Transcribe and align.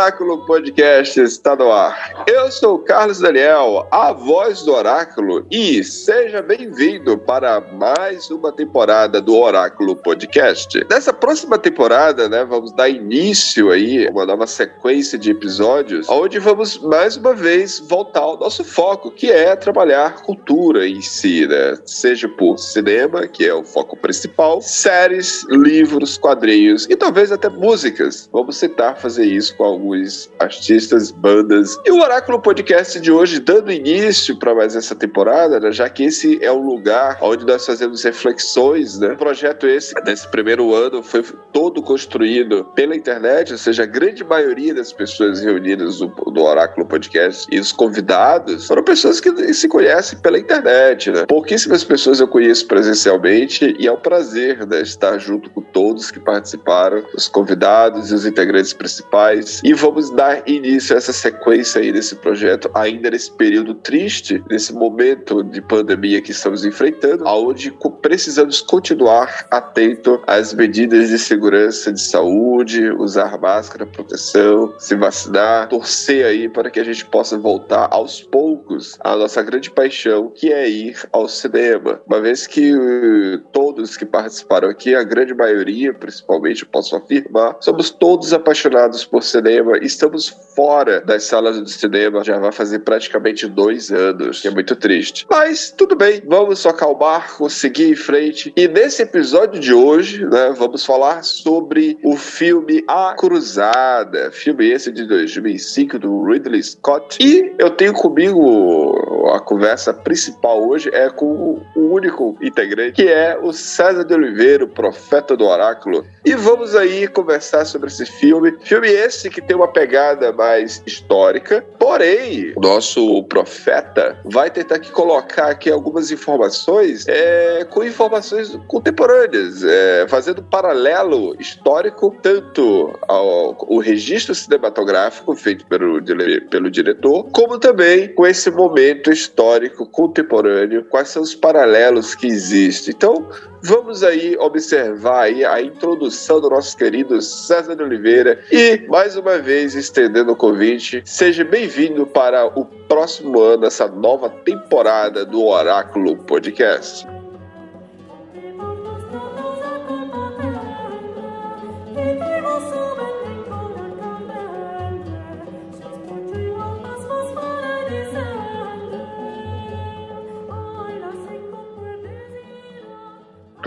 Oráculo 0.00 0.46
Podcast 0.46 1.20
está 1.20 1.54
no 1.54 1.70
ar. 1.70 2.24
Eu 2.26 2.50
sou 2.50 2.78
Carlos 2.78 3.18
Daniel, 3.18 3.86
a 3.90 4.14
voz 4.14 4.62
do 4.62 4.72
Oráculo, 4.72 5.44
e 5.50 5.84
seja 5.84 6.40
bem-vindo 6.40 7.18
para 7.18 7.60
mais 7.60 8.30
uma 8.30 8.50
temporada 8.50 9.20
do 9.20 9.36
Oráculo 9.36 9.94
Podcast. 9.94 10.86
Nessa 10.88 11.12
próxima 11.12 11.58
temporada, 11.58 12.30
né, 12.30 12.46
vamos 12.46 12.72
dar 12.72 12.88
início 12.88 13.70
aí 13.70 14.08
a 14.08 14.10
uma 14.10 14.24
nova 14.24 14.46
sequência 14.46 15.18
de 15.18 15.32
episódios, 15.32 16.08
onde 16.08 16.38
vamos 16.38 16.78
mais 16.78 17.18
uma 17.18 17.34
vez 17.34 17.78
voltar 17.80 18.20
ao 18.20 18.38
nosso 18.38 18.64
foco, 18.64 19.10
que 19.10 19.30
é 19.30 19.54
trabalhar 19.54 20.22
cultura 20.22 20.88
em 20.88 21.02
si, 21.02 21.46
né? 21.46 21.76
Seja 21.84 22.26
por 22.26 22.58
cinema, 22.58 23.26
que 23.26 23.44
é 23.44 23.52
o 23.52 23.62
foco 23.62 23.98
principal, 23.98 24.62
séries, 24.62 25.44
livros, 25.50 26.16
quadrinhos 26.16 26.86
e 26.88 26.96
talvez 26.96 27.30
até 27.30 27.50
músicas. 27.50 28.30
Vamos 28.32 28.58
tentar 28.58 28.94
fazer 28.94 29.26
isso 29.26 29.54
com 29.56 29.64
alguns 29.64 29.90
artistas, 30.38 31.10
bandas. 31.10 31.78
E 31.84 31.90
o 31.90 32.00
Oráculo 32.00 32.40
Podcast 32.40 33.00
de 33.00 33.10
hoje, 33.10 33.40
dando 33.40 33.70
início 33.72 34.36
para 34.38 34.54
mais 34.54 34.76
essa 34.76 34.94
temporada, 34.94 35.60
né, 35.60 35.72
já 35.72 35.88
que 35.88 36.04
esse 36.04 36.42
é 36.42 36.50
o 36.50 36.60
lugar 36.60 37.18
onde 37.20 37.44
nós 37.44 37.64
fazemos 37.64 38.02
reflexões, 38.02 38.98
né? 38.98 39.12
O 39.12 39.16
projeto 39.16 39.66
esse, 39.66 39.94
nesse 40.04 40.28
primeiro 40.28 40.74
ano, 40.74 41.02
foi 41.02 41.22
todo 41.52 41.82
construído 41.82 42.64
pela 42.74 42.94
internet, 42.96 43.52
ou 43.52 43.58
seja, 43.58 43.82
a 43.82 43.86
grande 43.86 44.24
maioria 44.24 44.74
das 44.74 44.92
pessoas 44.92 45.40
reunidas 45.40 46.00
no, 46.00 46.12
no 46.26 46.42
Oráculo 46.42 46.86
Podcast 46.86 47.46
e 47.50 47.58
os 47.58 47.72
convidados 47.72 48.66
foram 48.66 48.82
pessoas 48.82 49.20
que 49.20 49.54
se 49.54 49.68
conhecem 49.68 50.18
pela 50.18 50.38
internet, 50.38 51.10
né? 51.10 51.26
Pouquíssimas 51.26 51.84
pessoas 51.84 52.20
eu 52.20 52.28
conheço 52.28 52.66
presencialmente 52.66 53.76
e 53.78 53.86
é 53.86 53.92
um 53.92 53.96
prazer 53.96 54.66
né, 54.66 54.80
estar 54.82 55.18
junto 55.18 55.50
com 55.50 55.60
todos 55.60 56.10
que 56.10 56.20
participaram, 56.20 57.04
os 57.14 57.28
convidados 57.28 58.10
e 58.10 58.14
os 58.14 58.26
integrantes 58.26 58.72
principais. 58.72 59.60
E 59.64 59.74
vamos 59.80 60.10
dar 60.10 60.48
início 60.48 60.94
a 60.94 60.98
essa 60.98 61.12
sequência 61.12 61.80
aí 61.80 61.92
desse 61.92 62.14
projeto, 62.16 62.70
ainda 62.74 63.10
nesse 63.10 63.30
período 63.32 63.74
triste, 63.74 64.42
nesse 64.50 64.72
momento 64.72 65.42
de 65.42 65.60
pandemia 65.60 66.20
que 66.20 66.30
estamos 66.32 66.64
enfrentando, 66.64 67.26
aonde 67.26 67.74
precisamos 68.02 68.60
continuar 68.60 69.46
atento 69.50 70.22
às 70.26 70.52
medidas 70.52 71.08
de 71.08 71.18
segurança 71.18 71.92
de 71.92 72.00
saúde, 72.00 72.90
usar 72.90 73.38
máscara, 73.40 73.86
proteção, 73.86 74.74
se 74.78 74.94
vacinar, 74.94 75.68
torcer 75.68 76.24
aí 76.26 76.48
para 76.48 76.70
que 76.70 76.80
a 76.80 76.84
gente 76.84 77.04
possa 77.06 77.38
voltar 77.38 77.88
aos 77.90 78.22
poucos 78.22 78.98
à 79.00 79.16
nossa 79.16 79.42
grande 79.42 79.70
paixão, 79.70 80.30
que 80.34 80.52
é 80.52 80.68
ir 80.68 80.96
ao 81.12 81.28
cinema. 81.28 82.00
Uma 82.06 82.20
vez 82.20 82.46
que 82.46 82.74
uh, 82.74 83.38
todos 83.52 83.96
que 83.96 84.04
participaram 84.04 84.68
aqui, 84.68 84.94
a 84.94 85.02
grande 85.02 85.34
maioria, 85.34 85.94
principalmente, 85.94 86.66
posso 86.66 86.96
afirmar, 86.96 87.56
somos 87.60 87.90
todos 87.90 88.32
apaixonados 88.32 89.04
por 89.04 89.22
cinema, 89.22 89.69
estamos 89.76 90.28
fora 90.54 91.00
das 91.00 91.24
salas 91.24 91.60
do 91.60 91.68
cinema, 91.68 92.24
já 92.24 92.38
vai 92.38 92.52
fazer 92.52 92.80
praticamente 92.80 93.46
dois 93.46 93.90
anos, 93.90 94.40
que 94.40 94.48
é 94.48 94.50
muito 94.50 94.76
triste. 94.76 95.26
Mas 95.30 95.70
tudo 95.76 95.96
bem, 95.96 96.22
vamos 96.26 96.58
só 96.58 96.70
acalmar, 96.70 97.36
seguir 97.48 97.90
em 97.90 97.96
frente. 97.96 98.52
E 98.56 98.68
nesse 98.68 99.02
episódio 99.02 99.60
de 99.60 99.72
hoje, 99.72 100.24
né, 100.26 100.52
vamos 100.56 100.84
falar 100.84 101.22
sobre 101.24 101.98
o 102.04 102.16
filme 102.16 102.84
A 102.86 103.14
Cruzada, 103.16 104.30
filme 104.30 104.70
esse 104.70 104.92
de 104.92 105.06
2005 105.06 105.98
do 105.98 106.22
Ridley 106.24 106.62
Scott. 106.62 107.18
E 107.20 107.54
eu 107.58 107.70
tenho 107.70 107.92
comigo 107.92 109.30
a 109.34 109.40
conversa 109.40 109.92
principal 109.92 110.66
hoje 110.66 110.90
é 110.92 111.08
com 111.10 111.62
o 111.74 111.80
único 111.80 112.36
integrante, 112.40 112.92
que 112.92 113.08
é 113.08 113.38
o 113.40 113.52
César 113.52 114.04
de 114.04 114.14
Oliveira, 114.14 114.64
o 114.64 114.68
profeta 114.68 115.36
do 115.36 115.44
oráculo. 115.44 116.04
E 116.24 116.34
vamos 116.34 116.74
aí 116.74 117.06
conversar 117.08 117.64
sobre 117.64 117.88
esse 117.88 118.06
filme. 118.06 118.56
Filme 118.62 118.88
esse 118.88 119.30
que 119.30 119.40
tem 119.40 119.56
uma 119.60 119.68
pegada 119.68 120.32
mais 120.32 120.82
histórica, 120.86 121.64
porém, 121.78 122.54
nosso 122.56 123.22
profeta 123.24 124.18
vai 124.24 124.50
tentar 124.50 124.76
aqui 124.76 124.90
colocar 124.90 125.48
aqui 125.48 125.70
algumas 125.70 126.10
informações 126.10 127.06
é, 127.06 127.66
com 127.68 127.84
informações 127.84 128.58
contemporâneas, 128.66 129.62
é, 129.62 130.06
fazendo 130.08 130.42
paralelo 130.42 131.36
histórico 131.38 132.16
tanto 132.22 132.98
ao, 133.06 133.56
ao 133.68 133.78
registro 133.78 134.34
cinematográfico 134.34 135.34
feito 135.36 135.66
pelo, 135.66 136.00
pelo 136.48 136.70
diretor, 136.70 137.24
como 137.30 137.58
também 137.58 138.08
com 138.14 138.26
esse 138.26 138.50
momento 138.50 139.10
histórico 139.10 139.86
contemporâneo, 139.86 140.84
quais 140.84 141.08
são 141.08 141.22
os 141.22 141.34
paralelos 141.34 142.14
que 142.14 142.26
existem. 142.26 142.94
Então, 142.96 143.28
vamos 143.62 144.02
aí 144.02 144.36
observar 144.38 145.24
aí 145.24 145.44
a 145.44 145.60
introdução 145.60 146.40
do 146.40 146.50
nosso 146.50 146.76
querido 146.76 147.20
César 147.20 147.76
de 147.76 147.82
Oliveira 147.82 148.42
e, 148.50 148.86
mais 148.88 149.16
uma 149.16 149.38
vez, 149.38 149.49
estendendo 149.52 150.32
o 150.32 150.36
convite, 150.36 151.02
seja 151.04 151.44
bem-vindo 151.44 152.06
para 152.06 152.46
o 152.46 152.64
próximo 152.64 153.40
ano, 153.40 153.66
essa 153.66 153.86
nova 153.88 154.30
temporada 154.30 155.24
do 155.24 155.44
Oráculo 155.44 156.16
Podcast. 156.16 157.06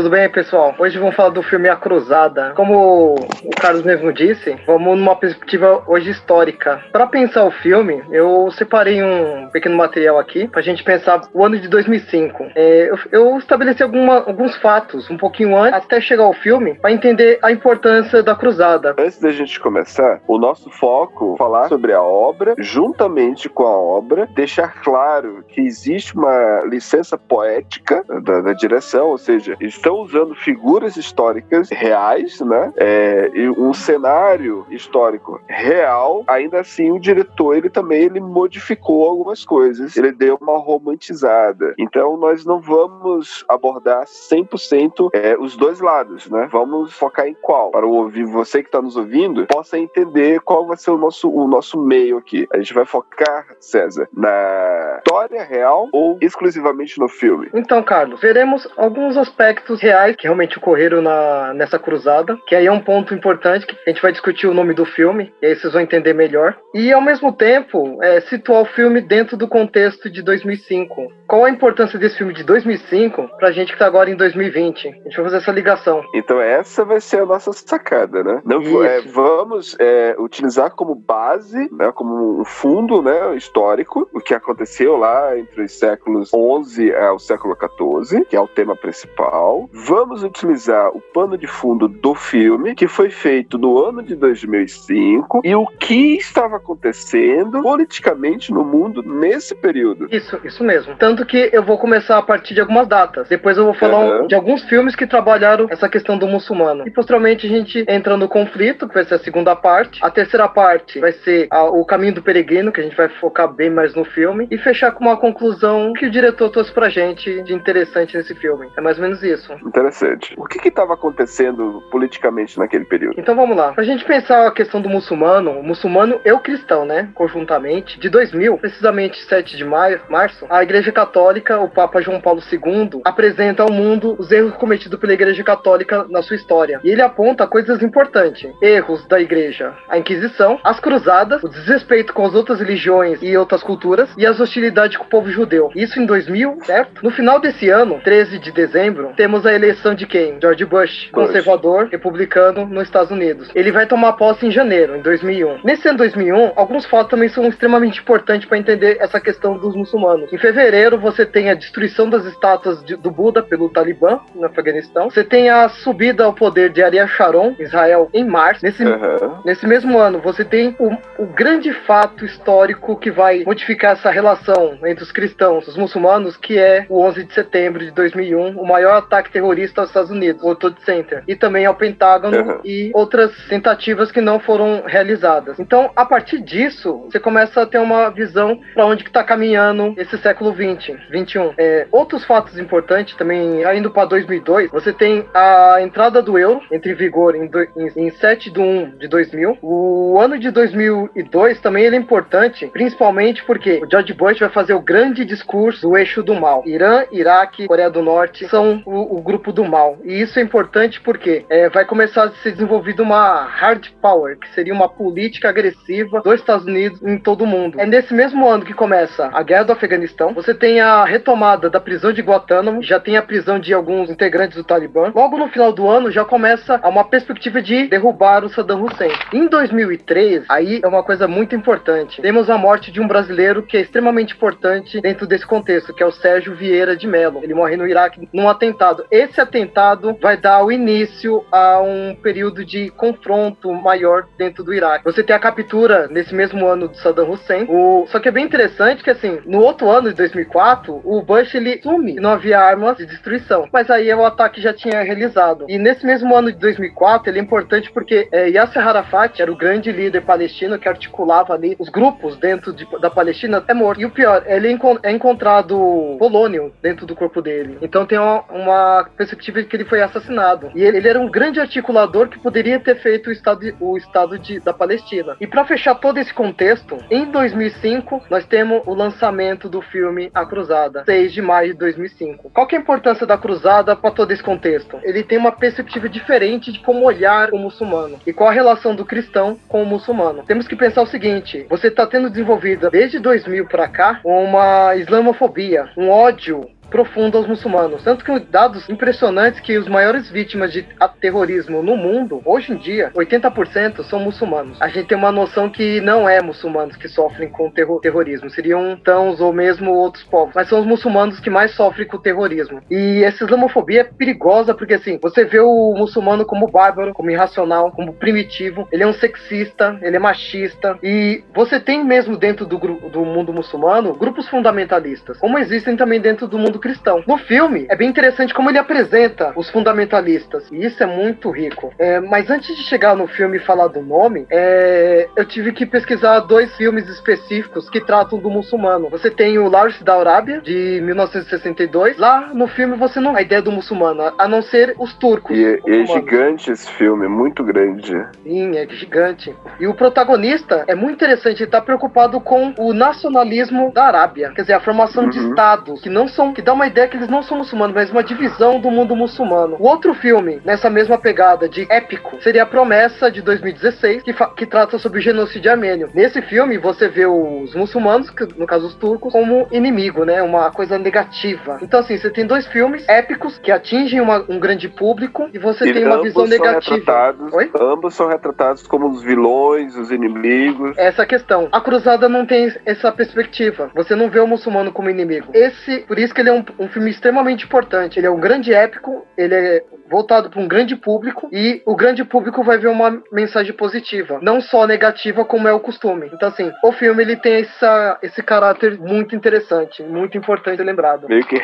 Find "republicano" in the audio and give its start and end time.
151.92-152.66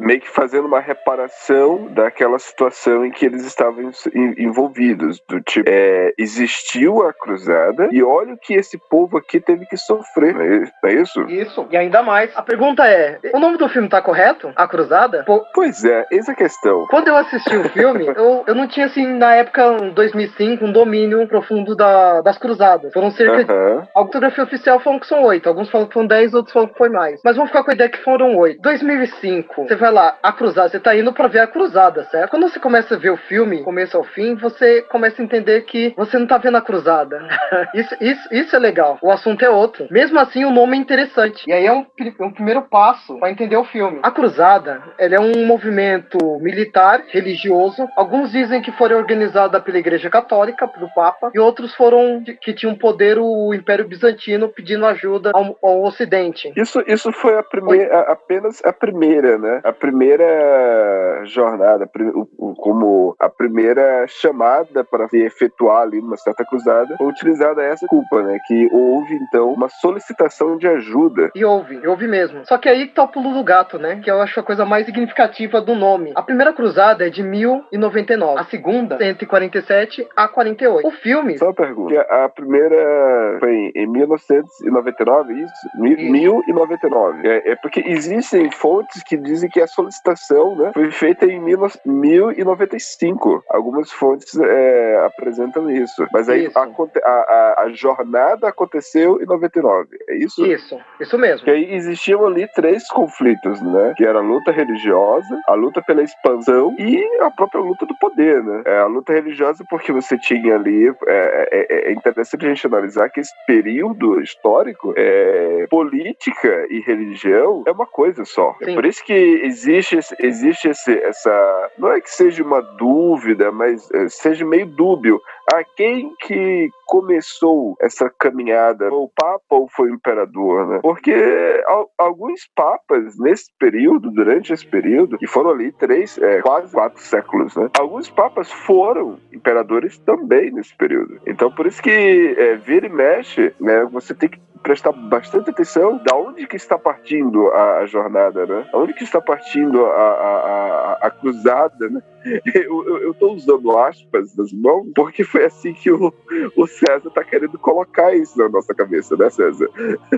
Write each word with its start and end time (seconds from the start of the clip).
meio 0.00 0.20
que 0.20 0.30
fazendo 0.30 0.66
uma 0.66 0.80
reparação 0.80 1.88
daquela 1.92 2.38
situação 2.38 3.04
em 3.04 3.10
que 3.10 3.26
eles 3.26 3.44
estavam 3.44 3.90
envolvidos, 4.14 5.20
do 5.28 5.40
tipo 5.42 5.68
é, 5.68 6.14
existiu 6.18 7.06
a 7.06 7.12
cruzada 7.12 7.88
e 7.92 8.02
olha 8.02 8.34
o 8.34 8.38
que 8.38 8.54
esse 8.54 8.78
povo 8.88 9.18
aqui 9.18 9.40
teve 9.40 9.66
que 9.66 9.76
sofrer, 9.76 10.34
não 10.34 10.90
é 10.90 10.94
isso? 10.94 11.20
Isso. 11.28 11.66
E 11.70 11.76
ainda 11.76 12.02
mais, 12.02 12.30
a 12.34 12.42
pergunta 12.42 12.86
é, 12.86 13.18
o 13.34 13.38
nome 13.38 13.58
do 13.58 13.68
filme 13.68 13.88
tá 13.88 14.00
correto? 14.00 14.13
A 14.56 14.66
Cruzada? 14.66 15.24
Pô, 15.24 15.44
pois 15.54 15.84
é, 15.84 16.06
essa 16.12 16.32
é 16.32 16.34
a 16.34 16.36
questão. 16.36 16.86
Quando 16.88 17.08
eu 17.08 17.16
assisti 17.16 17.56
o 17.56 17.68
filme, 17.70 18.06
eu, 18.06 18.44
eu 18.46 18.54
não 18.54 18.66
tinha, 18.66 18.86
assim, 18.86 19.06
na 19.06 19.34
época, 19.34 19.76
em 19.82 19.90
2005, 19.90 20.64
um 20.64 20.72
domínio 20.72 21.26
profundo 21.28 21.74
da, 21.74 22.20
das 22.20 22.38
cruzadas. 22.38 22.92
Foram 22.92 23.10
cerca 23.10 23.38
uhum. 23.38 23.80
de... 23.80 23.88
A 23.94 24.00
autografia 24.00 24.44
oficial 24.44 24.80
falam 24.80 25.00
que 25.00 25.06
são 25.06 25.22
oito. 25.24 25.48
Alguns 25.48 25.70
falam 25.70 25.86
que 25.86 25.94
foram 25.94 26.06
dez, 26.06 26.34
outros 26.34 26.52
falam 26.52 26.68
que 26.68 26.78
foi 26.78 26.88
mais. 26.88 27.20
Mas 27.24 27.36
vamos 27.36 27.50
ficar 27.50 27.64
com 27.64 27.70
a 27.70 27.74
ideia 27.74 27.90
que 27.90 28.02
foram 28.02 28.36
oito. 28.36 28.60
2005, 28.62 29.64
você 29.64 29.76
vai 29.76 29.90
lá, 29.90 30.16
a 30.22 30.32
cruzada, 30.32 30.68
você 30.68 30.80
tá 30.80 30.96
indo 30.96 31.12
pra 31.12 31.28
ver 31.28 31.40
a 31.40 31.46
cruzada, 31.46 32.04
certo? 32.04 32.30
Quando 32.30 32.48
você 32.48 32.58
começa 32.58 32.94
a 32.94 32.98
ver 32.98 33.10
o 33.10 33.16
filme, 33.16 33.62
começo 33.62 33.96
ao 33.96 34.04
fim, 34.04 34.34
você 34.34 34.82
começa 34.82 35.20
a 35.20 35.24
entender 35.24 35.62
que 35.62 35.94
você 35.96 36.18
não 36.18 36.26
tá 36.26 36.38
vendo 36.38 36.56
a 36.56 36.62
cruzada. 36.62 37.20
isso, 37.74 37.96
isso, 38.00 38.28
isso 38.30 38.56
é 38.56 38.58
legal. 38.58 38.98
O 39.02 39.10
assunto 39.10 39.44
é 39.44 39.50
outro. 39.50 39.86
Mesmo 39.90 40.18
assim, 40.18 40.44
o 40.44 40.50
nome 40.50 40.76
é 40.76 40.80
interessante. 40.80 41.44
E 41.48 41.52
aí 41.52 41.66
é 41.66 41.72
um, 41.72 41.86
um 42.20 42.30
primeiro 42.30 42.62
passo 42.62 43.18
para 43.18 43.30
entender 43.30 43.56
o 43.56 43.64
filme. 43.64 44.00
A 44.04 44.10
cruzada, 44.10 44.82
ela 44.98 45.14
é 45.14 45.18
um 45.18 45.46
movimento 45.46 46.18
militar, 46.38 47.02
religioso. 47.08 47.88
Alguns 47.96 48.32
dizem 48.32 48.60
que 48.60 48.70
foi 48.70 48.92
organizada 48.92 49.58
pela 49.58 49.78
Igreja 49.78 50.10
Católica, 50.10 50.68
pelo 50.68 50.92
Papa, 50.92 51.30
e 51.34 51.38
outros 51.38 51.74
foram 51.74 52.22
de, 52.22 52.34
que 52.34 52.52
tinham 52.52 52.74
poder 52.74 53.18
o 53.18 53.54
Império 53.54 53.88
Bizantino 53.88 54.50
pedindo 54.50 54.84
ajuda 54.84 55.30
ao, 55.32 55.56
ao 55.62 55.84
Ocidente. 55.84 56.52
Isso, 56.54 56.84
isso 56.86 57.10
foi 57.12 57.38
a 57.38 57.42
primeira, 57.42 58.00
apenas 58.00 58.62
a 58.62 58.74
primeira, 58.74 59.38
né? 59.38 59.62
A 59.64 59.72
primeira 59.72 61.22
jornada, 61.24 61.88
como 62.58 63.16
a 63.18 63.30
primeira 63.30 64.06
chamada 64.06 64.84
para 64.84 65.08
se 65.08 65.16
efetuar 65.16 65.80
ali 65.80 65.98
uma 65.98 66.18
certa 66.18 66.44
cruzada, 66.44 66.94
foi 66.98 67.06
utilizada 67.06 67.62
essa 67.62 67.86
culpa, 67.86 68.22
né? 68.22 68.38
Que 68.46 68.68
houve 68.70 69.14
então 69.14 69.50
uma 69.50 69.70
solicitação 69.70 70.58
de 70.58 70.68
ajuda. 70.68 71.30
E 71.34 71.42
houve, 71.42 71.86
houve 71.86 72.06
mesmo. 72.06 72.44
Só 72.44 72.58
que 72.58 72.68
aí 72.68 72.86
tá 72.88 73.04
o 73.04 73.08
pulo 73.08 73.32
do 73.32 73.42
gato, 73.42 73.78
né? 73.78 73.93
Que 74.02 74.10
eu 74.10 74.20
acho 74.20 74.40
a 74.40 74.42
coisa 74.42 74.64
mais 74.64 74.86
significativa 74.86 75.60
do 75.60 75.74
nome. 75.74 76.12
A 76.14 76.22
primeira 76.22 76.52
cruzada 76.52 77.06
é 77.06 77.10
de 77.10 77.22
mil 77.22 77.64
1099. 77.72 78.40
A 78.40 78.44
segunda, 78.44 78.98
147 78.98 80.06
a 80.16 80.28
48. 80.28 80.86
O 80.86 80.90
filme. 80.90 81.38
Só 81.38 81.46
uma 81.46 81.54
pergunta. 81.54 82.00
A 82.02 82.28
primeira 82.28 83.36
foi 83.40 83.72
em 83.74 83.86
1999, 83.86 85.34
isso? 85.34 85.42
isso. 85.42 85.68
1099. 85.78 87.28
É, 87.28 87.52
é 87.52 87.56
porque 87.56 87.82
existem 87.86 88.50
fontes 88.50 89.02
que 89.02 89.16
dizem 89.16 89.48
que 89.48 89.60
a 89.60 89.66
solicitação 89.66 90.56
né, 90.56 90.72
foi 90.72 90.90
feita 90.90 91.26
em 91.26 91.40
1095. 91.40 93.44
Algumas 93.50 93.90
fontes 93.92 94.34
é, 94.38 95.04
apresentam 95.06 95.70
isso. 95.70 96.06
Mas 96.12 96.28
aí 96.28 96.46
isso. 96.46 96.58
A, 96.58 96.68
a, 97.08 97.62
a, 97.62 97.72
jornada 97.72 98.48
aconteceu 98.48 99.22
em 99.22 99.26
99. 99.26 99.96
É 100.08 100.16
isso? 100.16 100.44
Isso, 100.46 100.78
isso 101.00 101.18
mesmo. 101.18 101.44
Que 101.44 101.50
aí 101.50 101.74
existiam 101.74 102.24
ali 102.26 102.48
três 102.54 102.88
conflitos, 102.88 103.60
né? 103.60 103.83
Que 103.96 104.04
era 104.04 104.18
a 104.18 104.22
luta 104.22 104.50
religiosa, 104.50 105.40
a 105.46 105.54
luta 105.54 105.82
pela 105.82 106.02
expansão 106.02 106.74
e 106.78 107.02
a 107.20 107.30
própria 107.30 107.60
luta 107.60 107.86
do 107.86 107.96
poder, 107.98 108.42
né? 108.42 108.62
É 108.64 108.78
a 108.78 108.86
luta 108.86 109.12
religiosa 109.12 109.64
porque 109.68 109.92
você 109.92 110.16
tinha 110.18 110.54
ali. 110.54 110.88
É, 111.06 111.48
é, 111.52 111.90
é 111.90 111.92
interessante 111.92 112.46
a 112.46 112.48
gente 112.48 112.66
analisar 112.66 113.08
que 113.10 113.20
esse 113.20 113.32
período 113.46 114.20
histórico, 114.20 114.94
é, 114.96 115.66
política 115.68 116.66
e 116.70 116.80
religião 116.80 117.64
é 117.66 117.72
uma 117.72 117.86
coisa 117.86 118.24
só. 118.24 118.56
É 118.60 118.74
por 118.74 118.86
isso 118.86 119.04
que 119.04 119.12
existe, 119.12 119.98
existe 120.18 120.68
esse, 120.68 120.92
essa. 120.98 121.70
Não 121.78 121.92
é 121.92 122.00
que 122.00 122.10
seja 122.10 122.42
uma 122.42 122.60
dúvida, 122.60 123.50
mas 123.50 123.90
é, 123.92 124.08
seja 124.08 124.44
meio 124.44 124.66
dúbio. 124.66 125.20
A 125.52 125.62
quem 125.62 126.14
que 126.20 126.70
começou 126.86 127.76
essa 127.80 128.10
caminhada? 128.10 128.88
O 128.92 129.10
Papa 129.14 129.42
ou 129.50 129.68
foi 129.68 129.90
o 129.90 129.94
Imperador, 129.94 130.66
né? 130.66 130.80
Porque 130.82 131.12
alguns 131.98 132.48
papas 132.54 133.18
nesse 133.18 133.50
período, 133.58 134.10
durante 134.10 134.52
esse 134.52 134.66
período, 134.66 135.18
que 135.18 135.26
foram 135.26 135.50
ali 135.50 135.70
três, 135.72 136.16
é, 136.18 136.40
quase 136.40 136.72
quatro 136.72 137.00
séculos, 137.00 137.54
né? 137.56 137.68
Alguns 137.78 138.10
papas 138.10 138.50
foram 138.50 139.18
imperadores 139.32 139.98
também 139.98 140.50
nesse 140.50 140.74
período. 140.76 141.20
Então, 141.26 141.50
por 141.50 141.66
isso 141.66 141.82
que 141.82 142.34
é, 142.38 142.56
vira 142.56 142.86
e 142.86 142.90
mexe, 142.90 143.54
né? 143.60 143.84
Você 143.92 144.14
tem 144.14 144.28
que 144.28 144.40
prestar 144.62 144.92
bastante 144.92 145.50
atenção 145.50 145.98
da 145.98 146.16
onde 146.16 146.46
que 146.46 146.56
está 146.56 146.78
partindo 146.78 147.48
a, 147.48 147.78
a 147.80 147.86
jornada, 147.86 148.46
né? 148.46 148.66
Onde 148.72 148.94
que 148.94 149.04
está 149.04 149.20
partindo 149.20 149.84
a, 149.84 149.90
a, 149.90 150.98
a 151.02 151.10
cruzada, 151.10 151.90
né? 151.90 152.02
Eu 152.54 153.12
estou 153.12 153.34
usando 153.34 153.76
aspas 153.78 154.34
das 154.34 154.52
mãos 154.52 154.86
porque 154.94 155.24
foi 155.24 155.44
assim 155.44 155.74
que 155.74 155.90
o, 155.90 156.12
o 156.56 156.66
César 156.66 157.08
está 157.08 157.24
querendo 157.24 157.58
colocar 157.58 158.14
isso 158.14 158.38
na 158.38 158.48
nossa 158.48 158.74
cabeça, 158.74 159.16
né, 159.16 159.28
César? 159.30 159.68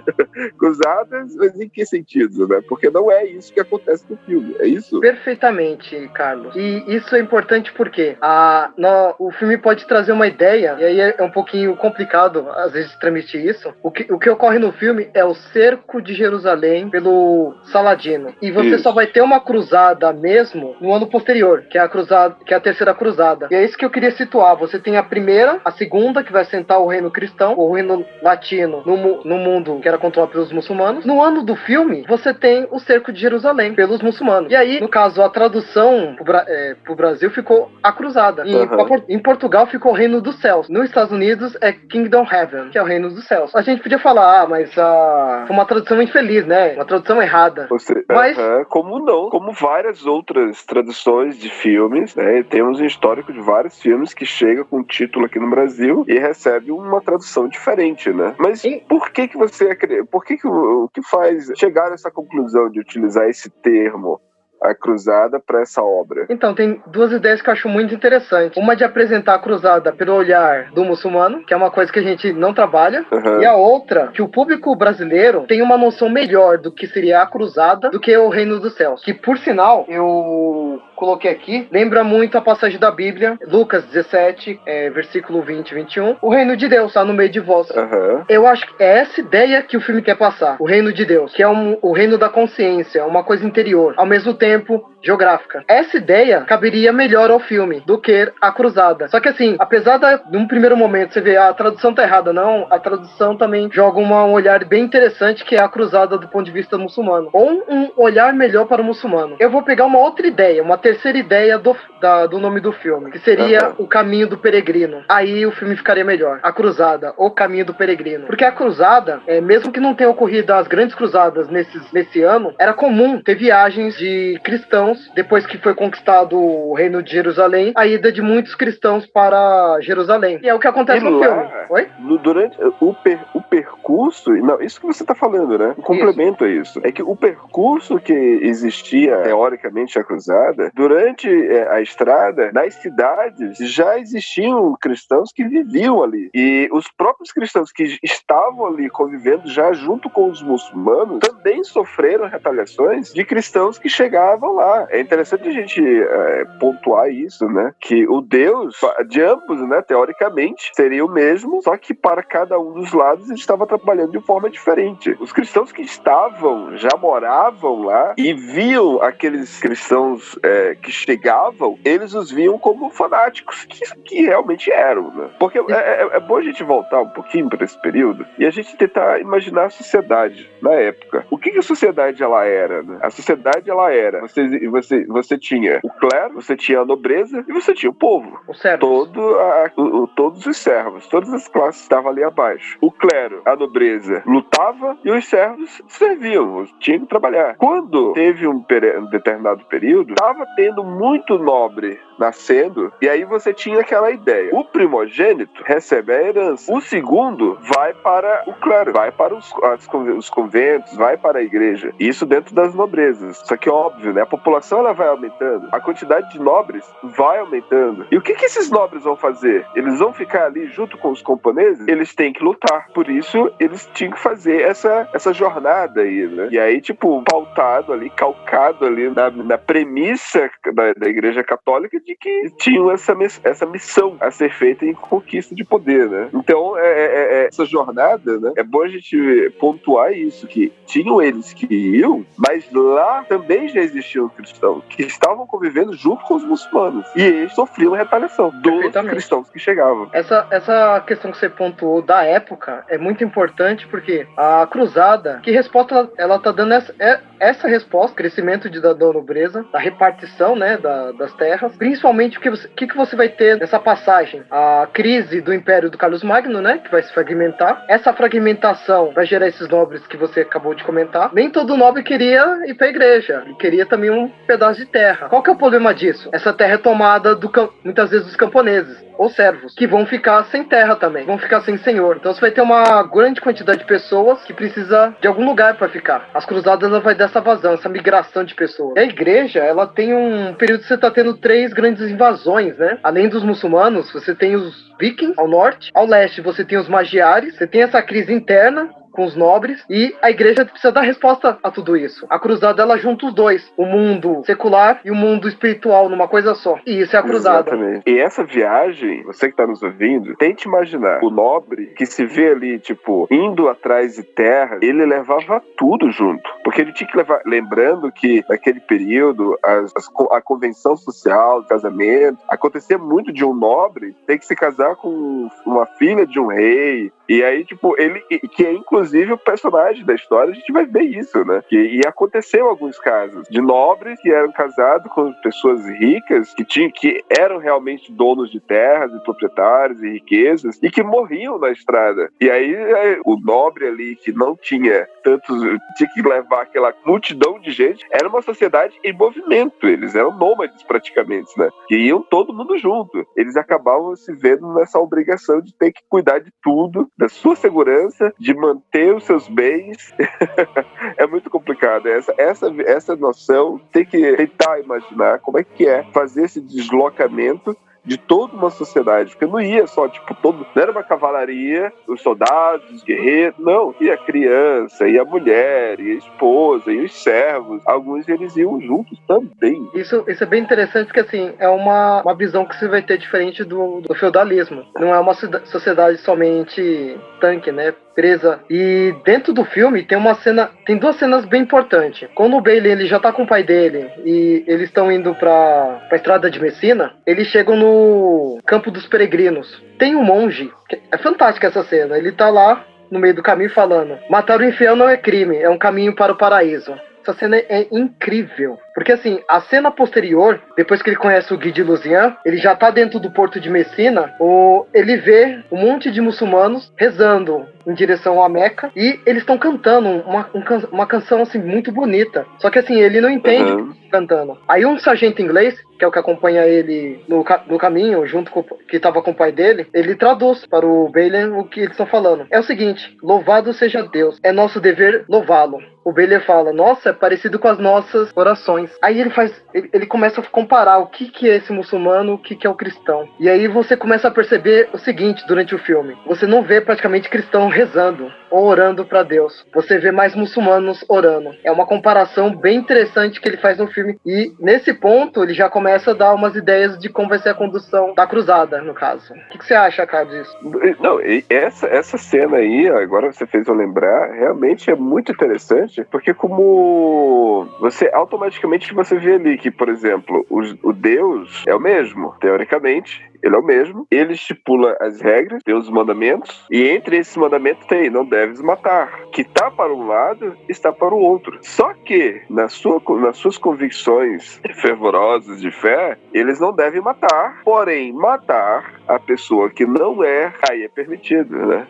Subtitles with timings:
[0.58, 2.62] Cruzadas, mas em que sentido, né?
[2.68, 5.00] Porque não é isso que acontece no filme, é isso?
[5.00, 6.54] Perfeitamente, Carlos.
[6.54, 8.70] E isso é importante porque a,
[9.18, 13.44] o filme pode trazer uma ideia, e aí é um pouquinho complicado, às vezes, transmitir
[13.44, 13.72] isso.
[13.82, 18.34] O que, o que ocorre no filme é o cerco de Jerusalém pelo Saladino.
[18.40, 18.82] E você isso.
[18.82, 22.56] só vai ter uma cruzada mesmo no ano posterior, que é a cruzada, que é
[22.56, 23.48] a terceira cruzada.
[23.50, 24.56] E é isso que eu queria situar.
[24.56, 28.82] Você tem a primeira, a segunda, que vai sentar o reino cristão, o reino latino
[28.84, 31.04] no, no mundo que era controlado pelos muçulmanos.
[31.04, 34.50] No ano do filme, você tem o cerco de Jerusalém pelos muçulmanos.
[34.50, 38.46] E aí, no caso, a tradução pro, é, pro Brasil ficou a cruzada.
[38.46, 39.02] Em, uhum.
[39.08, 40.68] em Portugal ficou o reino dos céus.
[40.68, 43.54] Nos Estados Unidos é Kingdom Heaven, que é o reino dos céus.
[43.54, 46.74] A gente podia falar ah, mas ah, foi uma tradução infeliz, né?
[46.74, 47.66] Uma tradução errada.
[47.70, 49.30] Você, Mas- aham, como não?
[49.30, 51.48] Como várias outras traduções de
[51.86, 52.42] filmes, né?
[52.42, 56.70] Temos um histórico de vários filmes que chega com título aqui no Brasil e recebe
[56.72, 58.34] uma tradução diferente, né?
[58.38, 58.80] Mas Sim.
[58.88, 59.74] por que que você?
[60.10, 64.20] Por que que o que faz chegar nessa conclusão de utilizar esse termo?
[64.58, 66.26] A cruzada para essa obra.
[66.30, 68.56] Então, tem duas ideias que eu acho muito interessantes.
[68.56, 72.02] Uma de apresentar a cruzada pelo olhar do muçulmano, que é uma coisa que a
[72.02, 73.04] gente não trabalha.
[73.12, 73.42] Aham.
[73.42, 77.26] E a outra, que o público brasileiro tem uma noção melhor do que seria a
[77.26, 79.04] cruzada do que o reino dos céus.
[79.04, 84.90] Que, por sinal, eu coloquei aqui, lembra muito a passagem da Bíblia, Lucas 17, é,
[84.90, 86.16] versículo 20 e 21.
[86.20, 87.70] O reino de Deus está no meio de vós.
[87.70, 88.24] Aham.
[88.28, 90.56] Eu acho que é essa ideia que o filme quer passar.
[90.58, 94.06] O reino de Deus, que é um- o reino da consciência, uma coisa interior, ao
[94.06, 95.62] mesmo tempo geográfica.
[95.68, 99.08] Essa ideia caberia melhor ao filme do que a cruzada.
[99.08, 102.32] Só que assim, apesar de num primeiro momento você ver "Ah, a tradução tá errada,
[102.32, 106.26] não, a tradução também joga uma- um olhar bem interessante que é a cruzada do
[106.28, 107.28] ponto de vista muçulmano.
[107.32, 109.36] Ou um olhar melhor para o muçulmano.
[109.38, 113.10] Eu vou pegar uma outra ideia, uma terceira ideia do, da- do nome do filme,
[113.10, 113.74] que seria Aham.
[113.78, 115.02] o caminho do peregrino.
[115.08, 116.38] Aí o filme ficaria melhor.
[116.42, 118.26] A cruzada, o caminho do peregrino.
[118.26, 122.54] Porque a cruzada, é, mesmo que não tenha ocorrido as grandes cruzadas nesses, nesse ano,
[122.58, 127.84] era comum ter viagens de cristãos, depois que foi conquistado o reino de Jerusalém, a
[127.86, 130.38] ida de muitos cristãos para Jerusalém.
[130.42, 131.48] E é o que acontece E no lá- filme.
[131.70, 131.88] Oi?
[131.98, 135.74] No- durante o, per- o percurso, não, isso que você está falando, né?
[135.76, 136.80] Um complemento a isso.
[136.84, 143.56] É que o percurso que existia, teoricamente, a cruzada, durante eh, a estrada, nas cidades,
[143.58, 146.30] já existiam cristãos que viviam ali.
[146.34, 152.28] E os próprios cristãos que estavam ali convivendo já junto com os muçulmanos também sofreram
[152.28, 154.86] retaliações de cristãos que chegavam lá.
[154.90, 157.72] É interessante a gente eh, pontuar isso, né?
[157.80, 158.76] Que o Deus
[159.08, 163.38] de ambos, né, teoricamente, seria o mesmo, só que para cada um dos lados ele
[163.38, 165.16] estava trabalhando de forma diferente.
[165.20, 170.38] Os cristãos que estavam, já moravam lá e viam aqueles cristãos
[170.74, 175.28] que chegavam, eles os viam como fanáticos, que, que realmente eram, né?
[175.38, 178.50] Porque é, é- é bom a gente voltar um pouquinho para esse período e a
[178.50, 181.24] gente tentar imaginar a sociedade na época.
[181.30, 182.98] O que, que a sociedade ela era, né?
[183.02, 187.52] A sociedade ela era, você, você, você tinha o clero, você tinha a nobreza e
[187.52, 188.80] você tinha o povo O certo.
[188.80, 192.76] todo a- o- o- todos os servos, todas as classes estavam ali abaixo.
[192.80, 197.54] O clero, a nobreza, lutava e os servos serviam, tinham que trabalhar.
[197.56, 198.64] Quando teve um,
[198.98, 204.50] um determinado período, estava tendo muito nobre nascendo, e aí você tinha aquela ideia.
[204.52, 209.86] O primogênito recebe a herança, o segundo vai para o clero, vai para os, as
[210.16, 211.92] os conventos, vai para a igreja.
[211.98, 213.42] Isso dentro das nobrezas.
[213.44, 214.22] Só que óbvio, né?
[214.22, 218.06] A população ela vai aumentando, a quantidade de nobres vai aumentando.
[218.10, 219.66] E o que, que esses nobres vão fazer?
[219.74, 221.86] Eles vão ficar ali junto com os camponeses?
[221.86, 222.88] Eles têm que lutar.
[222.94, 226.48] Por isso, eles tinham que fazer essa, essa jornada aí, né?
[226.50, 232.16] E aí, tipo, pautado ali, calcado ali na, na premissa da, da Igreja Católica de
[232.16, 236.28] que tinham essa, essa missão a ser feita em conquista de poder, né?
[236.34, 238.52] Então, é, é- é- essa jornada, né?
[238.56, 243.80] É bom a gente pontuar isso, que tinham eles que iam, mas lá também já
[243.80, 247.06] existiam cristãos que estavam convivendo junto com os muçulmanos.
[247.16, 250.08] E eles sofriam retaliação dos cristãos que chegavam.
[250.12, 255.50] Essa, essa questão que você pontuou da época é muito importante porque a cruzada, que
[255.50, 259.78] resposta ela, ela tá dando essa, é- essa resposta, crescimento de, da, da nobreza, da
[259.78, 260.25] repartição
[260.56, 264.42] né, da- das terras, principalmente o que você, que, que você vai ter nessa passagem?
[264.50, 267.84] A crise do Império do Carlos Magno, né, que vai se fragmentar.
[267.88, 271.30] Essa fragmentação vai gerar esses nobres que você acabou de comentar.
[271.32, 275.28] Nem todo nobre queria ir para a igreja, ele queria também um pedaço de terra.
[275.28, 276.28] Qual que é o problema disso?
[276.32, 277.50] Essa terra é tomada do,
[277.84, 281.76] muitas vezes dos camponeses ou servos, que vão ficar sem terra também, vão ficar sem
[281.78, 282.16] senhor.
[282.16, 285.88] Então você vai ter uma grande quantidade de pessoas que precisa de algum lugar para
[285.88, 286.28] ficar.
[286.34, 288.94] As cruzadas ela vai dessa vazão, essa migração de pessoas.
[288.96, 292.98] E a igreja, ela tem um período que você tá tendo três grandes invasões, né?
[293.02, 297.56] Além dos muçulmanos, você tem os vikings ao norte, ao leste você tem os magiares,
[297.56, 301.70] você tem essa crise interna com os nobres e a igreja precisa dar resposta a
[301.70, 302.26] tudo isso.
[302.28, 306.54] A cruzada ela junta os dois, o mundo secular e o mundo espiritual numa coisa
[306.54, 306.78] só.
[306.86, 307.70] E isso é a cruzada.
[307.70, 308.02] Exatamente.
[308.06, 312.50] E essa viagem, você que está nos ouvindo, tente imaginar o nobre que se vê
[312.50, 316.48] ali, tipo, indo atrás de terra, ele levava tudo junto.
[316.62, 317.40] Porque ele tinha que levar.
[317.46, 324.14] Lembrando que naquele período, as- as a convenção social, casamento, acontecia muito de um nobre
[324.26, 328.20] ter que se casar com uma filha de um rei E aí, tipo, ele,
[328.52, 331.62] que é inclusive o personagem da história, a gente vai ver isso, né?
[331.68, 336.90] Que, e aconteceu alguns casos de nobres que eram casados com pessoas ricas, que, tinham,
[336.90, 342.30] que eram realmente donos de terras e proprietários e riquezas, e que morriam na estrada.
[342.40, 345.60] E aí, é, o nobre ali, que não tinha tantos.
[345.96, 349.86] tinha que levar aquela multidão de gente, era uma sociedade em movimento.
[349.86, 351.68] Eles eram nômades praticamente, né?
[351.88, 353.26] Que iam todo mundo junto.
[353.36, 358.32] Eles acabavam se vendo nessa obrigação de ter que cuidar de tudo, da sua segurança,
[358.38, 360.14] de manter os seus bens.
[361.16, 362.08] é muito complicado.
[362.08, 367.76] Essa, essa, essa noção tem que tentar imaginar como é que é fazer esse deslocamento
[368.06, 372.22] de toda uma sociedade, porque não ia só, tipo, todo, não era uma cavalaria, os
[372.22, 377.22] soldados, os guerreiros, não, ia a criança, ia a mulher, ia a esposa, ia os
[377.22, 379.88] servos, alguns eles iam juntos também.
[379.94, 383.18] Isso, isso é bem interessante, porque assim, é uma, uma visão que você vai ter
[383.18, 388.60] diferente do, do feudalismo, não é uma sociedade somente tanque, né, presa.
[388.70, 392.26] E dentro do filme tem uma cena, tem duas cenas bem importantes.
[392.34, 396.00] Quando o Bailey ele já tá com o pai dele e eles estão indo pra,
[396.08, 399.82] pra estrada de Messina, eles chegam no Campo dos Peregrinos.
[399.98, 400.72] Tem um monge,
[401.12, 402.16] é fantástica essa cena.
[402.16, 405.68] Ele tá lá no meio do caminho falando: matar o infiel não é crime, é
[405.68, 406.98] um caminho para o paraíso.
[407.22, 408.78] Essa cena é incrível.
[408.96, 412.74] Porque assim, a cena posterior, depois que ele conhece o Guy de Luzian, ele já
[412.74, 417.92] tá dentro do porto de Messina, o, ele vê um monte de muçulmanos rezando em
[417.92, 422.46] direção à Meca e eles estão cantando uma, um, uma canção assim muito bonita.
[422.58, 423.94] Só que assim, ele não entende uhum.
[424.10, 424.58] cantando.
[424.66, 428.62] Aí um sargento inglês, que é o que acompanha ele no, no caminho, junto com
[428.62, 432.06] que estava com o pai dele, ele traduz para o Balen o que eles estão
[432.06, 432.46] falando.
[432.50, 437.12] É o seguinte: louvado seja Deus, é nosso dever louvá-lo o Bailey fala, nossa, é
[437.12, 438.85] parecido com as nossas orações.
[439.02, 442.38] Aí ele faz, ele, ele, começa a comparar o que, que é esse muçulmano, o
[442.38, 443.28] que, que é o cristão.
[443.38, 447.28] E aí você começa a perceber o seguinte durante o filme: você não vê praticamente
[447.28, 449.66] cristão rezando ou orando para Deus.
[449.74, 451.54] Você vê mais muçulmanos orando.
[451.64, 454.18] É uma comparação bem interessante que ele faz no filme.
[454.24, 457.54] E nesse ponto ele já começa a dar umas ideias de como vai ser a
[457.54, 459.32] condução da cruzada, no caso.
[459.32, 460.56] O que, que você acha, cara, disso?
[461.00, 461.18] Não,
[461.48, 467.66] essa, essa cena aí, agora você fez eu lembrar, realmente é muito interessante porque como
[467.80, 470.46] você automaticamente você vê ali que, por exemplo,
[470.82, 475.74] o Deus é o mesmo, teoricamente, ele é o mesmo, ele estipula as regras, tem
[475.74, 479.20] os mandamentos, e entre esses mandamentos tem, não deves matar.
[479.32, 481.58] Que está para um lado, está para o outro.
[481.62, 488.12] Só que, na sua, nas suas convicções fervorosas de fé, eles não devem matar, porém,
[488.12, 491.86] matar a pessoa que não é, aí é permitido, né?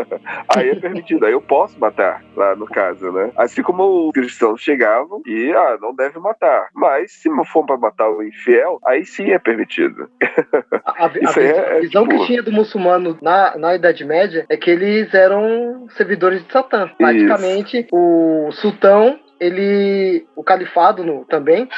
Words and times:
aí 0.56 0.70
é 0.70 0.74
permitido, 0.74 1.26
aí 1.26 1.32
eu 1.32 1.42
posso 1.42 1.78
matar, 1.78 2.24
lá 2.34 2.56
no 2.56 2.66
caso, 2.66 3.12
né? 3.12 3.30
Assim 3.36 3.62
como 3.62 4.08
os 4.08 4.12
cristãos 4.12 4.60
chegavam 4.60 5.20
e, 5.26 5.52
ah, 5.52 5.78
não 5.80 5.94
deve 5.94 6.18
matar. 6.18 6.68
Mas 6.74 7.12
se 7.12 7.28
for 7.52 7.66
para 7.66 7.76
matar 7.76 8.08
o 8.08 8.22
infiel, 8.22 8.80
aí 8.86 9.04
sim 9.04 9.30
é 9.30 9.38
permitido. 9.38 10.08
A, 10.96 11.06
a, 11.06 11.08
a, 11.08 11.42
é, 11.42 11.80
visão 11.80 12.06
tipo... 12.06 12.20
que 12.20 12.26
tinha 12.26 12.42
do 12.42 12.52
muçulmano 12.52 13.18
na, 13.20 13.56
na 13.56 13.74
Idade 13.74 14.04
Média 14.04 14.46
é 14.48 14.56
que 14.56 14.70
eles 14.70 15.12
eram 15.14 15.86
servidores 15.96 16.44
de 16.44 16.52
Satã. 16.52 16.90
Praticamente, 16.96 17.86
o 17.92 18.50
sultão, 18.52 19.18
ele. 19.40 20.26
O 20.36 20.42
califado 20.42 21.04
no, 21.04 21.24
também 21.24 21.68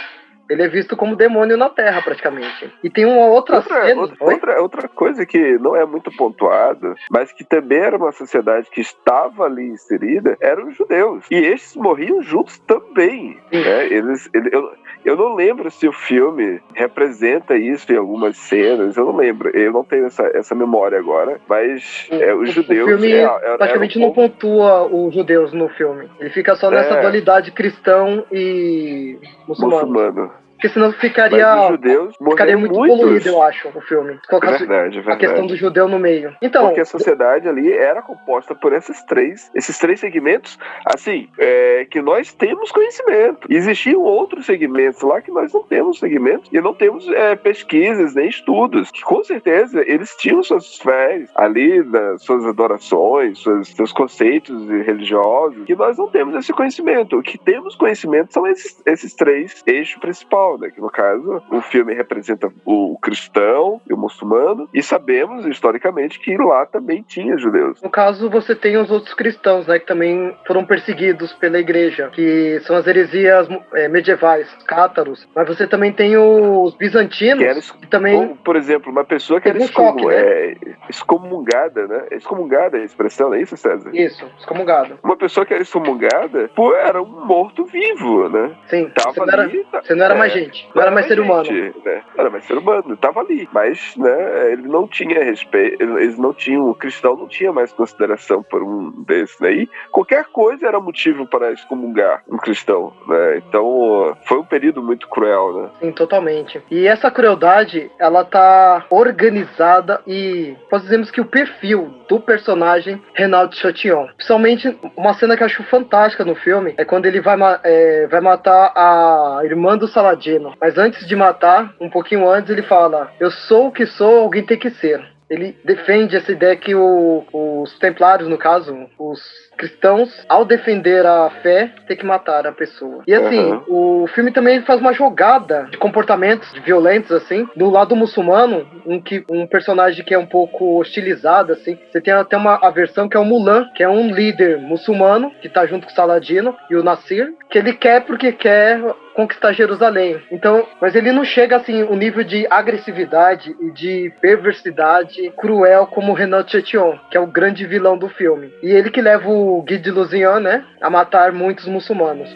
ele 0.49 0.63
é 0.63 0.69
visto 0.69 0.97
como 0.97 1.17
demônio 1.17 1.57
na 1.57 1.69
Terra, 1.69 2.01
praticamente. 2.03 2.73
E 2.83 2.89
tem 2.89 3.05
uma 3.05 3.27
outra, 3.27 3.57
outra 3.57 3.85
cena. 3.87 4.01
Outra, 4.01 4.25
outra, 4.25 4.63
outra, 4.63 4.89
coisa 4.89 5.27
que 5.27 5.59
não 5.59 5.75
é 5.75 5.85
muito 5.85 6.11
pontuada, 6.13 6.95
mas 7.11 7.33
que 7.33 7.45
também 7.45 7.79
era 7.79 7.97
uma 7.97 8.13
sociedade 8.13 8.71
que 8.71 8.81
estava 8.81 9.45
ali 9.45 9.65
inserida, 9.65 10.37
eram 10.41 10.69
os 10.69 10.77
judeus. 10.77 11.25
E 11.31 11.35
esses 11.35 11.75
morriam 11.75 12.23
juntos 12.23 12.59
também. 12.61 13.39
Né? 13.53 13.87
Eles, 13.87 14.29
ele, 14.33 14.51
eu, 14.53 14.73
eu 15.07 15.17
não 15.17 15.37
lembro 15.37 15.71
se 15.71 15.87
o 15.87 15.93
filme 15.93 16.61
representa 16.75 17.57
isso 17.57 17.93
em 17.93 17.97
algumas 17.97 18.37
cenas, 18.37 18.97
eu 18.97 19.07
não 19.07 19.17
lembro. 19.17 19.57
Eu 19.57 19.73
não 19.73 19.85
tenho 19.85 20.07
essa, 20.07 20.25
essa 20.35 20.53
memória 20.53 20.99
agora, 20.99 21.41
mas 21.49 22.09
é, 22.11 22.35
os 22.35 22.51
o, 22.51 22.53
judeus. 22.53 22.85
O 22.85 22.99
filme 22.99 23.13
é, 23.13 23.23
é, 23.23 23.57
praticamente 23.57 24.01
não 24.01 24.13
pontua 24.13 24.85
os 24.85 25.15
judeus 25.15 25.53
no 25.53 25.69
filme. 25.69 26.09
Ele 26.19 26.31
fica 26.31 26.57
só 26.57 26.71
nessa 26.73 26.95
é. 26.95 27.01
dualidade 27.01 27.53
cristão 27.53 28.25
e 28.33 29.17
muçulmano. 29.47 29.87
muçulmano. 29.87 30.46
Porque 30.57 30.71
senão 30.71 30.93
ficaria, 30.93 31.69
judeus 31.69 32.17
ficaria 32.17 32.57
muito 32.57 32.75
muitos. 32.75 32.99
poluído, 32.99 33.29
eu 33.29 33.43
acho, 33.43 33.69
o 33.69 33.81
filme. 33.83 34.19
Colocar 34.29 34.53
verdade, 34.53 34.97
verdade. 34.97 35.11
a 35.11 35.17
questão 35.17 35.47
do 35.47 35.57
judeu 35.57 35.89
no 35.89 35.99
meio. 35.99 36.35
Então, 36.41 36.67
Porque 36.67 36.81
a 36.81 36.85
sociedade 36.85 37.47
ali 37.47 37.71
era 37.73 38.01
composta 38.01 38.55
por 38.55 38.73
esses 38.73 39.03
três, 39.05 39.51
esses 39.55 39.79
três 39.79 40.01
segmentos, 40.01 40.59
assim, 40.87 41.29
é, 41.39 41.87
que 41.91 42.01
nós 42.01 42.33
temos 42.33 42.73
conhecimento. 42.73 43.47
Existiam 43.51 44.01
outros 44.01 44.47
segmentos 44.47 45.03
lá 45.03 45.21
que 45.21 45.31
nós 45.31 45.53
não 45.53 45.63
temos 45.63 45.99
segmentos 45.99 46.51
e 46.51 46.61
não 46.61 46.73
temos 46.73 47.07
é, 47.09 47.37
pesquisas 47.37 48.15
nem 48.15 48.29
estudos. 48.29 48.91
Que 48.91 49.03
com 49.03 49.23
certeza 49.23 49.83
eles 49.87 50.17
tinham 50.17 50.43
suas 50.43 50.77
fés 50.77 51.31
ali, 51.35 51.83
das 51.83 52.23
suas 52.23 52.47
adorações, 52.47 53.39
suas, 53.39 53.69
seus 53.69 53.93
conceitos 53.93 54.69
religiosos, 54.69 55.65
que 55.67 55.75
nós 55.75 55.99
não 55.99 56.09
temos 56.09 56.35
esse 56.35 56.53
conhecimento. 56.53 57.19
O 57.19 57.23
que 57.23 57.37
temos 57.37 57.75
conhecimento 57.75 58.33
são 58.33 58.47
esses, 58.47 58.81
esses 58.87 59.15
três 59.15 59.63
eixos 59.67 60.01
principais 60.01 60.46
né? 60.59 60.71
Que 60.71 60.81
no 60.81 60.91
caso, 60.91 61.43
o 61.51 61.61
filme 61.61 61.95
representa 61.95 62.53
o 62.65 62.97
cristão 63.03 63.81
e 63.89 63.93
o 63.93 63.97
muçulmano, 63.97 64.69
e 64.73 64.83
sabemos 64.83 65.45
historicamente 65.47 66.21
que 66.21 66.37
lá 66.37 66.65
também 66.65 67.03
tinha 67.03 67.37
judeus. 67.37 67.83
No 67.83 67.91
caso, 67.91 68.31
você 68.31 68.55
tem 68.55 68.77
os 68.77 68.91
outros 68.91 69.15
cristãos, 69.15 69.67
né? 69.67 69.79
Que 69.79 69.87
também 69.87 70.37
foram 70.47 70.65
perseguidos 70.65 71.33
pela 71.35 71.59
igreja, 71.59 72.11
que 72.13 72.61
são 72.61 72.77
as 72.77 72.87
heresias 72.87 73.49
é, 73.75 73.89
medievais, 73.89 74.49
cátaros. 74.67 75.27
Mas 75.35 75.49
você 75.49 75.67
também 75.67 75.93
tem 75.93 76.17
os 76.17 76.75
bizantinos, 76.77 77.43
que, 77.43 77.51
eles, 77.51 77.71
que 77.71 77.87
também. 77.89 78.35
Por 78.45 78.57
exemplo, 78.57 78.93
uma 78.93 79.05
pessoa 79.05 79.41
que 79.41 79.49
era 79.49 79.61
choque, 79.67 80.07
né? 80.07 80.15
é, 80.15 80.57
excomungada, 80.89 81.87
né? 81.87 82.07
Excomungada 82.13 82.79
é 82.79 82.83
a 82.83 82.85
expressão, 82.85 83.31
não 83.31 83.37
é 83.37 83.43
isso, 83.43 83.57
César? 83.57 83.91
Isso, 83.95 84.25
excomungada. 84.39 84.99
Uma 85.03 85.17
pessoa 85.17 85.45
que 85.45 85.53
era 85.53 85.63
excomungada, 85.63 86.51
pô, 86.55 86.75
era 86.75 87.03
um 87.03 87.27
morto-vivo, 87.27 88.29
né? 88.29 88.57
Sim, 88.69 88.91
Tava 88.95 89.13
você, 89.13 89.21
não 89.21 89.29
era, 89.33 89.43
ali, 89.43 89.67
você 89.73 89.95
não 89.95 90.05
era 90.05 90.15
mais 90.15 90.33
gente, 90.37 90.69
não 90.75 90.83
era 90.83 90.91
mais 90.91 91.07
ser 91.07 91.21
humano. 91.21 91.51
Né? 91.85 92.03
Era 92.17 92.31
mais 92.31 92.45
ser 92.45 92.59
humano, 92.59 92.97
tava 92.97 93.21
ali. 93.21 93.49
Mas, 93.53 93.95
né, 93.97 94.53
ele 94.53 94.69
não 94.69 94.87
tinha 94.87 95.23
respeito, 95.23 95.83
eles 95.83 96.19
não 96.19 96.33
tinham, 96.33 96.71
o 96.71 96.75
cristão 96.75 97.17
não 97.17 97.29
tinha 97.29 97.53
mais 97.53 97.73
consideração 97.73 98.43
por 98.43 98.63
um 98.63 98.91
desses, 99.05 99.39
né? 99.41 99.53
E 99.53 99.71
qualquer 99.91 100.25
coisa 100.27 100.67
era 100.67 100.81
motivo 100.81 101.27
para 101.27 101.53
excomungar 101.53 102.23
um 102.29 102.37
cristão, 102.37 102.93
né? 103.07 103.39
Então, 103.39 104.17
foi 104.25 104.39
um 104.39 104.45
período 104.45 104.83
muito 104.83 105.09
cruel, 105.09 105.63
né? 105.63 105.71
Sim, 105.81 105.93
totalmente. 105.93 106.63
E 106.71 106.87
essa 106.87 107.11
crueldade, 107.11 107.91
ela 107.99 108.25
tá 108.25 108.85
organizada 108.91 110.01
e, 110.07 110.57
posso 110.71 110.85
dizermos 110.85 111.11
que 111.11 111.21
o 111.21 111.25
perfil 111.25 111.95
do 112.09 112.21
personagem 112.21 113.03
Renato 113.15 113.57
Chatillon. 113.57 114.07
Principalmente, 114.17 114.79
uma 114.97 115.15
cena 115.15 115.37
que 115.37 115.43
eu 115.43 115.47
acho 115.47 115.63
fantástica 115.65 116.25
no 116.25 116.35
filme 116.35 116.75
é 116.77 116.85
quando 116.85 117.07
ele 117.07 117.21
vai, 117.21 117.37
é, 117.65 118.07
vai 118.07 118.21
matar 118.21 118.73
a 118.75 119.41
irmã 119.45 119.77
do 119.77 119.89
Saladino. 119.89 120.26
Mas 120.61 120.79
antes 120.79 121.07
de 121.07 121.17
matar, 121.17 121.75
um 121.81 121.91
pouquinho 121.91 122.29
antes, 122.29 122.51
ele 122.51 122.63
fala: 122.63 123.11
Eu 123.21 123.31
sou 123.31 123.69
o 123.69 123.73
que 123.73 123.87
sou, 123.87 124.21
alguém 124.21 124.45
tem 124.45 124.59
que 124.59 124.71
ser. 124.71 125.17
Ele 125.29 125.57
defende 125.65 126.17
essa 126.17 126.31
ideia 126.31 126.55
que 126.55 126.75
o, 126.75 127.25
os 127.33 127.77
templários, 127.79 128.29
no 128.29 128.39
caso, 128.39 128.89
os 128.97 129.21
cristãos, 129.59 130.25
ao 130.29 130.45
defender 130.45 131.05
a 131.05 131.29
fé, 131.43 131.73
tem 131.89 131.97
que 131.97 132.07
matar 132.07 132.47
a 132.47 132.53
pessoa. 132.53 133.03
E 133.07 133.15
assim, 133.15 133.41
uhum. 133.41 134.03
o 134.03 134.07
filme 134.09 134.31
também 134.31 134.63
faz 134.63 134.81
uma 134.81 134.93
jogada 134.93 135.67
de 135.71 135.79
comportamentos 135.79 136.53
violentos, 136.65 137.11
assim, 137.11 137.49
do 137.57 137.69
lado 137.69 137.97
muçulmano, 137.97 138.69
um, 138.87 139.01
que, 139.01 139.25
um 139.29 139.47
personagem 139.47 140.05
que 140.05 140.15
é 140.15 140.19
um 140.19 140.27
pouco 140.27 140.79
hostilizado, 140.79 141.53
assim. 141.53 141.77
Você 141.91 142.01
tem 142.01 142.15
até 142.15 142.37
uma 142.37 142.61
a 142.63 142.71
versão 142.71 143.09
que 143.09 143.17
é 143.17 143.21
o 143.21 143.25
Mulan, 143.25 143.69
que 143.75 143.83
é 143.83 143.89
um 143.89 144.13
líder 144.13 144.59
muçulmano, 144.59 145.33
que 145.43 145.49
tá 145.49 145.67
junto 145.67 145.87
com 145.87 145.93
o 145.93 145.97
Saladino 145.97 146.57
e 146.71 146.77
o 146.77 146.85
Nasir, 146.85 147.35
que 147.51 147.59
ele 147.59 147.73
quer 147.73 148.05
porque 148.05 148.31
quer 148.31 148.81
conquistar 149.17 149.55
Jerusalém. 149.55 150.23
Então, 150.31 150.69
mas 150.79 150.95
ele 150.95 151.11
não 151.11 151.25
chega 151.25 151.57
assim 151.57 151.83
o 151.83 151.97
nível 151.97 152.23
de 152.23 152.47
agressividade 152.51 153.57
e 153.59 153.71
de 153.71 154.13
perversidade 154.21 155.33
cruel 155.37 155.87
como 155.87 156.13
Renato 156.13 156.51
Chetillon, 156.51 156.99
que 157.11 157.17
é 157.17 157.21
o 157.21 157.27
grande 157.27 157.65
vilão 157.65 157.97
do 157.97 158.11
filme. 158.11 158.53
E 158.63 158.71
ele 158.71 158.91
que 158.91 159.01
leva 159.01 159.27
o 159.27 159.63
Guy 159.63 159.79
de 159.79 159.91
Lusignan, 159.91 160.41
né, 160.41 160.65
a 160.81 160.91
matar 160.91 161.33
muitos 161.33 161.67
muçulmanos. 161.67 162.29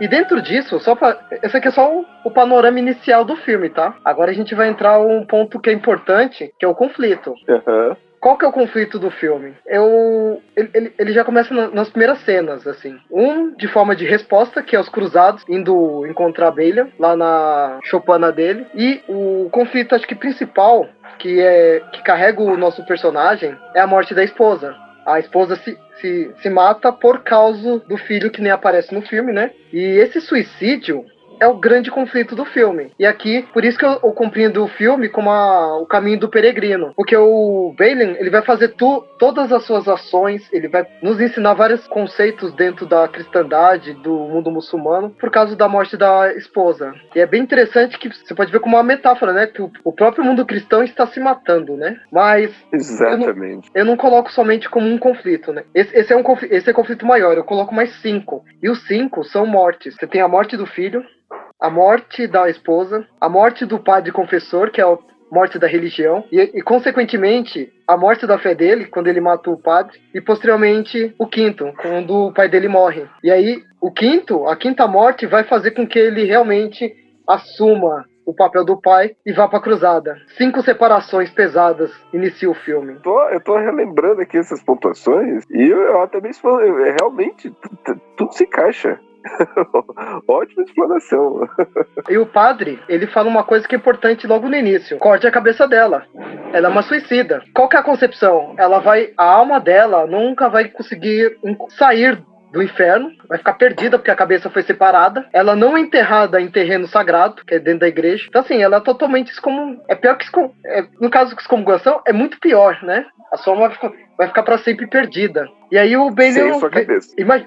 E 0.00 0.08
dentro 0.08 0.42
disso, 0.42 0.78
só 0.80 0.94
pra, 0.94 1.18
esse 1.42 1.56
aqui 1.56 1.68
é 1.68 1.70
só 1.70 1.90
o, 1.90 2.04
o, 2.24 2.30
panorama 2.30 2.78
inicial 2.78 3.24
do 3.24 3.36
filme, 3.36 3.70
tá? 3.70 3.94
Agora 4.04 4.30
a 4.30 4.34
gente 4.34 4.54
vai 4.54 4.68
entrar 4.68 5.00
um 5.00 5.24
ponto 5.24 5.58
que 5.58 5.70
é 5.70 5.72
importante, 5.72 6.52
que 6.58 6.64
é 6.64 6.68
o 6.68 6.74
conflito. 6.74 7.34
Uhum. 7.48 7.96
Qual 8.20 8.36
que 8.36 8.44
é 8.44 8.48
o 8.48 8.52
conflito 8.52 8.98
do 8.98 9.10
filme? 9.10 9.54
Eu, 9.66 10.42
ele, 10.56 10.92
ele 10.98 11.12
já 11.12 11.24
começa 11.24 11.54
nas 11.70 11.88
primeiras 11.88 12.18
cenas, 12.24 12.66
assim. 12.66 12.98
Um, 13.10 13.54
de 13.54 13.68
forma 13.68 13.94
de 13.94 14.04
resposta, 14.04 14.62
que 14.62 14.74
é 14.74 14.80
os 14.80 14.88
cruzados 14.88 15.44
indo 15.48 16.04
encontrar 16.06 16.46
a 16.46 16.48
abelha, 16.48 16.88
lá 16.98 17.16
na 17.16 17.78
chopana 17.84 18.32
dele. 18.32 18.66
E 18.74 19.00
o 19.08 19.48
conflito, 19.50 19.94
acho 19.94 20.06
que 20.08 20.14
principal, 20.14 20.88
que 21.18 21.40
é 21.40 21.80
que 21.92 22.02
carrega 22.02 22.42
o 22.42 22.56
nosso 22.56 22.84
personagem, 22.84 23.56
é 23.74 23.80
a 23.80 23.86
morte 23.86 24.14
da 24.14 24.24
esposa. 24.24 24.74
A 25.06 25.20
esposa 25.20 25.56
se, 25.56 25.78
se, 26.00 26.32
se 26.42 26.50
mata 26.50 26.92
por 26.92 27.22
causa 27.22 27.78
do 27.78 27.96
filho 27.96 28.30
que 28.30 28.42
nem 28.42 28.50
aparece 28.50 28.92
no 28.92 29.02
filme, 29.02 29.32
né? 29.32 29.52
E 29.72 29.78
esse 29.78 30.20
suicídio 30.20 31.06
é 31.40 31.46
o 31.46 31.56
grande 31.56 31.90
conflito 31.90 32.34
do 32.34 32.44
filme. 32.44 32.92
E 32.98 33.06
aqui, 33.06 33.46
por 33.52 33.64
isso 33.64 33.78
que 33.78 33.84
eu, 33.84 33.92
eu 33.92 34.12
compreendo 34.12 34.64
o 34.64 34.68
filme 34.68 35.08
como 35.08 35.30
a, 35.30 35.78
o 35.78 35.86
caminho 35.86 36.20
do 36.20 36.28
peregrino. 36.28 36.92
Porque 36.96 37.16
o 37.16 37.74
Balin, 37.78 38.16
ele 38.18 38.30
vai 38.30 38.42
fazer 38.42 38.68
tu, 38.68 39.04
todas 39.18 39.52
as 39.52 39.64
suas 39.64 39.88
ações, 39.88 40.48
ele 40.52 40.68
vai 40.68 40.86
nos 41.02 41.20
ensinar 41.20 41.54
vários 41.54 41.86
conceitos 41.86 42.52
dentro 42.52 42.86
da 42.86 43.06
cristandade, 43.08 43.94
do 43.94 44.12
mundo 44.12 44.50
muçulmano, 44.50 45.10
por 45.10 45.30
causa 45.30 45.56
da 45.56 45.68
morte 45.68 45.96
da 45.96 46.32
esposa. 46.34 46.94
E 47.14 47.20
é 47.20 47.26
bem 47.26 47.42
interessante 47.42 47.98
que 47.98 48.08
você 48.08 48.34
pode 48.34 48.52
ver 48.52 48.60
como 48.60 48.76
uma 48.76 48.82
metáfora, 48.82 49.32
né? 49.32 49.46
Que 49.46 49.62
o, 49.62 49.70
o 49.84 49.92
próprio 49.92 50.24
mundo 50.24 50.46
cristão 50.46 50.82
está 50.82 51.06
se 51.06 51.20
matando, 51.20 51.76
né? 51.76 51.98
Mas. 52.12 52.54
Exatamente. 52.72 53.70
Eu 53.74 53.84
não, 53.84 53.84
eu 53.84 53.84
não 53.84 53.96
coloco 53.96 54.32
somente 54.32 54.68
como 54.68 54.86
um 54.86 54.98
conflito, 54.98 55.52
né? 55.52 55.64
Esse, 55.74 55.96
esse, 55.96 56.12
é 56.12 56.16
um 56.16 56.24
esse 56.50 56.70
é 56.70 56.72
conflito 56.72 57.06
maior, 57.06 57.36
eu 57.36 57.44
coloco 57.44 57.74
mais 57.74 57.90
cinco. 58.00 58.44
E 58.62 58.68
os 58.68 58.86
cinco 58.86 59.24
são 59.24 59.46
mortes. 59.46 59.94
Você 59.94 60.06
tem 60.06 60.20
a 60.20 60.28
morte 60.28 60.56
do 60.56 60.66
filho, 60.66 61.04
a 61.60 61.70
morte 61.70 62.26
da 62.26 62.48
esposa, 62.48 63.06
a 63.20 63.28
morte 63.28 63.64
do 63.64 63.78
padre 63.78 64.12
confessor, 64.12 64.70
que 64.70 64.80
é 64.80 64.84
a 64.84 64.98
morte 65.30 65.58
da 65.58 65.66
religião, 65.66 66.24
e, 66.30 66.40
e, 66.40 66.62
consequentemente 66.62 67.72
a 67.86 67.96
morte 67.96 68.26
da 68.26 68.38
fé 68.38 68.54
dele, 68.54 68.86
quando 68.86 69.08
ele 69.08 69.20
mata 69.20 69.50
o 69.50 69.60
padre, 69.60 69.98
e 70.14 70.20
posteriormente 70.20 71.14
o 71.18 71.26
quinto, 71.26 71.72
quando 71.80 72.28
o 72.28 72.32
pai 72.32 72.48
dele 72.48 72.68
morre. 72.68 73.06
E 73.22 73.30
aí, 73.30 73.62
o 73.80 73.90
quinto, 73.90 74.46
a 74.46 74.56
quinta 74.56 74.86
morte, 74.86 75.26
vai 75.26 75.44
fazer 75.44 75.72
com 75.72 75.86
que 75.86 75.98
ele 75.98 76.24
realmente 76.24 76.94
assuma 77.26 78.04
o 78.24 78.34
papel 78.34 78.64
do 78.64 78.80
pai 78.80 79.14
e 79.24 79.32
vá 79.32 79.46
pra 79.46 79.60
cruzada. 79.60 80.16
Cinco 80.36 80.60
separações 80.62 81.30
pesadas 81.30 81.92
inicia 82.12 82.50
o 82.50 82.54
filme. 82.54 82.98
Tô, 83.02 83.28
eu 83.28 83.40
tô 83.40 83.56
relembrando 83.56 84.20
aqui 84.20 84.36
essas 84.36 84.62
pontuações 84.64 85.44
e 85.48 85.62
eu, 85.62 85.80
eu 85.82 86.02
até 86.02 86.20
mesmo 86.20 86.56
realmente 86.98 87.54
tudo 88.16 88.32
se 88.32 88.44
encaixa. 88.44 88.98
Ótima 90.28 90.62
explanação. 90.62 91.48
E 92.08 92.18
o 92.18 92.26
padre, 92.26 92.80
ele 92.88 93.06
fala 93.06 93.28
uma 93.28 93.44
coisa 93.44 93.66
que 93.66 93.74
é 93.74 93.78
importante 93.78 94.26
logo 94.26 94.48
no 94.48 94.56
início: 94.56 94.98
corte 94.98 95.26
a 95.26 95.30
cabeça 95.30 95.66
dela. 95.66 96.04
Ela 96.52 96.68
é 96.68 96.70
uma 96.70 96.82
suicida. 96.82 97.42
Qual 97.54 97.68
que 97.68 97.76
é 97.76 97.80
a 97.80 97.84
concepção? 97.84 98.54
Ela 98.58 98.78
vai. 98.78 99.12
A 99.16 99.24
alma 99.24 99.60
dela 99.60 100.06
nunca 100.06 100.48
vai 100.48 100.68
conseguir 100.68 101.38
sair 101.70 102.22
do 102.56 102.62
inferno, 102.62 103.12
vai 103.28 103.38
ficar 103.38 103.52
perdida 103.52 103.98
porque 103.98 104.10
a 104.10 104.16
cabeça 104.16 104.48
foi 104.48 104.62
separada. 104.62 105.26
Ela 105.32 105.54
não 105.54 105.76
é 105.76 105.80
enterrada 105.80 106.40
em 106.40 106.48
terreno 106.48 106.88
sagrado, 106.88 107.44
que 107.46 107.54
é 107.54 107.58
dentro 107.58 107.80
da 107.80 107.88
igreja. 107.88 108.24
Então, 108.28 108.40
assim, 108.40 108.62
ela 108.62 108.78
é 108.78 108.80
totalmente 108.80 109.30
excomungada. 109.30 109.82
É 109.88 109.94
pior 109.94 110.16
que 110.16 110.26
é, 110.64 110.86
no 111.00 111.10
caso 111.10 111.34
de 111.34 111.40
excomungação, 111.40 112.00
é 112.06 112.12
muito 112.12 112.40
pior, 112.40 112.82
né? 112.82 113.04
A 113.32 113.36
sua 113.36 113.52
alma 113.52 113.72
vai 114.16 114.28
ficar, 114.28 114.42
para 114.42 114.58
sempre 114.58 114.86
perdida. 114.86 115.46
E 115.70 115.76
aí 115.76 115.96
o 115.96 116.10
Balian. 116.10 116.52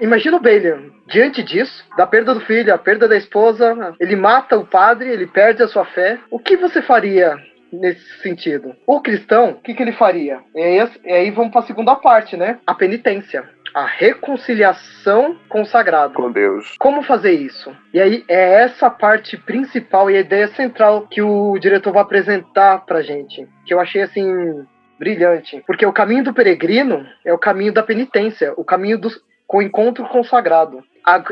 Imagina 0.02 0.38
o 0.38 0.40
Balian, 0.40 0.84
diante 1.08 1.42
disso, 1.42 1.84
da 1.98 2.06
perda 2.06 2.34
do 2.34 2.42
filho, 2.42 2.74
a 2.74 2.78
perda 2.78 3.08
da 3.08 3.18
esposa, 3.18 3.96
ele 4.00 4.16
mata 4.16 4.58
o 4.58 4.66
padre, 4.66 5.10
ele 5.10 5.26
perde 5.26 5.64
a 5.64 5.68
sua 5.68 5.86
fé. 5.86 6.20
O 6.30 6.38
que 6.38 6.58
você 6.58 6.82
faria 6.82 7.36
nesse 7.72 8.22
sentido. 8.22 8.76
O 8.86 9.02
cristão, 9.02 9.52
o 9.52 9.56
que, 9.56 9.74
que 9.74 9.84
ele 9.84 9.94
faria? 9.94 10.40
E 10.56 10.62
aí, 10.62 10.90
e 11.06 11.12
aí 11.12 11.32
vamos 11.32 11.52
para 11.52 11.62
a 11.62 11.68
segunda 11.68 11.96
parte, 11.96 12.36
né? 12.38 12.60
A 12.66 12.74
penitência 12.74 13.48
a 13.74 13.86
reconciliação 13.86 15.38
com 15.48 15.62
o 15.62 15.66
sagrado. 15.66 16.14
Com 16.14 16.32
Deus. 16.32 16.76
Como 16.80 17.04
fazer 17.04 17.34
isso? 17.34 17.76
E 17.94 18.00
aí 18.00 18.24
é 18.28 18.64
essa 18.64 18.90
parte 18.90 19.38
principal 19.38 20.10
e 20.10 20.18
a 20.18 20.22
ideia 20.22 20.48
central 20.50 21.08
que 21.08 21.22
o 21.22 21.58
diretor 21.60 21.94
vai 21.94 22.02
apresentar 22.02 22.86
pra 22.86 23.02
gente, 23.02 23.48
que 23.66 23.74
eu 23.74 23.80
achei 23.80 24.02
assim 24.02 24.66
brilhante, 24.98 25.64
porque 25.66 25.86
o 25.86 25.94
caminho 25.94 26.24
do 26.24 26.34
peregrino 26.34 27.06
é 27.24 27.34
o 27.34 27.38
caminho 27.38 27.72
da 27.72 27.82
penitência, 27.82 28.54
o 28.58 28.66
caminho 28.66 28.98
do 28.98 29.10
com 29.48 29.58
o 29.58 29.62
encontro 29.64 30.08
com 30.10 30.20
o 30.20 30.24
sagrado. 30.24 30.84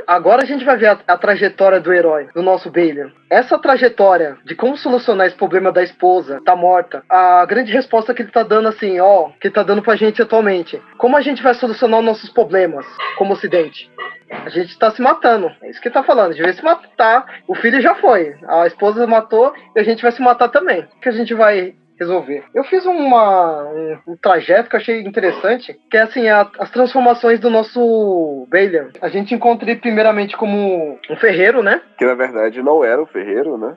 Agora 0.08 0.44
a 0.44 0.46
gente 0.46 0.66
vai 0.66 0.78
ver 0.78 0.88
a, 0.88 1.00
a, 1.08 1.18
trajetória 1.18 1.80
do 1.80 1.94
herói, 1.94 2.28
do 2.34 2.42
nosso 2.42 2.70
Balian. 2.70 3.12
Essa 3.30 3.60
trajetória 3.60 4.38
de 4.46 4.56
como 4.56 4.78
solucionar 4.78 5.28
esse 5.28 5.36
problema 5.36 5.72
da 5.72 5.84
esposa, 5.84 6.42
tá 6.44 6.56
morta, 6.56 7.04
a 7.10 7.46
grande 7.46 7.72
resposta 7.72 8.14
que 8.14 8.22
ele 8.22 8.32
tá 8.32 8.44
dando 8.44 8.70
assim, 8.70 9.00
ó, 9.00 9.30
que 9.40 9.48
ele 9.48 9.54
tá 9.54 9.64
dando 9.64 9.82
pra 9.82 9.96
gente 9.96 10.22
atualmente. 10.22 10.82
Como 10.98 11.16
a 11.16 11.22
gente 11.22 11.44
vai 11.44 11.54
solucionar 11.54 12.00
os 12.00 12.06
nossos 12.06 12.30
problemas 12.30 12.86
como 13.18 13.34
ocidente? 13.34 13.90
A 14.30 14.50
gente 14.50 14.78
tá 14.78 14.92
se 14.92 15.02
matando. 15.02 15.52
É 15.62 15.70
isso 15.70 15.82
que 15.82 15.90
tá 15.90 16.04
falando. 16.04 16.34
Gente 16.34 16.44
vai 16.44 16.54
se 16.54 16.64
matar. 16.64 17.42
O 17.48 17.56
filho 17.56 17.82
já 17.82 17.96
foi. 17.96 18.36
A 18.48 18.68
esposa 18.68 19.08
matou 19.08 19.54
e 19.76 19.80
a 19.80 19.84
gente 19.84 20.02
vai 20.02 20.12
se 20.12 20.22
matar 20.22 20.50
também. 20.50 20.82
O 20.82 21.00
que 21.00 21.10
a 21.10 21.14
gente 21.14 21.34
vai 21.34 21.76
resolver. 22.00 22.44
Eu 22.54 22.64
fiz 22.64 22.86
uma, 22.86 23.64
um, 23.64 23.98
um, 24.08 24.18
trajeto 24.18 24.70
que 24.70 24.76
eu 24.76 24.80
achei 24.80 25.02
interessante, 25.02 25.78
que 25.90 25.98
é 25.98 26.02
assim, 26.02 26.28
a, 26.28 26.50
as 26.60 26.70
transformações 26.72 27.40
do 27.40 27.50
nosso 27.50 28.48
Balian. 28.50 28.90
A 29.02 29.10
gente 29.10 29.34
encontra 29.34 29.70
ele 29.70 29.80
primeiramente 29.80 30.38
como 30.38 31.00
um 31.10 31.16
ferreiro, 31.18 31.64
né? 31.64 31.82
Que 31.98 32.06
na 32.06 32.14
verdade 32.14 32.62
não 32.62 32.84
era 32.84 33.02
um 33.02 33.06
ferreiro, 33.06 33.58
né? 33.58 33.76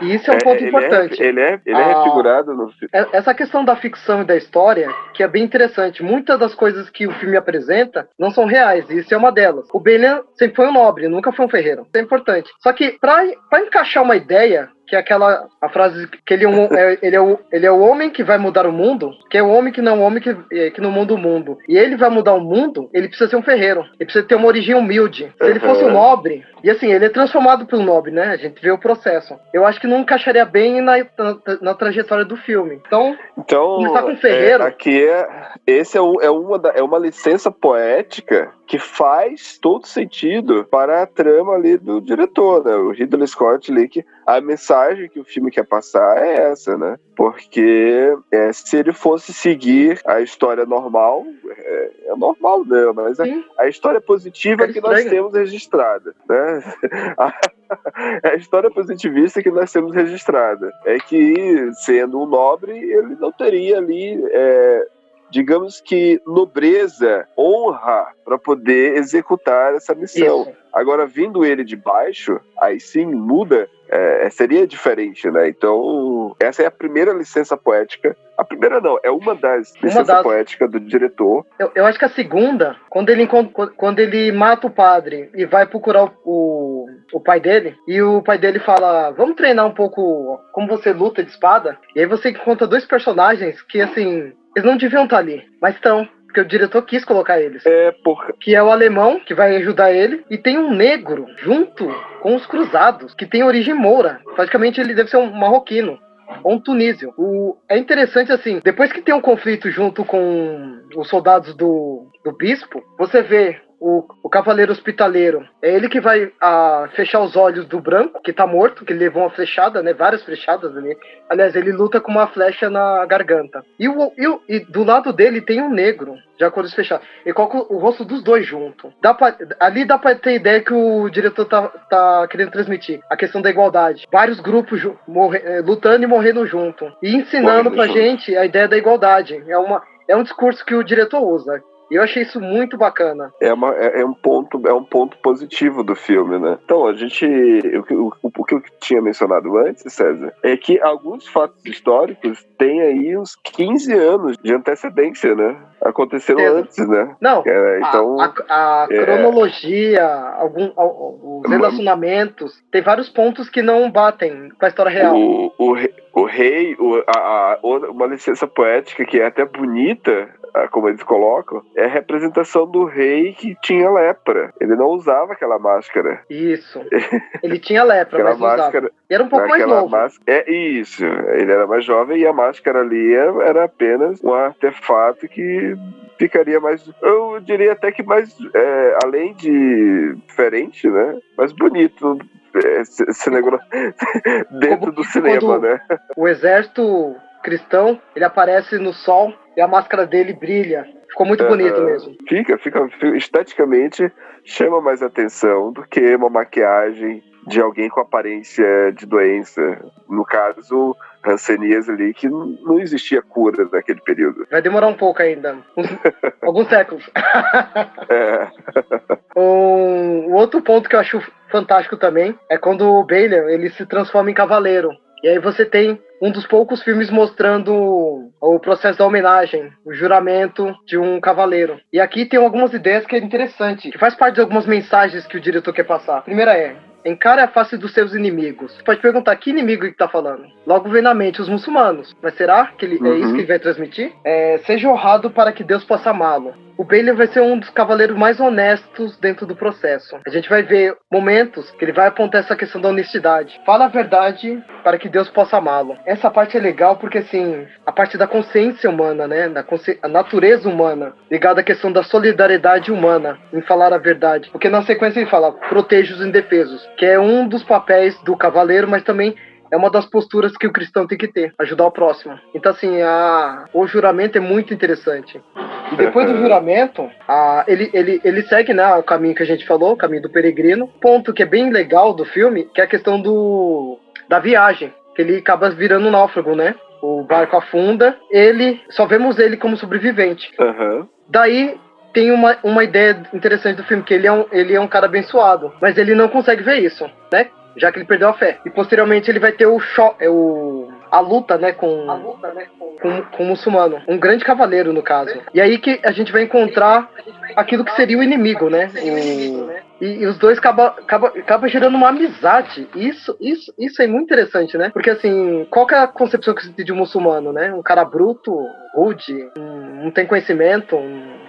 E 0.00 0.14
isso 0.14 0.30
é 0.30 0.34
um 0.34 0.38
ponto 0.38 0.62
é, 0.62 0.68
importante. 0.68 1.22
Ele 1.22 1.40
é, 1.40 1.60
ele 1.66 1.76
é, 1.76 1.80
ele 1.80 1.90
é 1.90 1.94
refigurado 1.94 2.54
no 2.54 2.70
é, 2.92 3.06
Essa 3.12 3.34
questão 3.34 3.64
da 3.64 3.76
ficção 3.76 4.22
e 4.22 4.24
da 4.24 4.36
história, 4.36 4.88
que 5.12 5.22
é 5.22 5.28
bem 5.28 5.44
interessante. 5.44 6.02
Muitas 6.02 6.38
das 6.38 6.54
coisas 6.54 6.88
que 6.88 7.06
o 7.06 7.12
filme 7.14 7.36
apresenta 7.36 8.08
não 8.18 8.30
são 8.30 8.44
reais, 8.44 8.88
e 8.90 8.98
isso 8.98 9.12
é 9.12 9.16
uma 9.16 9.32
delas. 9.32 9.66
O 9.72 9.80
Balian 9.80 10.22
sempre 10.38 10.56
foi 10.56 10.68
um 10.68 10.72
nobre, 10.72 11.08
nunca 11.08 11.32
foi 11.32 11.46
um 11.46 11.48
ferreiro. 11.48 11.82
Isso 11.82 11.96
é 11.96 12.00
importante. 12.00 12.50
Só 12.60 12.72
que 12.72 12.98
para 13.00 13.24
encaixar 13.60 14.02
uma 14.02 14.16
ideia 14.16 14.70
que 14.88 14.96
é 14.96 14.98
aquela 14.98 15.46
a 15.60 15.68
frase 15.68 16.08
que 16.24 16.34
ele 16.34 16.46
é, 16.46 16.48
é, 16.48 16.98
ele, 17.02 17.16
é 17.16 17.20
o, 17.20 17.38
ele 17.52 17.66
é 17.66 17.70
o 17.70 17.80
homem 17.80 18.10
que 18.10 18.24
vai 18.24 18.38
mudar 18.38 18.66
o 18.66 18.72
mundo, 18.72 19.12
que 19.30 19.36
é 19.36 19.42
o 19.42 19.50
homem 19.50 19.72
que 19.72 19.82
não 19.82 19.96
é 19.96 19.98
o 19.98 20.02
homem 20.02 20.22
que, 20.22 20.36
é, 20.52 20.70
que 20.70 20.80
não 20.80 20.90
muda 20.90 21.14
o 21.14 21.18
mundo. 21.18 21.58
E 21.68 21.76
ele 21.76 21.96
vai 21.96 22.08
mudar 22.08 22.34
o 22.34 22.40
mundo, 22.40 22.88
ele 22.92 23.08
precisa 23.08 23.30
ser 23.30 23.36
um 23.36 23.42
ferreiro. 23.42 23.82
Ele 23.98 24.06
precisa 24.06 24.26
ter 24.26 24.34
uma 24.34 24.46
origem 24.46 24.74
humilde. 24.74 25.32
Se 25.36 25.44
ele 25.44 25.60
fosse 25.60 25.84
um 25.84 25.92
nobre, 25.92 26.44
e 26.62 26.70
assim, 26.70 26.92
ele 26.92 27.04
é 27.04 27.10
transformado 27.10 27.66
pelo 27.66 27.82
nobre, 27.82 28.10
né? 28.10 28.28
A 28.28 28.36
gente 28.36 28.60
vê 28.60 28.70
o 28.70 28.78
processo. 28.78 29.38
Eu 29.52 29.66
acho 29.66 29.80
que 29.80 29.86
não 29.86 30.00
encaixaria 30.00 30.44
bem 30.44 30.80
na, 30.80 30.96
na, 30.98 31.38
na 31.60 31.74
trajetória 31.74 32.24
do 32.24 32.36
filme. 32.36 32.80
Então, 32.86 33.16
então 33.36 33.76
começar 33.76 34.02
com 34.02 34.12
o 34.12 34.16
ferreiro. 34.16 34.62
É, 34.62 34.66
aqui 34.66 35.04
é. 35.04 35.28
Esse 35.66 35.98
é, 35.98 36.00
é, 36.00 36.30
uma, 36.30 36.60
é 36.74 36.82
uma 36.82 36.98
licença 36.98 37.50
poética 37.50 38.50
que 38.66 38.78
faz 38.78 39.58
todo 39.58 39.86
sentido 39.86 40.64
para 40.70 41.02
a 41.02 41.06
trama 41.06 41.54
ali 41.54 41.76
do 41.76 42.00
diretor, 42.00 42.64
né? 42.64 42.74
O 42.74 42.90
Ridley 42.90 43.26
Scott 43.26 43.70
ali, 43.70 43.88
que 43.88 44.04
a 44.28 44.42
mensagem 44.42 45.08
que 45.08 45.18
o 45.18 45.24
filme 45.24 45.50
quer 45.50 45.64
passar 45.64 46.18
é 46.18 46.50
essa, 46.50 46.76
né? 46.76 46.98
Porque 47.16 48.14
é, 48.30 48.52
se 48.52 48.76
ele 48.76 48.92
fosse 48.92 49.32
seguir 49.32 50.02
a 50.04 50.20
história 50.20 50.66
normal, 50.66 51.24
é, 51.48 51.90
é 52.08 52.14
normal, 52.14 52.62
né? 52.66 52.92
Mas 52.94 53.18
a, 53.18 53.24
a 53.58 53.68
história 53.68 54.02
positiva 54.02 54.64
é 54.64 54.68
que 54.68 54.82
nós 54.82 55.02
temos 55.06 55.32
registrada, 55.32 56.14
né? 56.28 56.62
A, 57.16 58.30
a 58.30 58.34
história 58.34 58.70
positivista 58.70 59.42
que 59.42 59.50
nós 59.50 59.70
temos 59.70 59.94
registrada 59.94 60.72
é 60.86 60.98
que, 60.98 61.70
sendo 61.84 62.20
um 62.20 62.26
nobre, 62.26 62.72
ele 62.72 63.14
não 63.16 63.30
teria 63.30 63.76
ali 63.76 64.22
é, 64.30 64.86
digamos 65.30 65.80
que, 65.80 66.20
nobreza, 66.26 67.26
honra 67.36 68.12
para 68.24 68.38
poder 68.38 68.96
executar 68.96 69.74
essa 69.74 69.94
missão. 69.94 70.42
Isso. 70.42 70.52
Agora, 70.72 71.06
vindo 71.06 71.44
ele 71.44 71.64
de 71.64 71.76
baixo, 71.76 72.40
aí 72.60 72.80
sim 72.80 73.06
muda, 73.06 73.68
é, 73.88 74.30
seria 74.30 74.66
diferente, 74.66 75.30
né? 75.30 75.48
Então, 75.48 76.34
essa 76.38 76.62
é 76.62 76.66
a 76.66 76.70
primeira 76.70 77.12
licença 77.12 77.56
poética. 77.56 78.16
A 78.36 78.44
primeira 78.44 78.80
não, 78.80 78.98
é 79.02 79.10
uma 79.10 79.34
das 79.34 79.74
licenças 79.82 80.06
das... 80.06 80.22
poéticas 80.22 80.70
do 80.70 80.78
diretor. 80.78 81.44
Eu, 81.58 81.72
eu, 81.74 81.86
acho 81.86 81.98
que 81.98 82.04
a 82.04 82.10
segunda, 82.10 82.76
quando 82.88 83.10
ele, 83.10 83.28
quando 83.76 83.98
ele 83.98 84.30
mata 84.30 84.66
o 84.66 84.70
padre 84.70 85.30
e 85.34 85.44
vai 85.44 85.66
procurar 85.66 86.04
o, 86.04 86.12
o, 86.24 86.86
o 87.14 87.20
pai 87.20 87.40
dele, 87.40 87.76
e 87.86 88.00
o 88.00 88.22
pai 88.22 88.38
dele 88.38 88.60
fala: 88.60 89.10
Vamos 89.10 89.36
treinar 89.36 89.66
um 89.66 89.74
pouco 89.74 90.38
como 90.52 90.68
você 90.68 90.92
luta 90.92 91.24
de 91.24 91.30
espada. 91.30 91.78
E 91.96 92.00
aí 92.00 92.06
você 92.06 92.30
encontra 92.30 92.66
dois 92.66 92.84
personagens 92.84 93.60
que, 93.62 93.80
assim, 93.80 94.32
eles 94.54 94.68
não 94.68 94.76
deviam 94.76 95.04
estar 95.04 95.18
ali, 95.18 95.44
mas 95.60 95.74
estão. 95.74 96.08
Porque 96.28 96.40
o 96.42 96.44
diretor 96.44 96.82
quis 96.82 97.04
colocar 97.04 97.40
eles. 97.40 97.64
É, 97.66 97.90
porra. 98.04 98.32
Que 98.38 98.54
é 98.54 98.62
o 98.62 98.70
alemão, 98.70 99.18
que 99.18 99.34
vai 99.34 99.56
ajudar 99.56 99.92
ele. 99.92 100.24
E 100.30 100.36
tem 100.36 100.58
um 100.58 100.74
negro 100.74 101.26
junto 101.38 101.88
com 102.20 102.36
os 102.36 102.46
cruzados, 102.46 103.14
que 103.14 103.26
tem 103.26 103.42
origem 103.42 103.74
moura. 103.74 104.20
Praticamente 104.36 104.80
ele 104.80 104.94
deve 104.94 105.08
ser 105.08 105.16
um 105.16 105.32
marroquino 105.32 105.98
ou 106.44 106.54
um 106.54 106.60
tunísio. 106.60 107.12
O, 107.16 107.56
é 107.68 107.78
interessante 107.78 108.30
assim, 108.30 108.60
depois 108.62 108.92
que 108.92 109.00
tem 109.00 109.14
um 109.14 109.20
conflito 109.20 109.70
junto 109.70 110.04
com 110.04 110.82
os 110.94 111.08
soldados 111.08 111.54
do, 111.56 112.06
do 112.22 112.32
bispo, 112.32 112.82
você 112.98 113.22
vê 113.22 113.58
o, 113.80 114.04
o 114.22 114.28
cavaleiro 114.28 114.72
hospitaleiro. 114.72 115.46
É 115.62 115.74
ele 115.74 115.88
que 115.88 116.00
vai 116.00 116.32
a, 116.40 116.84
ah, 116.84 116.88
fechar 116.94 117.20
os 117.20 117.36
olhos 117.36 117.66
do 117.66 117.80
branco, 117.80 118.20
que 118.22 118.32
tá 118.32 118.46
morto, 118.46 118.84
que 118.84 118.92
levou 118.92 119.22
uma 119.22 119.30
flechada, 119.30 119.82
né? 119.82 119.92
Várias 119.92 120.22
flechadas 120.24 120.76
ali. 120.76 120.96
Aliás, 121.28 121.54
ele 121.54 121.72
luta 121.72 122.00
com 122.00 122.10
uma 122.10 122.26
flecha 122.26 122.68
na 122.68 123.04
garganta. 123.06 123.64
E, 123.78 123.88
o, 123.88 124.12
e, 124.16 124.56
e 124.56 124.60
do 124.60 124.84
lado 124.84 125.12
dele 125.12 125.40
tem 125.40 125.62
um 125.62 125.70
negro, 125.70 126.14
já 126.38 126.50
cores 126.50 126.74
fechadas. 126.74 127.06
E 127.24 127.32
coloca 127.32 127.72
o 127.72 127.78
rosto 127.78 128.04
dos 128.04 128.22
dois 128.22 128.46
junto. 128.46 128.92
Dá 129.00 129.14
pra, 129.14 129.36
ali 129.60 129.84
dá 129.84 129.98
pra 129.98 130.14
ter 130.14 130.34
ideia 130.34 130.60
que 130.60 130.72
o 130.72 131.08
diretor 131.08 131.44
tá, 131.44 131.68
tá 131.90 132.28
querendo 132.28 132.50
transmitir. 132.50 133.00
A 133.10 133.16
questão 133.16 133.40
da 133.40 133.50
igualdade. 133.50 134.06
Vários 134.10 134.40
grupos 134.40 134.80
morre, 135.06 135.38
eh, 135.38 135.60
lutando 135.60 136.02
e 136.02 136.06
morrendo 136.06 136.46
junto. 136.46 136.90
E 137.02 137.14
ensinando 137.14 137.70
pra 137.70 137.86
gente 137.86 138.36
a 138.36 138.44
ideia 138.44 138.68
da 138.68 138.76
igualdade. 138.76 139.42
É 139.48 139.58
uma 139.58 139.82
é 140.08 140.16
um 140.16 140.22
discurso 140.22 140.64
que 140.64 140.74
o 140.74 140.82
diretor 140.82 141.20
usa. 141.20 141.62
E 141.90 141.94
eu 141.94 142.02
achei 142.02 142.22
isso 142.22 142.40
muito 142.40 142.76
bacana. 142.76 143.32
É, 143.40 143.52
uma, 143.52 143.74
é, 143.74 144.00
é, 144.00 144.04
um 144.04 144.14
ponto, 144.14 144.66
é 144.66 144.72
um 144.72 144.84
ponto 144.84 145.16
positivo 145.18 145.82
do 145.82 145.94
filme, 145.94 146.38
né? 146.38 146.58
Então, 146.64 146.86
a 146.86 146.94
gente. 146.94 147.26
O, 147.90 148.12
o, 148.22 148.32
o 148.38 148.44
que 148.44 148.54
eu 148.54 148.62
tinha 148.80 149.00
mencionado 149.00 149.56
antes, 149.58 149.92
César, 149.92 150.32
é 150.42 150.56
que 150.56 150.80
alguns 150.80 151.26
fatos 151.26 151.64
históricos 151.64 152.44
têm 152.58 152.80
aí 152.80 153.16
uns 153.16 153.36
15 153.36 153.92
anos 153.92 154.36
de 154.42 154.52
antecedência, 154.52 155.34
né? 155.34 155.56
Aconteceram 155.80 156.40
é. 156.40 156.46
antes, 156.46 156.88
né? 156.88 157.16
Não. 157.20 157.42
É, 157.46 157.78
então, 157.78 158.20
a, 158.20 158.34
a, 158.48 158.84
a 158.84 158.88
é. 158.90 159.04
cronologia, 159.04 160.04
algum, 160.04 160.72
os 160.76 161.48
relacionamentos, 161.48 162.62
tem 162.70 162.82
vários 162.82 163.08
pontos 163.08 163.48
que 163.48 163.62
não 163.62 163.90
batem 163.90 164.50
com 164.50 164.64
a 164.64 164.68
história 164.68 164.90
real. 164.90 165.16
O, 165.16 165.52
o, 165.58 165.76
o 166.14 166.24
rei, 166.24 166.74
o, 166.78 167.02
a, 167.06 167.58
uma 167.62 168.06
licença 168.06 168.46
poética 168.46 169.04
que 169.04 169.20
é 169.20 169.26
até 169.26 169.44
bonita, 169.44 170.28
como 170.70 170.88
eles 170.88 171.02
colocam, 171.02 171.62
é 171.74 171.84
a 171.84 171.88
representação 171.88 172.66
do 172.66 172.84
rei 172.84 173.32
que 173.32 173.56
tinha 173.62 173.90
lepra. 173.90 174.52
Ele 174.60 174.74
não 174.76 174.86
usava 174.88 175.32
aquela 175.32 175.58
máscara. 175.58 176.22
Isso. 176.28 176.80
Ele 177.42 177.58
tinha 177.58 177.82
lepra, 177.82 178.24
mas 178.24 178.38
máscara, 178.38 178.86
usava. 178.86 178.92
E 179.08 179.14
era 179.14 179.24
um 179.24 179.28
pouco 179.28 179.48
mais 179.48 179.66
novo. 179.66 179.96
É 180.26 180.50
isso. 180.50 181.04
Ele 181.04 181.52
era 181.52 181.66
mais 181.66 181.84
jovem 181.84 182.18
e 182.18 182.26
a 182.26 182.32
máscara 182.32 182.80
ali 182.80 183.14
era 183.14 183.64
apenas 183.64 184.22
um 184.22 184.34
artefato 184.34 185.28
que 185.28 185.76
ficaria 186.18 186.60
mais. 186.60 186.88
Eu 187.02 187.40
diria 187.40 187.72
até 187.72 187.92
que 187.92 188.02
mais. 188.02 188.36
É, 188.54 188.98
além 189.04 189.34
de 189.34 190.14
diferente, 190.26 190.88
né? 190.88 191.18
Mais 191.36 191.52
bonito. 191.52 192.18
Negócio 193.30 193.60
dentro 194.58 194.90
do 194.90 195.04
cinema, 195.04 195.58
né? 195.58 195.80
O 196.16 196.26
exército 196.26 197.14
cristão, 197.42 198.00
ele 198.16 198.24
aparece 198.24 198.78
no 198.78 198.92
sol 198.92 199.32
e 199.58 199.60
a 199.60 199.66
máscara 199.66 200.06
dele 200.06 200.32
brilha. 200.32 200.86
Ficou 201.10 201.26
muito 201.26 201.42
uh, 201.42 201.48
bonito 201.48 201.82
mesmo. 201.82 202.16
Fica, 202.28 202.56
fica, 202.58 202.88
esteticamente 203.16 204.10
chama 204.44 204.80
mais 204.80 205.02
atenção 205.02 205.72
do 205.72 205.82
que 205.82 206.14
uma 206.14 206.30
maquiagem 206.30 207.24
de 207.44 207.60
alguém 207.60 207.88
com 207.88 208.00
aparência 208.00 208.92
de 208.92 209.04
doença. 209.04 209.60
No 210.08 210.24
caso, 210.24 210.94
Hanseníase 211.26 211.90
ali, 211.90 212.14
que 212.14 212.28
não 212.28 212.78
existia 212.78 213.20
cura 213.20 213.68
naquele 213.72 214.00
período. 214.00 214.46
Vai 214.48 214.62
demorar 214.62 214.86
um 214.86 214.94
pouco 214.94 215.20
ainda. 215.20 215.58
alguns 216.40 216.68
séculos. 216.68 217.10
é. 218.08 218.46
um, 219.36 220.34
outro 220.34 220.62
ponto 220.62 220.88
que 220.88 220.94
eu 220.94 221.00
acho 221.00 221.20
fantástico 221.50 221.96
também 221.96 222.38
é 222.48 222.56
quando 222.56 222.82
o 222.82 223.04
Baylor 223.04 223.48
ele 223.48 223.70
se 223.70 223.84
transforma 223.86 224.30
em 224.30 224.34
cavaleiro. 224.34 224.90
E 225.24 225.28
aí 225.28 225.40
você 225.40 225.66
tem 225.66 226.00
um 226.22 226.30
dos 226.30 226.46
poucos 226.46 226.80
filmes 226.82 227.10
mostrando 227.10 228.27
o 228.40 228.58
processo 228.58 228.98
da 228.98 229.06
homenagem, 229.06 229.72
o 229.84 229.92
juramento 229.92 230.74
de 230.86 230.98
um 230.98 231.20
cavaleiro. 231.20 231.80
E 231.92 232.00
aqui 232.00 232.24
tem 232.24 232.38
algumas 232.38 232.72
ideias 232.72 233.06
que 233.06 233.16
é 233.16 233.18
interessante, 233.18 233.90
que 233.90 233.98
faz 233.98 234.14
parte 234.14 234.36
de 234.36 234.40
algumas 234.40 234.66
mensagens 234.66 235.26
que 235.26 235.36
o 235.36 235.40
diretor 235.40 235.72
quer 235.72 235.84
passar. 235.84 236.18
A 236.18 236.22
primeira 236.22 236.56
é: 236.56 236.76
Encare 237.04 237.40
a 237.40 237.48
face 237.48 237.76
dos 237.76 237.92
seus 237.94 238.12
inimigos. 238.12 238.74
Você 238.74 238.82
pode 238.82 239.00
perguntar 239.00 239.34
que 239.36 239.50
inimigo 239.50 239.84
ele 239.84 239.94
tá 239.94 240.08
falando. 240.08 240.44
Logo 240.66 240.88
vem 240.90 241.02
na 241.02 241.14
mente 241.14 241.40
os 241.40 241.48
muçulmanos. 241.48 242.14
Mas 242.22 242.34
será 242.34 242.66
que 242.66 242.84
ele, 242.84 242.98
uhum. 242.98 243.06
é 243.06 243.16
isso 243.18 243.32
que 243.32 243.40
ele 243.40 243.46
vai 243.46 243.58
transmitir? 243.58 244.12
É, 244.24 244.58
seja 244.66 244.88
honrado 244.88 245.30
para 245.30 245.52
que 245.52 245.64
Deus 245.64 245.84
possa 245.84 246.10
amá-lo. 246.10 246.54
O 246.78 246.84
Bailey 246.84 247.12
vai 247.12 247.26
ser 247.26 247.40
um 247.40 247.58
dos 247.58 247.70
cavaleiros 247.70 248.16
mais 248.16 248.38
honestos 248.38 249.18
dentro 249.18 249.44
do 249.44 249.56
processo. 249.56 250.16
A 250.24 250.30
gente 250.30 250.48
vai 250.48 250.62
ver 250.62 250.96
momentos 251.10 251.68
que 251.72 251.84
ele 251.84 251.90
vai 251.90 252.06
apontar 252.06 252.40
essa 252.40 252.54
questão 252.54 252.80
da 252.80 252.90
honestidade. 252.90 253.60
Fala 253.66 253.86
a 253.86 253.88
verdade 253.88 254.62
para 254.84 254.96
que 254.96 255.08
Deus 255.08 255.28
possa 255.28 255.56
amá-lo. 255.56 255.98
Essa 256.06 256.30
parte 256.30 256.56
é 256.56 256.60
legal 256.60 256.96
porque, 256.96 257.18
assim, 257.18 257.66
a 257.84 257.90
parte 257.90 258.16
da 258.16 258.28
consciência 258.28 258.88
humana, 258.88 259.26
né? 259.26 259.48
Da 259.48 259.64
consci... 259.64 259.98
a 260.00 260.06
natureza 260.06 260.68
humana, 260.68 261.14
ligada 261.28 261.62
à 261.62 261.64
questão 261.64 261.90
da 261.90 262.04
solidariedade 262.04 262.92
humana 262.92 263.40
em 263.52 263.60
falar 263.62 263.92
a 263.92 263.98
verdade. 263.98 264.48
Porque 264.52 264.68
na 264.68 264.82
sequência 264.82 265.18
ele 265.18 265.28
fala, 265.28 265.50
proteja 265.50 266.14
os 266.14 266.24
indefesos, 266.24 266.88
que 266.96 267.04
é 267.04 267.18
um 267.18 267.48
dos 267.48 267.64
papéis 267.64 268.16
do 268.22 268.36
cavaleiro, 268.36 268.86
mas 268.88 269.02
também 269.02 269.34
é 269.70 269.76
uma 269.76 269.90
das 269.90 270.06
posturas 270.06 270.56
que 270.56 270.66
o 270.66 270.72
cristão 270.72 271.06
tem 271.06 271.18
que 271.18 271.28
ter, 271.28 271.52
ajudar 271.58 271.86
o 271.86 271.90
próximo. 271.90 272.38
Então, 272.54 272.72
assim, 272.72 273.00
a, 273.02 273.64
o 273.72 273.86
juramento 273.86 274.38
é 274.38 274.40
muito 274.40 274.72
interessante. 274.72 275.40
E 275.92 275.96
depois 275.96 276.30
do 276.30 276.36
juramento, 276.36 277.08
a, 277.26 277.64
ele, 277.66 277.90
ele, 277.92 278.20
ele 278.24 278.42
segue 278.42 278.74
né, 278.74 278.94
o 278.94 279.02
caminho 279.02 279.34
que 279.34 279.42
a 279.42 279.46
gente 279.46 279.66
falou, 279.66 279.92
o 279.92 279.96
caminho 279.96 280.22
do 280.22 280.30
peregrino. 280.30 280.88
Ponto 281.00 281.32
que 281.32 281.42
é 281.42 281.46
bem 281.46 281.70
legal 281.70 282.12
do 282.12 282.24
filme, 282.24 282.68
que 282.74 282.80
é 282.80 282.84
a 282.84 282.88
questão 282.88 283.20
do, 283.20 283.98
da 284.28 284.38
viagem. 284.38 284.92
Que 285.14 285.22
ele 285.22 285.36
acaba 285.36 285.70
virando 285.70 286.08
um 286.08 286.12
náufrago, 286.12 286.54
né? 286.54 286.74
O 287.00 287.22
barco 287.22 287.56
afunda, 287.56 288.16
ele 288.30 288.80
só 288.90 289.06
vemos 289.06 289.38
ele 289.38 289.56
como 289.56 289.76
sobrevivente. 289.76 290.50
Uhum. 290.58 291.06
Daí 291.28 291.78
tem 292.12 292.32
uma, 292.32 292.56
uma 292.64 292.82
ideia 292.82 293.22
interessante 293.32 293.76
do 293.76 293.84
filme, 293.84 294.02
que 294.02 294.14
ele 294.14 294.26
é, 294.26 294.32
um, 294.32 294.46
ele 294.50 294.74
é 294.74 294.80
um 294.80 294.88
cara 294.88 295.06
abençoado, 295.06 295.72
mas 295.80 295.96
ele 295.96 296.14
não 296.14 296.28
consegue 296.28 296.62
ver 296.62 296.78
isso, 296.78 297.08
né? 297.32 297.48
Já 297.76 297.92
que 297.92 297.98
ele 297.98 298.06
perdeu 298.06 298.28
a 298.28 298.34
fé. 298.34 298.58
E 298.64 298.70
posteriormente 298.70 299.30
ele 299.30 299.38
vai 299.38 299.52
ter 299.52 299.66
o 299.66 299.78
choque, 299.78 300.24
é 300.24 300.30
o 300.30 300.90
a 301.10 301.20
luta, 301.20 301.58
né, 301.58 301.72
com, 301.72 302.10
a 302.10 302.14
luta, 302.14 302.52
né, 302.52 302.66
com... 302.78 302.96
com, 302.96 303.22
com 303.22 303.42
o 303.42 303.46
muçulmano, 303.46 304.02
um 304.08 304.18
grande 304.18 304.44
cavaleiro 304.44 304.92
no 304.92 305.02
caso. 305.02 305.40
E 305.54 305.60
aí 305.60 305.78
que 305.78 306.00
a 306.04 306.12
gente 306.12 306.32
vai 306.32 306.42
encontrar 306.42 307.10
aquilo 307.56 307.84
que 307.84 307.94
seria 307.94 308.18
o 308.18 308.22
inimigo, 308.22 308.68
né, 308.70 308.90
o, 308.94 309.88
E, 310.00 310.22
e, 310.22 310.26
os 310.26 310.38
dois 310.38 310.58
acaba, 310.58 310.88
acaba, 310.88 311.28
acaba 311.28 311.68
gerando 311.68 311.96
uma 311.96 312.08
amizade. 312.08 312.88
Isso, 312.94 313.36
isso, 313.40 313.74
isso 313.76 314.00
é 314.00 314.06
muito 314.06 314.24
interessante, 314.24 314.78
né? 314.78 314.90
Porque 314.90 315.10
assim, 315.10 315.66
qual 315.70 315.86
que 315.86 315.94
é 315.94 315.98
a 315.98 316.06
concepção 316.06 316.54
que 316.54 316.62
se 316.62 316.72
tem 316.72 316.84
de 316.84 316.92
um 316.92 316.96
muçulmano, 316.96 317.52
né? 317.52 317.72
Um 317.72 317.82
cara 317.82 318.04
bruto, 318.04 318.56
rude, 318.94 319.50
não 319.56 320.10
tem 320.12 320.26
conhecimento, 320.26 320.96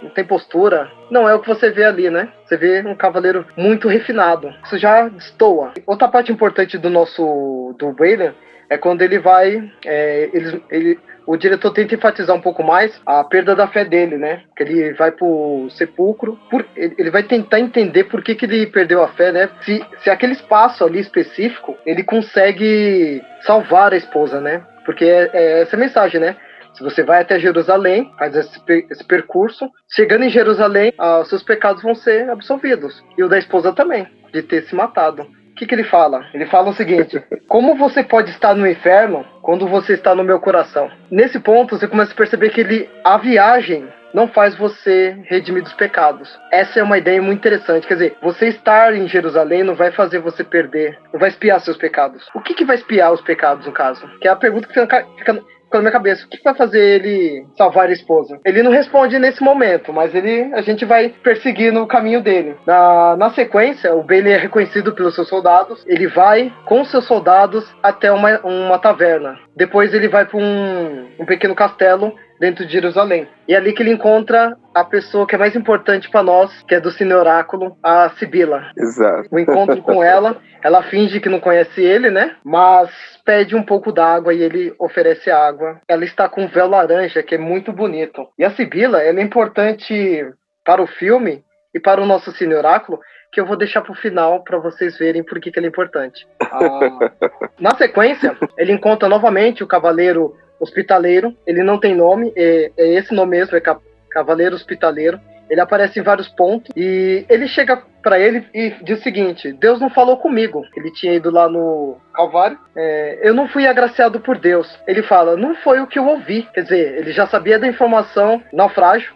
não 0.01 0.09
tem 0.09 0.23
postura. 0.23 0.89
Não 1.11 1.29
é 1.29 1.35
o 1.35 1.39
que 1.39 1.47
você 1.47 1.69
vê 1.69 1.83
ali, 1.83 2.09
né? 2.09 2.29
Você 2.45 2.57
vê 2.57 2.81
um 2.81 2.95
cavaleiro 2.95 3.45
muito 3.55 3.87
refinado. 3.87 4.51
Isso 4.63 4.77
já 4.79 5.07
destoa. 5.07 5.73
Outra 5.85 6.07
parte 6.07 6.31
importante 6.31 6.77
do 6.77 6.89
nosso 6.89 7.75
do 7.77 7.93
Wayland 7.93 8.35
é 8.69 8.77
quando 8.77 9.01
ele 9.01 9.19
vai. 9.19 9.71
É, 9.86 10.29
ele, 10.32 10.63
ele, 10.69 10.99
o 11.25 11.36
diretor 11.36 11.71
tenta 11.71 11.95
enfatizar 11.95 12.36
um 12.36 12.41
pouco 12.41 12.63
mais 12.63 12.99
a 13.05 13.23
perda 13.23 13.55
da 13.55 13.67
fé 13.67 13.84
dele, 13.84 14.17
né? 14.17 14.43
Que 14.55 14.63
ele 14.63 14.93
vai 14.93 15.12
pro 15.12 15.67
sepulcro, 15.71 16.39
por, 16.49 16.65
ele 16.75 17.10
vai 17.10 17.23
tentar 17.23 17.60
entender 17.60 18.05
por 18.05 18.23
que, 18.23 18.36
que 18.36 18.45
ele 18.45 18.67
perdeu 18.67 19.03
a 19.03 19.08
fé, 19.10 19.32
né? 19.32 19.49
Se, 19.62 19.84
se 20.03 20.10
aquele 20.10 20.34
espaço 20.34 20.84
ali 20.84 20.99
específico 20.99 21.75
ele 21.86 22.03
consegue 22.03 23.21
salvar 23.41 23.93
a 23.93 23.97
esposa, 23.97 24.39
né? 24.39 24.63
Porque 24.86 25.05
é, 25.05 25.29
é 25.34 25.62
essa 25.62 25.75
mensagem, 25.75 26.21
né? 26.21 26.36
Se 26.73 26.84
você 26.84 27.03
vai 27.03 27.21
até 27.21 27.39
Jerusalém, 27.39 28.12
faz 28.17 28.36
esse, 28.36 28.60
esse 28.89 29.03
percurso, 29.03 29.69
chegando 29.91 30.23
em 30.23 30.29
Jerusalém, 30.29 30.93
ah, 30.97 31.23
seus 31.25 31.43
pecados 31.43 31.82
vão 31.82 31.95
ser 31.95 32.29
absolvidos. 32.29 33.03
E 33.17 33.23
o 33.23 33.27
da 33.27 33.39
esposa 33.39 33.73
também, 33.73 34.08
de 34.32 34.43
ter 34.43 34.62
se 34.63 34.75
matado 34.75 35.27
que, 35.60 35.67
que 35.67 35.75
ele 35.75 35.83
fala? 35.83 36.25
Ele 36.33 36.45
fala 36.45 36.69
o 36.69 36.73
seguinte: 36.73 37.21
Como 37.47 37.75
você 37.75 38.01
pode 38.01 38.31
estar 38.31 38.55
no 38.55 38.67
inferno 38.67 39.25
quando 39.41 39.67
você 39.67 39.93
está 39.93 40.15
no 40.15 40.23
meu 40.23 40.39
coração? 40.39 40.89
Nesse 41.12 41.39
ponto, 41.39 41.77
você 41.77 41.87
começa 41.87 42.13
a 42.13 42.15
perceber 42.15 42.49
que 42.49 42.62
ele, 42.62 42.89
a 43.03 43.17
viagem 43.17 43.87
não 44.13 44.27
faz 44.27 44.55
você 44.55 45.15
redimir 45.25 45.62
dos 45.62 45.73
pecados. 45.73 46.29
Essa 46.51 46.79
é 46.79 46.83
uma 46.83 46.97
ideia 46.97 47.21
muito 47.21 47.39
interessante. 47.39 47.85
Quer 47.85 47.93
dizer, 47.93 48.17
você 48.21 48.47
estar 48.47 48.95
em 48.95 49.07
Jerusalém 49.07 49.63
não 49.63 49.75
vai 49.75 49.91
fazer 49.91 50.19
você 50.19 50.43
perder, 50.43 50.97
não 51.13 51.19
vai 51.19 51.29
espiar 51.29 51.60
seus 51.60 51.77
pecados. 51.77 52.27
O 52.33 52.41
que, 52.41 52.53
que 52.53 52.65
vai 52.65 52.77
espiar 52.77 53.12
os 53.12 53.21
pecados, 53.21 53.65
no 53.67 53.71
caso? 53.71 54.07
Que 54.19 54.27
é 54.27 54.31
a 54.31 54.35
pergunta 54.35 54.67
que 54.67 54.73
fica, 54.73 55.43
na 55.73 55.79
minha 55.81 55.91
cabeça, 55.91 56.25
o 56.25 56.29
que 56.29 56.43
vai 56.43 56.55
fazer 56.55 56.79
ele 56.79 57.45
salvar 57.57 57.89
a 57.89 57.93
esposa? 57.93 58.39
Ele 58.45 58.63
não 58.63 58.71
responde 58.71 59.19
nesse 59.19 59.43
momento, 59.43 59.93
mas 59.93 60.13
ele 60.13 60.51
a 60.53 60.61
gente 60.61 60.85
vai 60.85 61.09
perseguir 61.09 61.71
no 61.71 61.87
caminho 61.87 62.21
dele. 62.21 62.55
Na, 62.65 63.15
na 63.15 63.29
sequência, 63.31 63.93
o 63.93 64.03
Bailey 64.03 64.33
é 64.33 64.37
reconhecido 64.37 64.93
pelos 64.93 65.15
seus 65.15 65.27
soldados, 65.27 65.83
ele 65.87 66.07
vai 66.07 66.51
com 66.65 66.83
seus 66.85 67.05
soldados 67.05 67.65
até 67.81 68.11
uma, 68.11 68.39
uma 68.39 68.79
taverna. 68.79 69.37
Depois 69.60 69.93
ele 69.93 70.07
vai 70.07 70.25
para 70.25 70.37
um, 70.37 71.10
um 71.19 71.25
pequeno 71.25 71.53
castelo 71.53 72.15
dentro 72.39 72.65
de 72.65 72.71
Jerusalém. 72.71 73.27
E 73.45 73.53
é 73.53 73.57
ali 73.57 73.73
que 73.73 73.83
ele 73.83 73.91
encontra 73.91 74.55
a 74.73 74.85
pessoa 74.85 75.27
que 75.27 75.35
é 75.35 75.37
mais 75.37 75.53
importante 75.53 76.10
para 76.10 76.23
nós, 76.23 76.63
que 76.63 76.75
é 76.75 76.79
do 76.79 76.89
Cine 76.89 77.13
Oráculo, 77.13 77.75
a 77.83 78.10
Sibila. 78.12 78.71
Exato. 78.77 79.27
O 79.29 79.37
encontro 79.37 79.81
com 79.81 80.01
ela, 80.01 80.37
ela 80.63 80.81
finge 80.83 81.19
que 81.19 81.27
não 81.27 81.41
conhece 81.41 81.81
ele, 81.81 82.10
né? 82.10 82.37
Mas 82.41 82.89
pede 83.25 83.53
um 83.53 83.62
pouco 83.62 83.91
d'água 83.91 84.33
e 84.33 84.41
ele 84.41 84.73
oferece 84.79 85.29
água. 85.29 85.81
Ela 85.89 86.05
está 86.05 86.29
com 86.29 86.43
um 86.43 86.47
véu 86.47 86.69
laranja, 86.69 87.21
que 87.21 87.35
é 87.35 87.37
muito 87.37 87.73
bonito. 87.73 88.29
E 88.37 88.45
a 88.45 88.51
Sibila, 88.51 89.03
ela 89.03 89.19
é 89.19 89.23
importante 89.23 90.25
para 90.63 90.81
o 90.81 90.87
filme 90.87 91.43
e 91.75 91.81
para 91.81 92.01
o 92.01 92.05
nosso 92.05 92.31
Cine 92.31 92.55
Oráculo, 92.55 92.97
que 93.32 93.40
eu 93.40 93.46
vou 93.46 93.56
deixar 93.56 93.82
para 93.82 93.92
o 93.92 93.96
final 93.96 94.44
para 94.44 94.58
vocês 94.58 94.98
verem 94.98 95.23
por 95.23 95.40
que, 95.40 95.52
que 95.52 95.60
ela 95.60 95.67
é 95.67 95.69
importante. 95.69 96.27
Ah, 96.42 97.12
na 97.60 97.75
sequência, 97.75 98.36
ele 98.58 98.73
encontra 98.73 99.08
novamente 99.08 99.63
o 99.63 99.67
cavaleiro 99.67 100.36
hospitaleiro. 100.60 101.36
Ele 101.46 101.63
não 101.63 101.80
tem 101.80 101.96
nome, 101.96 102.34
é, 102.36 102.71
é 102.77 102.94
esse 102.96 103.13
nome 103.13 103.38
mesmo, 103.38 103.56
é 103.56 103.62
Cavaleiro 104.10 104.56
Hospitaleiro. 104.56 105.19
Ele 105.50 105.62
aparece 105.62 106.00
em 106.00 106.04
vários 106.04 106.27
pontos 106.27 106.71
e 106.75 107.25
ele 107.27 107.48
chega 107.48 107.82
para 108.02 108.19
ele 108.19 108.45
e 108.54 108.73
diz 108.81 109.00
o 109.00 109.04
seguinte: 109.04 109.52
Deus 109.54 109.79
não 109.79 109.89
falou 109.89 110.17
comigo. 110.17 110.63
Ele 110.75 110.91
tinha 110.91 111.13
ido 111.13 111.29
lá 111.29 111.47
no 111.50 111.97
Calvário. 112.13 112.58
É, 112.75 113.19
eu 113.23 113.33
não 113.33 113.47
fui 113.47 113.67
agraciado 113.67 114.19
por 114.19 114.37
Deus. 114.37 114.67
Ele 114.87 115.04
fala: 115.04 115.37
Não 115.37 115.56
foi 115.56 115.79
o 115.79 115.87
que 115.87 116.00
eu 116.00 116.08
ouvi. 116.08 116.47
Quer 116.54 116.63
dizer, 116.63 116.97
ele 116.97 117.12
já 117.12 117.27
sabia 117.27 117.60
da 117.60 117.67
informação 117.67 118.41
naufrágio, 118.52 119.13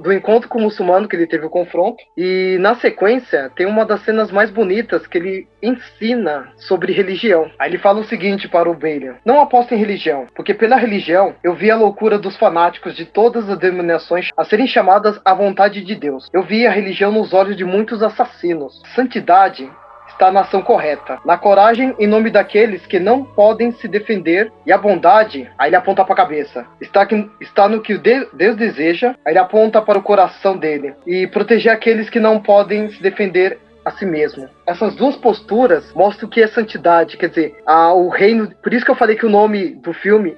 do 0.00 0.12
encontro 0.12 0.48
com 0.48 0.58
o 0.58 0.62
muçulmano 0.62 1.06
que 1.06 1.14
ele 1.14 1.26
teve 1.26 1.44
o 1.44 1.50
confronto. 1.50 2.02
E 2.16 2.56
na 2.60 2.74
sequência, 2.76 3.50
tem 3.54 3.66
uma 3.66 3.84
das 3.84 4.02
cenas 4.02 4.30
mais 4.30 4.50
bonitas 4.50 5.06
que 5.06 5.18
ele 5.18 5.48
ensina 5.62 6.50
sobre 6.56 6.92
religião. 6.92 7.50
Aí 7.58 7.70
ele 7.70 7.78
fala 7.78 8.00
o 8.00 8.04
seguinte 8.04 8.48
para 8.48 8.70
o 8.70 8.74
Balian: 8.74 9.16
Não 9.24 9.40
aposta 9.40 9.74
em 9.74 9.78
religião, 9.78 10.26
porque 10.34 10.54
pela 10.54 10.76
religião 10.76 11.34
eu 11.44 11.54
vi 11.54 11.70
a 11.70 11.76
loucura 11.76 12.18
dos 12.18 12.36
fanáticos 12.36 12.96
de 12.96 13.04
todas 13.04 13.48
as 13.48 13.58
denominações 13.58 14.28
a 14.36 14.44
serem 14.44 14.66
chamadas 14.66 15.20
à 15.24 15.34
vontade 15.34 15.84
de 15.84 15.94
Deus. 15.94 16.28
Eu 16.32 16.42
vi 16.42 16.66
a 16.66 16.70
religião 16.70 17.12
nos 17.12 17.32
olhos 17.32 17.56
de 17.56 17.64
muitos 17.64 18.02
assassinos 18.02 18.19
assassinos. 18.20 18.82
Santidade 18.94 19.70
está 20.08 20.30
na 20.30 20.40
ação 20.40 20.60
correta, 20.60 21.18
na 21.24 21.38
coragem 21.38 21.94
em 21.98 22.06
nome 22.06 22.30
daqueles 22.30 22.84
que 22.84 22.98
não 22.98 23.24
podem 23.24 23.72
se 23.72 23.88
defender, 23.88 24.52
e 24.66 24.72
a 24.72 24.76
bondade, 24.76 25.50
aí 25.56 25.70
ele 25.70 25.76
aponta 25.76 26.04
para 26.04 26.12
a 26.12 26.16
cabeça, 26.16 26.66
está, 26.80 27.06
que, 27.06 27.30
está 27.40 27.68
no 27.68 27.80
que 27.80 27.96
Deus 27.96 28.56
deseja, 28.56 29.14
aí 29.24 29.32
ele 29.32 29.38
aponta 29.38 29.80
para 29.80 29.98
o 29.98 30.02
coração 30.02 30.58
dele, 30.58 30.94
e 31.06 31.26
proteger 31.26 31.72
aqueles 31.72 32.10
que 32.10 32.20
não 32.20 32.38
podem 32.38 32.90
se 32.90 33.02
defender 33.02 33.58
a 33.82 33.90
si 33.92 34.04
mesmo. 34.04 34.46
Essas 34.66 34.94
duas 34.94 35.16
posturas 35.16 35.90
mostram 35.94 36.28
que 36.28 36.42
é 36.42 36.46
santidade, 36.48 37.16
quer 37.16 37.30
dizer, 37.30 37.56
a, 37.66 37.94
o 37.94 38.10
reino. 38.10 38.50
Por 38.62 38.74
isso 38.74 38.84
que 38.84 38.90
eu 38.90 38.96
falei 38.96 39.16
que 39.16 39.24
o 39.24 39.30
nome 39.30 39.70
do 39.76 39.94
filme 39.94 40.36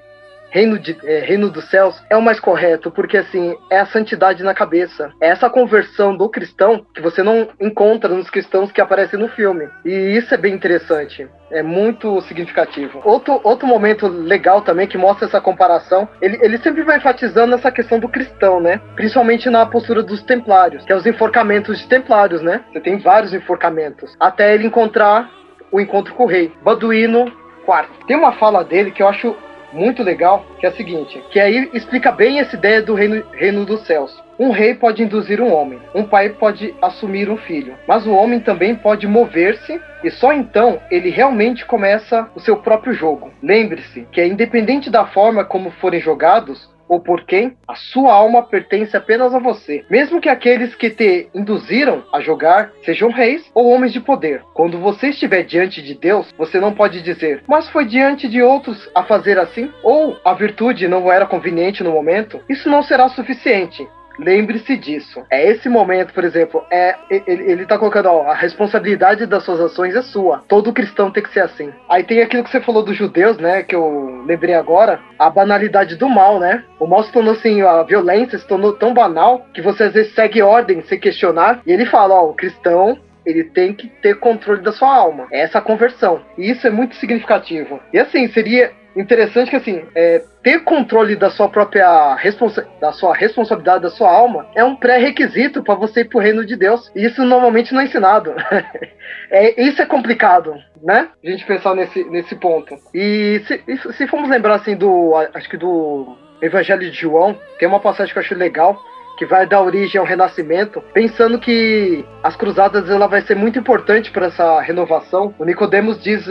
reino, 0.53 0.78
de, 0.78 0.96
é, 1.03 1.20
reino 1.20 1.50
dos 1.50 1.68
céus 1.70 2.00
é 2.11 2.16
o 2.16 2.22
mais 2.22 2.38
correto, 2.38 2.90
porque 2.90 3.16
assim, 3.16 3.57
é 3.70 3.80
a 3.80 3.86
santidade 3.86 4.44
na 4.44 4.55
cabeça. 4.55 5.11
É 5.20 5.28
essa 5.28 5.48
conversão 5.48 6.14
do 6.14 6.28
cristão 6.28 6.86
que 6.94 7.00
você 7.00 7.22
não 7.22 7.48
encontra 7.59 8.14
nos 8.14 8.28
cristãos 8.28 8.70
que 8.70 8.80
aparecem 8.80 9.18
no 9.18 9.28
filme. 9.28 9.66
E 9.84 9.90
isso 9.90 10.32
é 10.32 10.36
bem 10.36 10.55
interessante. 10.55 11.26
É 11.50 11.62
muito 11.62 12.20
significativo. 12.22 13.00
Outro, 13.05 13.40
outro 13.42 13.66
momento 13.66 14.07
legal 14.07 14.61
também 14.61 14.86
que 14.86 14.98
mostra 14.98 15.26
essa 15.26 15.40
comparação, 15.40 16.09
ele, 16.20 16.38
ele 16.42 16.59
sempre 16.59 16.82
vai 16.82 16.98
enfatizando 16.98 17.55
essa 17.55 17.72
questão 17.72 17.98
do 17.98 18.09
cristão, 18.09 18.61
né? 18.61 18.80
Principalmente 18.94 19.48
na 19.48 19.64
postura 19.64 20.03
dos 20.03 20.22
templários, 20.22 20.84
que 20.84 20.92
é 20.92 20.96
os 20.96 21.07
enforcamentos 21.07 21.78
de 21.78 21.88
templários, 21.88 22.42
né? 22.42 22.62
Você 22.72 22.80
tem 22.80 22.98
vários 22.98 23.32
enforcamentos. 23.32 24.14
Até 24.20 24.55
ele 24.55 24.66
encontrar 24.66 25.30
o 25.70 25.80
encontro 25.80 26.14
com 26.14 26.24
o 26.24 26.28
rei. 26.28 26.53
Baduíno 26.62 27.32
quarto. 27.64 28.07
Tem 28.07 28.16
uma 28.16 28.32
fala 28.32 28.64
dele 28.64 28.90
que 28.90 29.03
eu 29.03 29.09
acho 29.09 29.36
muito 29.73 30.03
legal, 30.03 30.45
que 30.59 30.66
é 30.66 30.68
a 30.68 30.73
seguinte, 30.73 31.23
que 31.31 31.41
aí 31.41 31.70
explica 31.73 32.12
bem 32.12 32.41
essa 32.41 32.57
ideia 32.57 32.83
do 32.83 32.95
reino, 32.95 33.25
reino 33.33 33.64
dos 33.64 33.87
céus. 33.87 34.23
Um 34.39 34.51
rei 34.51 34.75
pode 34.75 35.03
induzir 35.03 35.41
um 35.41 35.53
homem, 35.53 35.79
um 35.95 36.05
pai 36.05 36.31
pode 36.31 36.75
assumir 36.83 37.31
um 37.31 37.37
filho, 37.37 37.75
mas 37.87 38.07
o 38.07 38.12
homem 38.12 38.41
também 38.41 38.75
pode 38.75 39.07
mover-se 39.07 39.81
e 40.03 40.11
só 40.11 40.33
então 40.33 40.81
ele 40.91 41.11
realmente 41.11 41.64
começa 41.64 42.29
o 42.35 42.41
seu 42.41 42.57
próprio 42.57 42.93
jogo. 42.93 43.31
Lembre-se 43.43 44.07
que 44.11 44.25
independente 44.25 44.91
da 44.91 45.07
forma 45.07 45.45
como 45.45 45.70
forem 45.73 46.01
jogados, 46.01 46.68
ou 46.93 47.01
por 47.01 47.24
quem, 47.24 47.57
a 47.66 47.74
sua 47.74 48.12
alma 48.12 48.43
pertence 48.43 48.95
apenas 48.95 49.34
a 49.34 49.38
você. 49.38 49.82
Mesmo 49.88 50.20
que 50.20 50.28
aqueles 50.28 50.74
que 50.74 50.90
te 50.90 51.26
induziram 51.34 52.05
a 52.12 52.20
jogar 52.20 52.70
sejam 52.84 53.11
reis 53.11 53.51
ou 53.55 53.70
homens 53.70 53.95
de 53.95 54.01
poder. 54.01 54.43
Quando 54.53 54.78
você 54.78 55.09
estiver 55.09 55.43
diante 55.43 55.80
de 55.80 55.95
Deus, 55.95 56.30
você 56.36 56.61
não 56.61 56.74
pode 56.74 57.01
dizer, 57.01 57.43
mas 57.49 57.66
foi 57.70 57.86
diante 57.86 58.28
de 58.28 58.43
outros 58.43 58.90
a 58.95 59.05
fazer 59.05 59.38
assim? 59.38 59.72
Ou 59.82 60.18
a 60.22 60.34
virtude 60.34 60.86
não 60.86 61.11
era 61.11 61.24
conveniente 61.24 61.82
no 61.82 61.93
momento? 61.93 62.43
Isso 62.47 62.68
não 62.68 62.82
será 62.82 63.09
suficiente. 63.09 63.88
Lembre-se 64.18 64.76
disso. 64.76 65.22
É 65.30 65.50
esse 65.50 65.68
momento, 65.68 66.12
por 66.12 66.24
exemplo, 66.24 66.64
é 66.70 66.94
ele, 67.10 67.50
ele 67.50 67.66
tá 67.66 67.78
colocando, 67.78 68.06
ó, 68.06 68.22
a 68.30 68.34
responsabilidade 68.34 69.26
das 69.26 69.44
suas 69.44 69.60
ações 69.60 69.94
é 69.94 70.02
sua. 70.02 70.42
Todo 70.48 70.72
cristão 70.72 71.10
tem 71.10 71.22
que 71.22 71.32
ser 71.32 71.40
assim. 71.40 71.72
Aí 71.88 72.04
tem 72.04 72.20
aquilo 72.20 72.44
que 72.44 72.50
você 72.50 72.60
falou 72.60 72.82
dos 72.82 72.96
judeus, 72.96 73.38
né, 73.38 73.62
que 73.62 73.74
eu 73.74 74.22
lembrei 74.26 74.54
agora, 74.54 75.00
a 75.18 75.30
banalidade 75.30 75.96
do 75.96 76.08
mal, 76.08 76.38
né? 76.38 76.64
O 76.78 76.86
mal 76.86 77.02
se 77.02 77.12
tornou 77.12 77.32
assim, 77.32 77.62
a 77.62 77.82
violência 77.82 78.38
se 78.38 78.46
tornou 78.46 78.72
tão 78.72 78.92
banal 78.92 79.46
que 79.54 79.62
você 79.62 79.84
às 79.84 79.92
vezes 79.92 80.14
segue 80.14 80.42
ordem 80.42 80.82
sem 80.82 80.98
questionar. 80.98 81.60
E 81.66 81.72
ele 81.72 81.86
fala, 81.86 82.14
ó, 82.14 82.28
o 82.28 82.34
cristão 82.34 82.98
ele 83.24 83.44
tem 83.44 83.72
que 83.72 83.88
ter 83.88 84.18
controle 84.18 84.62
da 84.62 84.72
sua 84.72 84.94
alma. 84.94 85.26
É 85.30 85.40
essa 85.40 85.60
conversão. 85.60 86.20
E 86.36 86.50
isso 86.50 86.66
é 86.66 86.70
muito 86.70 86.96
significativo. 86.96 87.80
E 87.92 87.98
assim, 87.98 88.28
seria 88.28 88.72
interessante 88.97 89.51
que 89.51 89.57
assim, 89.57 89.84
é, 89.95 90.22
ter 90.43 90.61
controle 90.64 91.16
da 91.16 91.30
sua 91.30 91.49
própria 91.49 92.14
responsa 92.14 92.66
da 92.80 92.93
sua 92.93 93.14
responsabilidade, 93.14 93.82
da 93.82 93.90
sua 93.90 94.11
alma, 94.11 94.47
é 94.55 94.64
um 94.64 94.76
pré-requisito 94.76 95.62
para 95.62 95.74
você 95.74 96.01
ir 96.01 96.09
pro 96.09 96.18
reino 96.18 96.45
de 96.45 96.57
Deus. 96.57 96.90
E 96.95 97.05
isso 97.05 97.24
normalmente 97.24 97.72
não 97.72 97.80
é 97.80 97.84
ensinado. 97.84 98.34
é, 99.30 99.62
isso 99.62 99.80
é 99.80 99.86
complicado, 99.86 100.55
né? 100.82 101.09
A 101.24 101.30
gente 101.30 101.47
pensar 101.47 101.74
nesse, 101.74 102.05
nesse 102.05 102.34
ponto. 102.34 102.76
E 102.95 103.43
se, 103.47 103.93
se 103.93 104.07
formos 104.07 104.28
lembrar 104.28 104.57
assim 104.57 104.76
do. 104.76 105.14
Acho 105.34 105.49
que 105.49 105.57
do 105.57 106.16
Evangelho 106.40 106.90
de 106.90 107.01
João, 107.01 107.38
tem 107.59 107.68
uma 107.68 107.78
passagem 107.80 108.12
que 108.12 108.18
eu 108.18 108.22
acho 108.22 108.34
legal 108.34 108.76
que 109.16 109.26
vai 109.26 109.46
dar 109.46 109.62
origem 109.62 109.98
ao 109.98 110.06
renascimento, 110.06 110.82
pensando 110.92 111.38
que 111.38 112.04
as 112.22 112.36
cruzadas 112.36 112.88
ela 112.88 113.06
vai 113.06 113.22
ser 113.22 113.34
muito 113.34 113.58
importante 113.58 114.10
para 114.10 114.26
essa 114.26 114.60
renovação. 114.60 115.34
O 115.38 115.44
Nicodemos 115.44 116.02
diz 116.02 116.24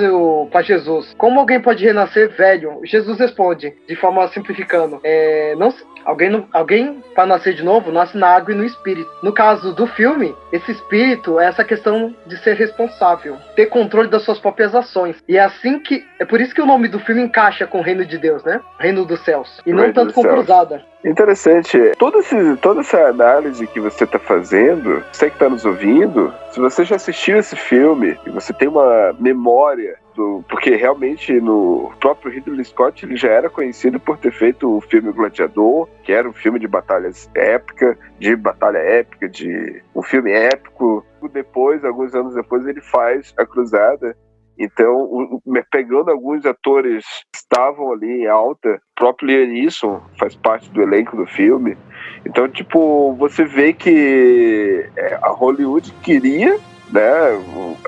para 0.52 0.62
Jesus: 0.62 1.14
Como 1.18 1.40
alguém 1.40 1.60
pode 1.60 1.86
renascer 1.86 2.30
velho? 2.30 2.80
Jesus 2.84 3.20
responde, 3.20 3.74
de 3.88 3.96
forma 3.96 4.28
simplificando: 4.30 5.00
é, 5.04 5.56
não, 5.58 5.72
Alguém, 6.06 6.48
alguém 6.52 7.04
para 7.14 7.26
nascer 7.26 7.54
de 7.54 7.64
novo, 7.64 7.92
nasce 7.92 8.18
na 8.18 8.28
água 8.28 8.54
e 8.54 8.58
no 8.58 8.66
espírito. 8.66 9.10
No 9.22 9.34
caso 9.34 9.74
do 9.74 9.86
filme, 9.88 10.36
esse 10.52 10.72
espírito 10.72 11.40
é 11.40 11.46
essa 11.46 11.64
questão 11.64 12.16
de 12.26 12.38
ser 12.38 12.56
responsável, 12.56 13.38
ter 13.56 13.68
controle 13.68 14.10
das 14.10 14.24
suas 14.24 14.40
próprias 14.40 14.74
ações. 14.74 15.16
E 15.28 15.38
é 15.38 15.42
assim 15.42 15.80
que. 15.80 16.04
É 16.20 16.26
por 16.26 16.42
isso 16.42 16.54
que 16.54 16.62
o 16.62 16.66
nome 16.66 16.88
do 16.88 17.00
filme 17.00 17.22
encaixa 17.22 17.68
com 17.68 17.80
o 17.80 17.84
reino 17.84 18.06
de 18.06 18.18
Deus, 18.18 18.44
né? 18.44 18.60
Reino 18.80 19.06
dos 19.06 19.24
céus. 19.24 19.62
E 19.66 19.72
não 19.72 19.92
tanto 19.94 20.14
com 20.14 20.22
céus. 20.22 20.34
cruzada. 20.34 20.91
Interessante. 21.04 21.78
Todo 21.98 22.20
esse, 22.20 22.56
toda 22.58 22.82
essa 22.82 23.08
análise 23.08 23.66
que 23.66 23.80
você 23.80 24.04
está 24.04 24.20
fazendo, 24.20 25.04
você 25.12 25.30
que 25.30 25.36
está 25.36 25.50
nos 25.50 25.66
ouvindo, 25.66 26.34
se 26.52 26.60
você 26.60 26.84
já 26.84 26.96
assistiu 26.96 27.38
esse 27.38 27.56
filme 27.56 28.20
e 28.26 28.30
você 28.30 28.54
tem 28.54 28.68
uma 28.68 29.14
memória 29.20 29.98
do, 30.16 30.44
porque 30.48 30.76
realmente 30.76 31.34
no 31.40 31.92
próprio 32.00 32.32
Ridley 32.32 32.64
Scott 32.66 33.04
ele 33.06 33.16
já 33.16 33.30
era 33.30 33.50
conhecido 33.50 34.00
por 34.00 34.18
ter 34.18 34.32
feito 34.32 34.78
o 34.78 34.82
filme 34.82 35.12
Gladiador, 35.12 35.88
que 36.04 36.14
era 36.14 36.30
um 36.30 36.34
filme 36.34 36.60
de 36.60 36.68
batalhas 36.68 37.30
épica, 37.34 37.98
de 38.20 38.36
batalha 38.36 38.78
épica, 38.78 39.28
de 39.28 39.82
um 39.96 40.04
filme 40.04 40.32
épico. 40.32 41.06
Depois, 41.32 41.84
alguns 41.84 42.14
anos 42.14 42.36
depois, 42.36 42.66
ele 42.68 42.82
faz 42.82 43.34
A 43.38 43.46
Cruzada, 43.46 44.16
então, 44.64 45.42
pegando 45.72 46.12
alguns 46.12 46.46
atores 46.46 47.04
que 47.32 47.40
estavam 47.40 47.92
ali 47.92 48.22
em 48.24 48.28
alta, 48.28 48.76
o 48.76 48.80
próprio 48.96 49.28
Liam 49.28 49.48
Neeson 49.48 50.02
faz 50.20 50.36
parte 50.36 50.70
do 50.70 50.82
elenco 50.82 51.18
do 51.18 51.26
filme. 51.26 51.78
Então, 52.26 52.48
tipo, 52.48 53.14
você 53.16 53.44
vê 53.44 53.74
que 53.74 54.88
é, 54.96 55.20
a 55.22 55.30
Hollywood 55.30 55.92
queria 56.04 56.60
né, 56.92 57.10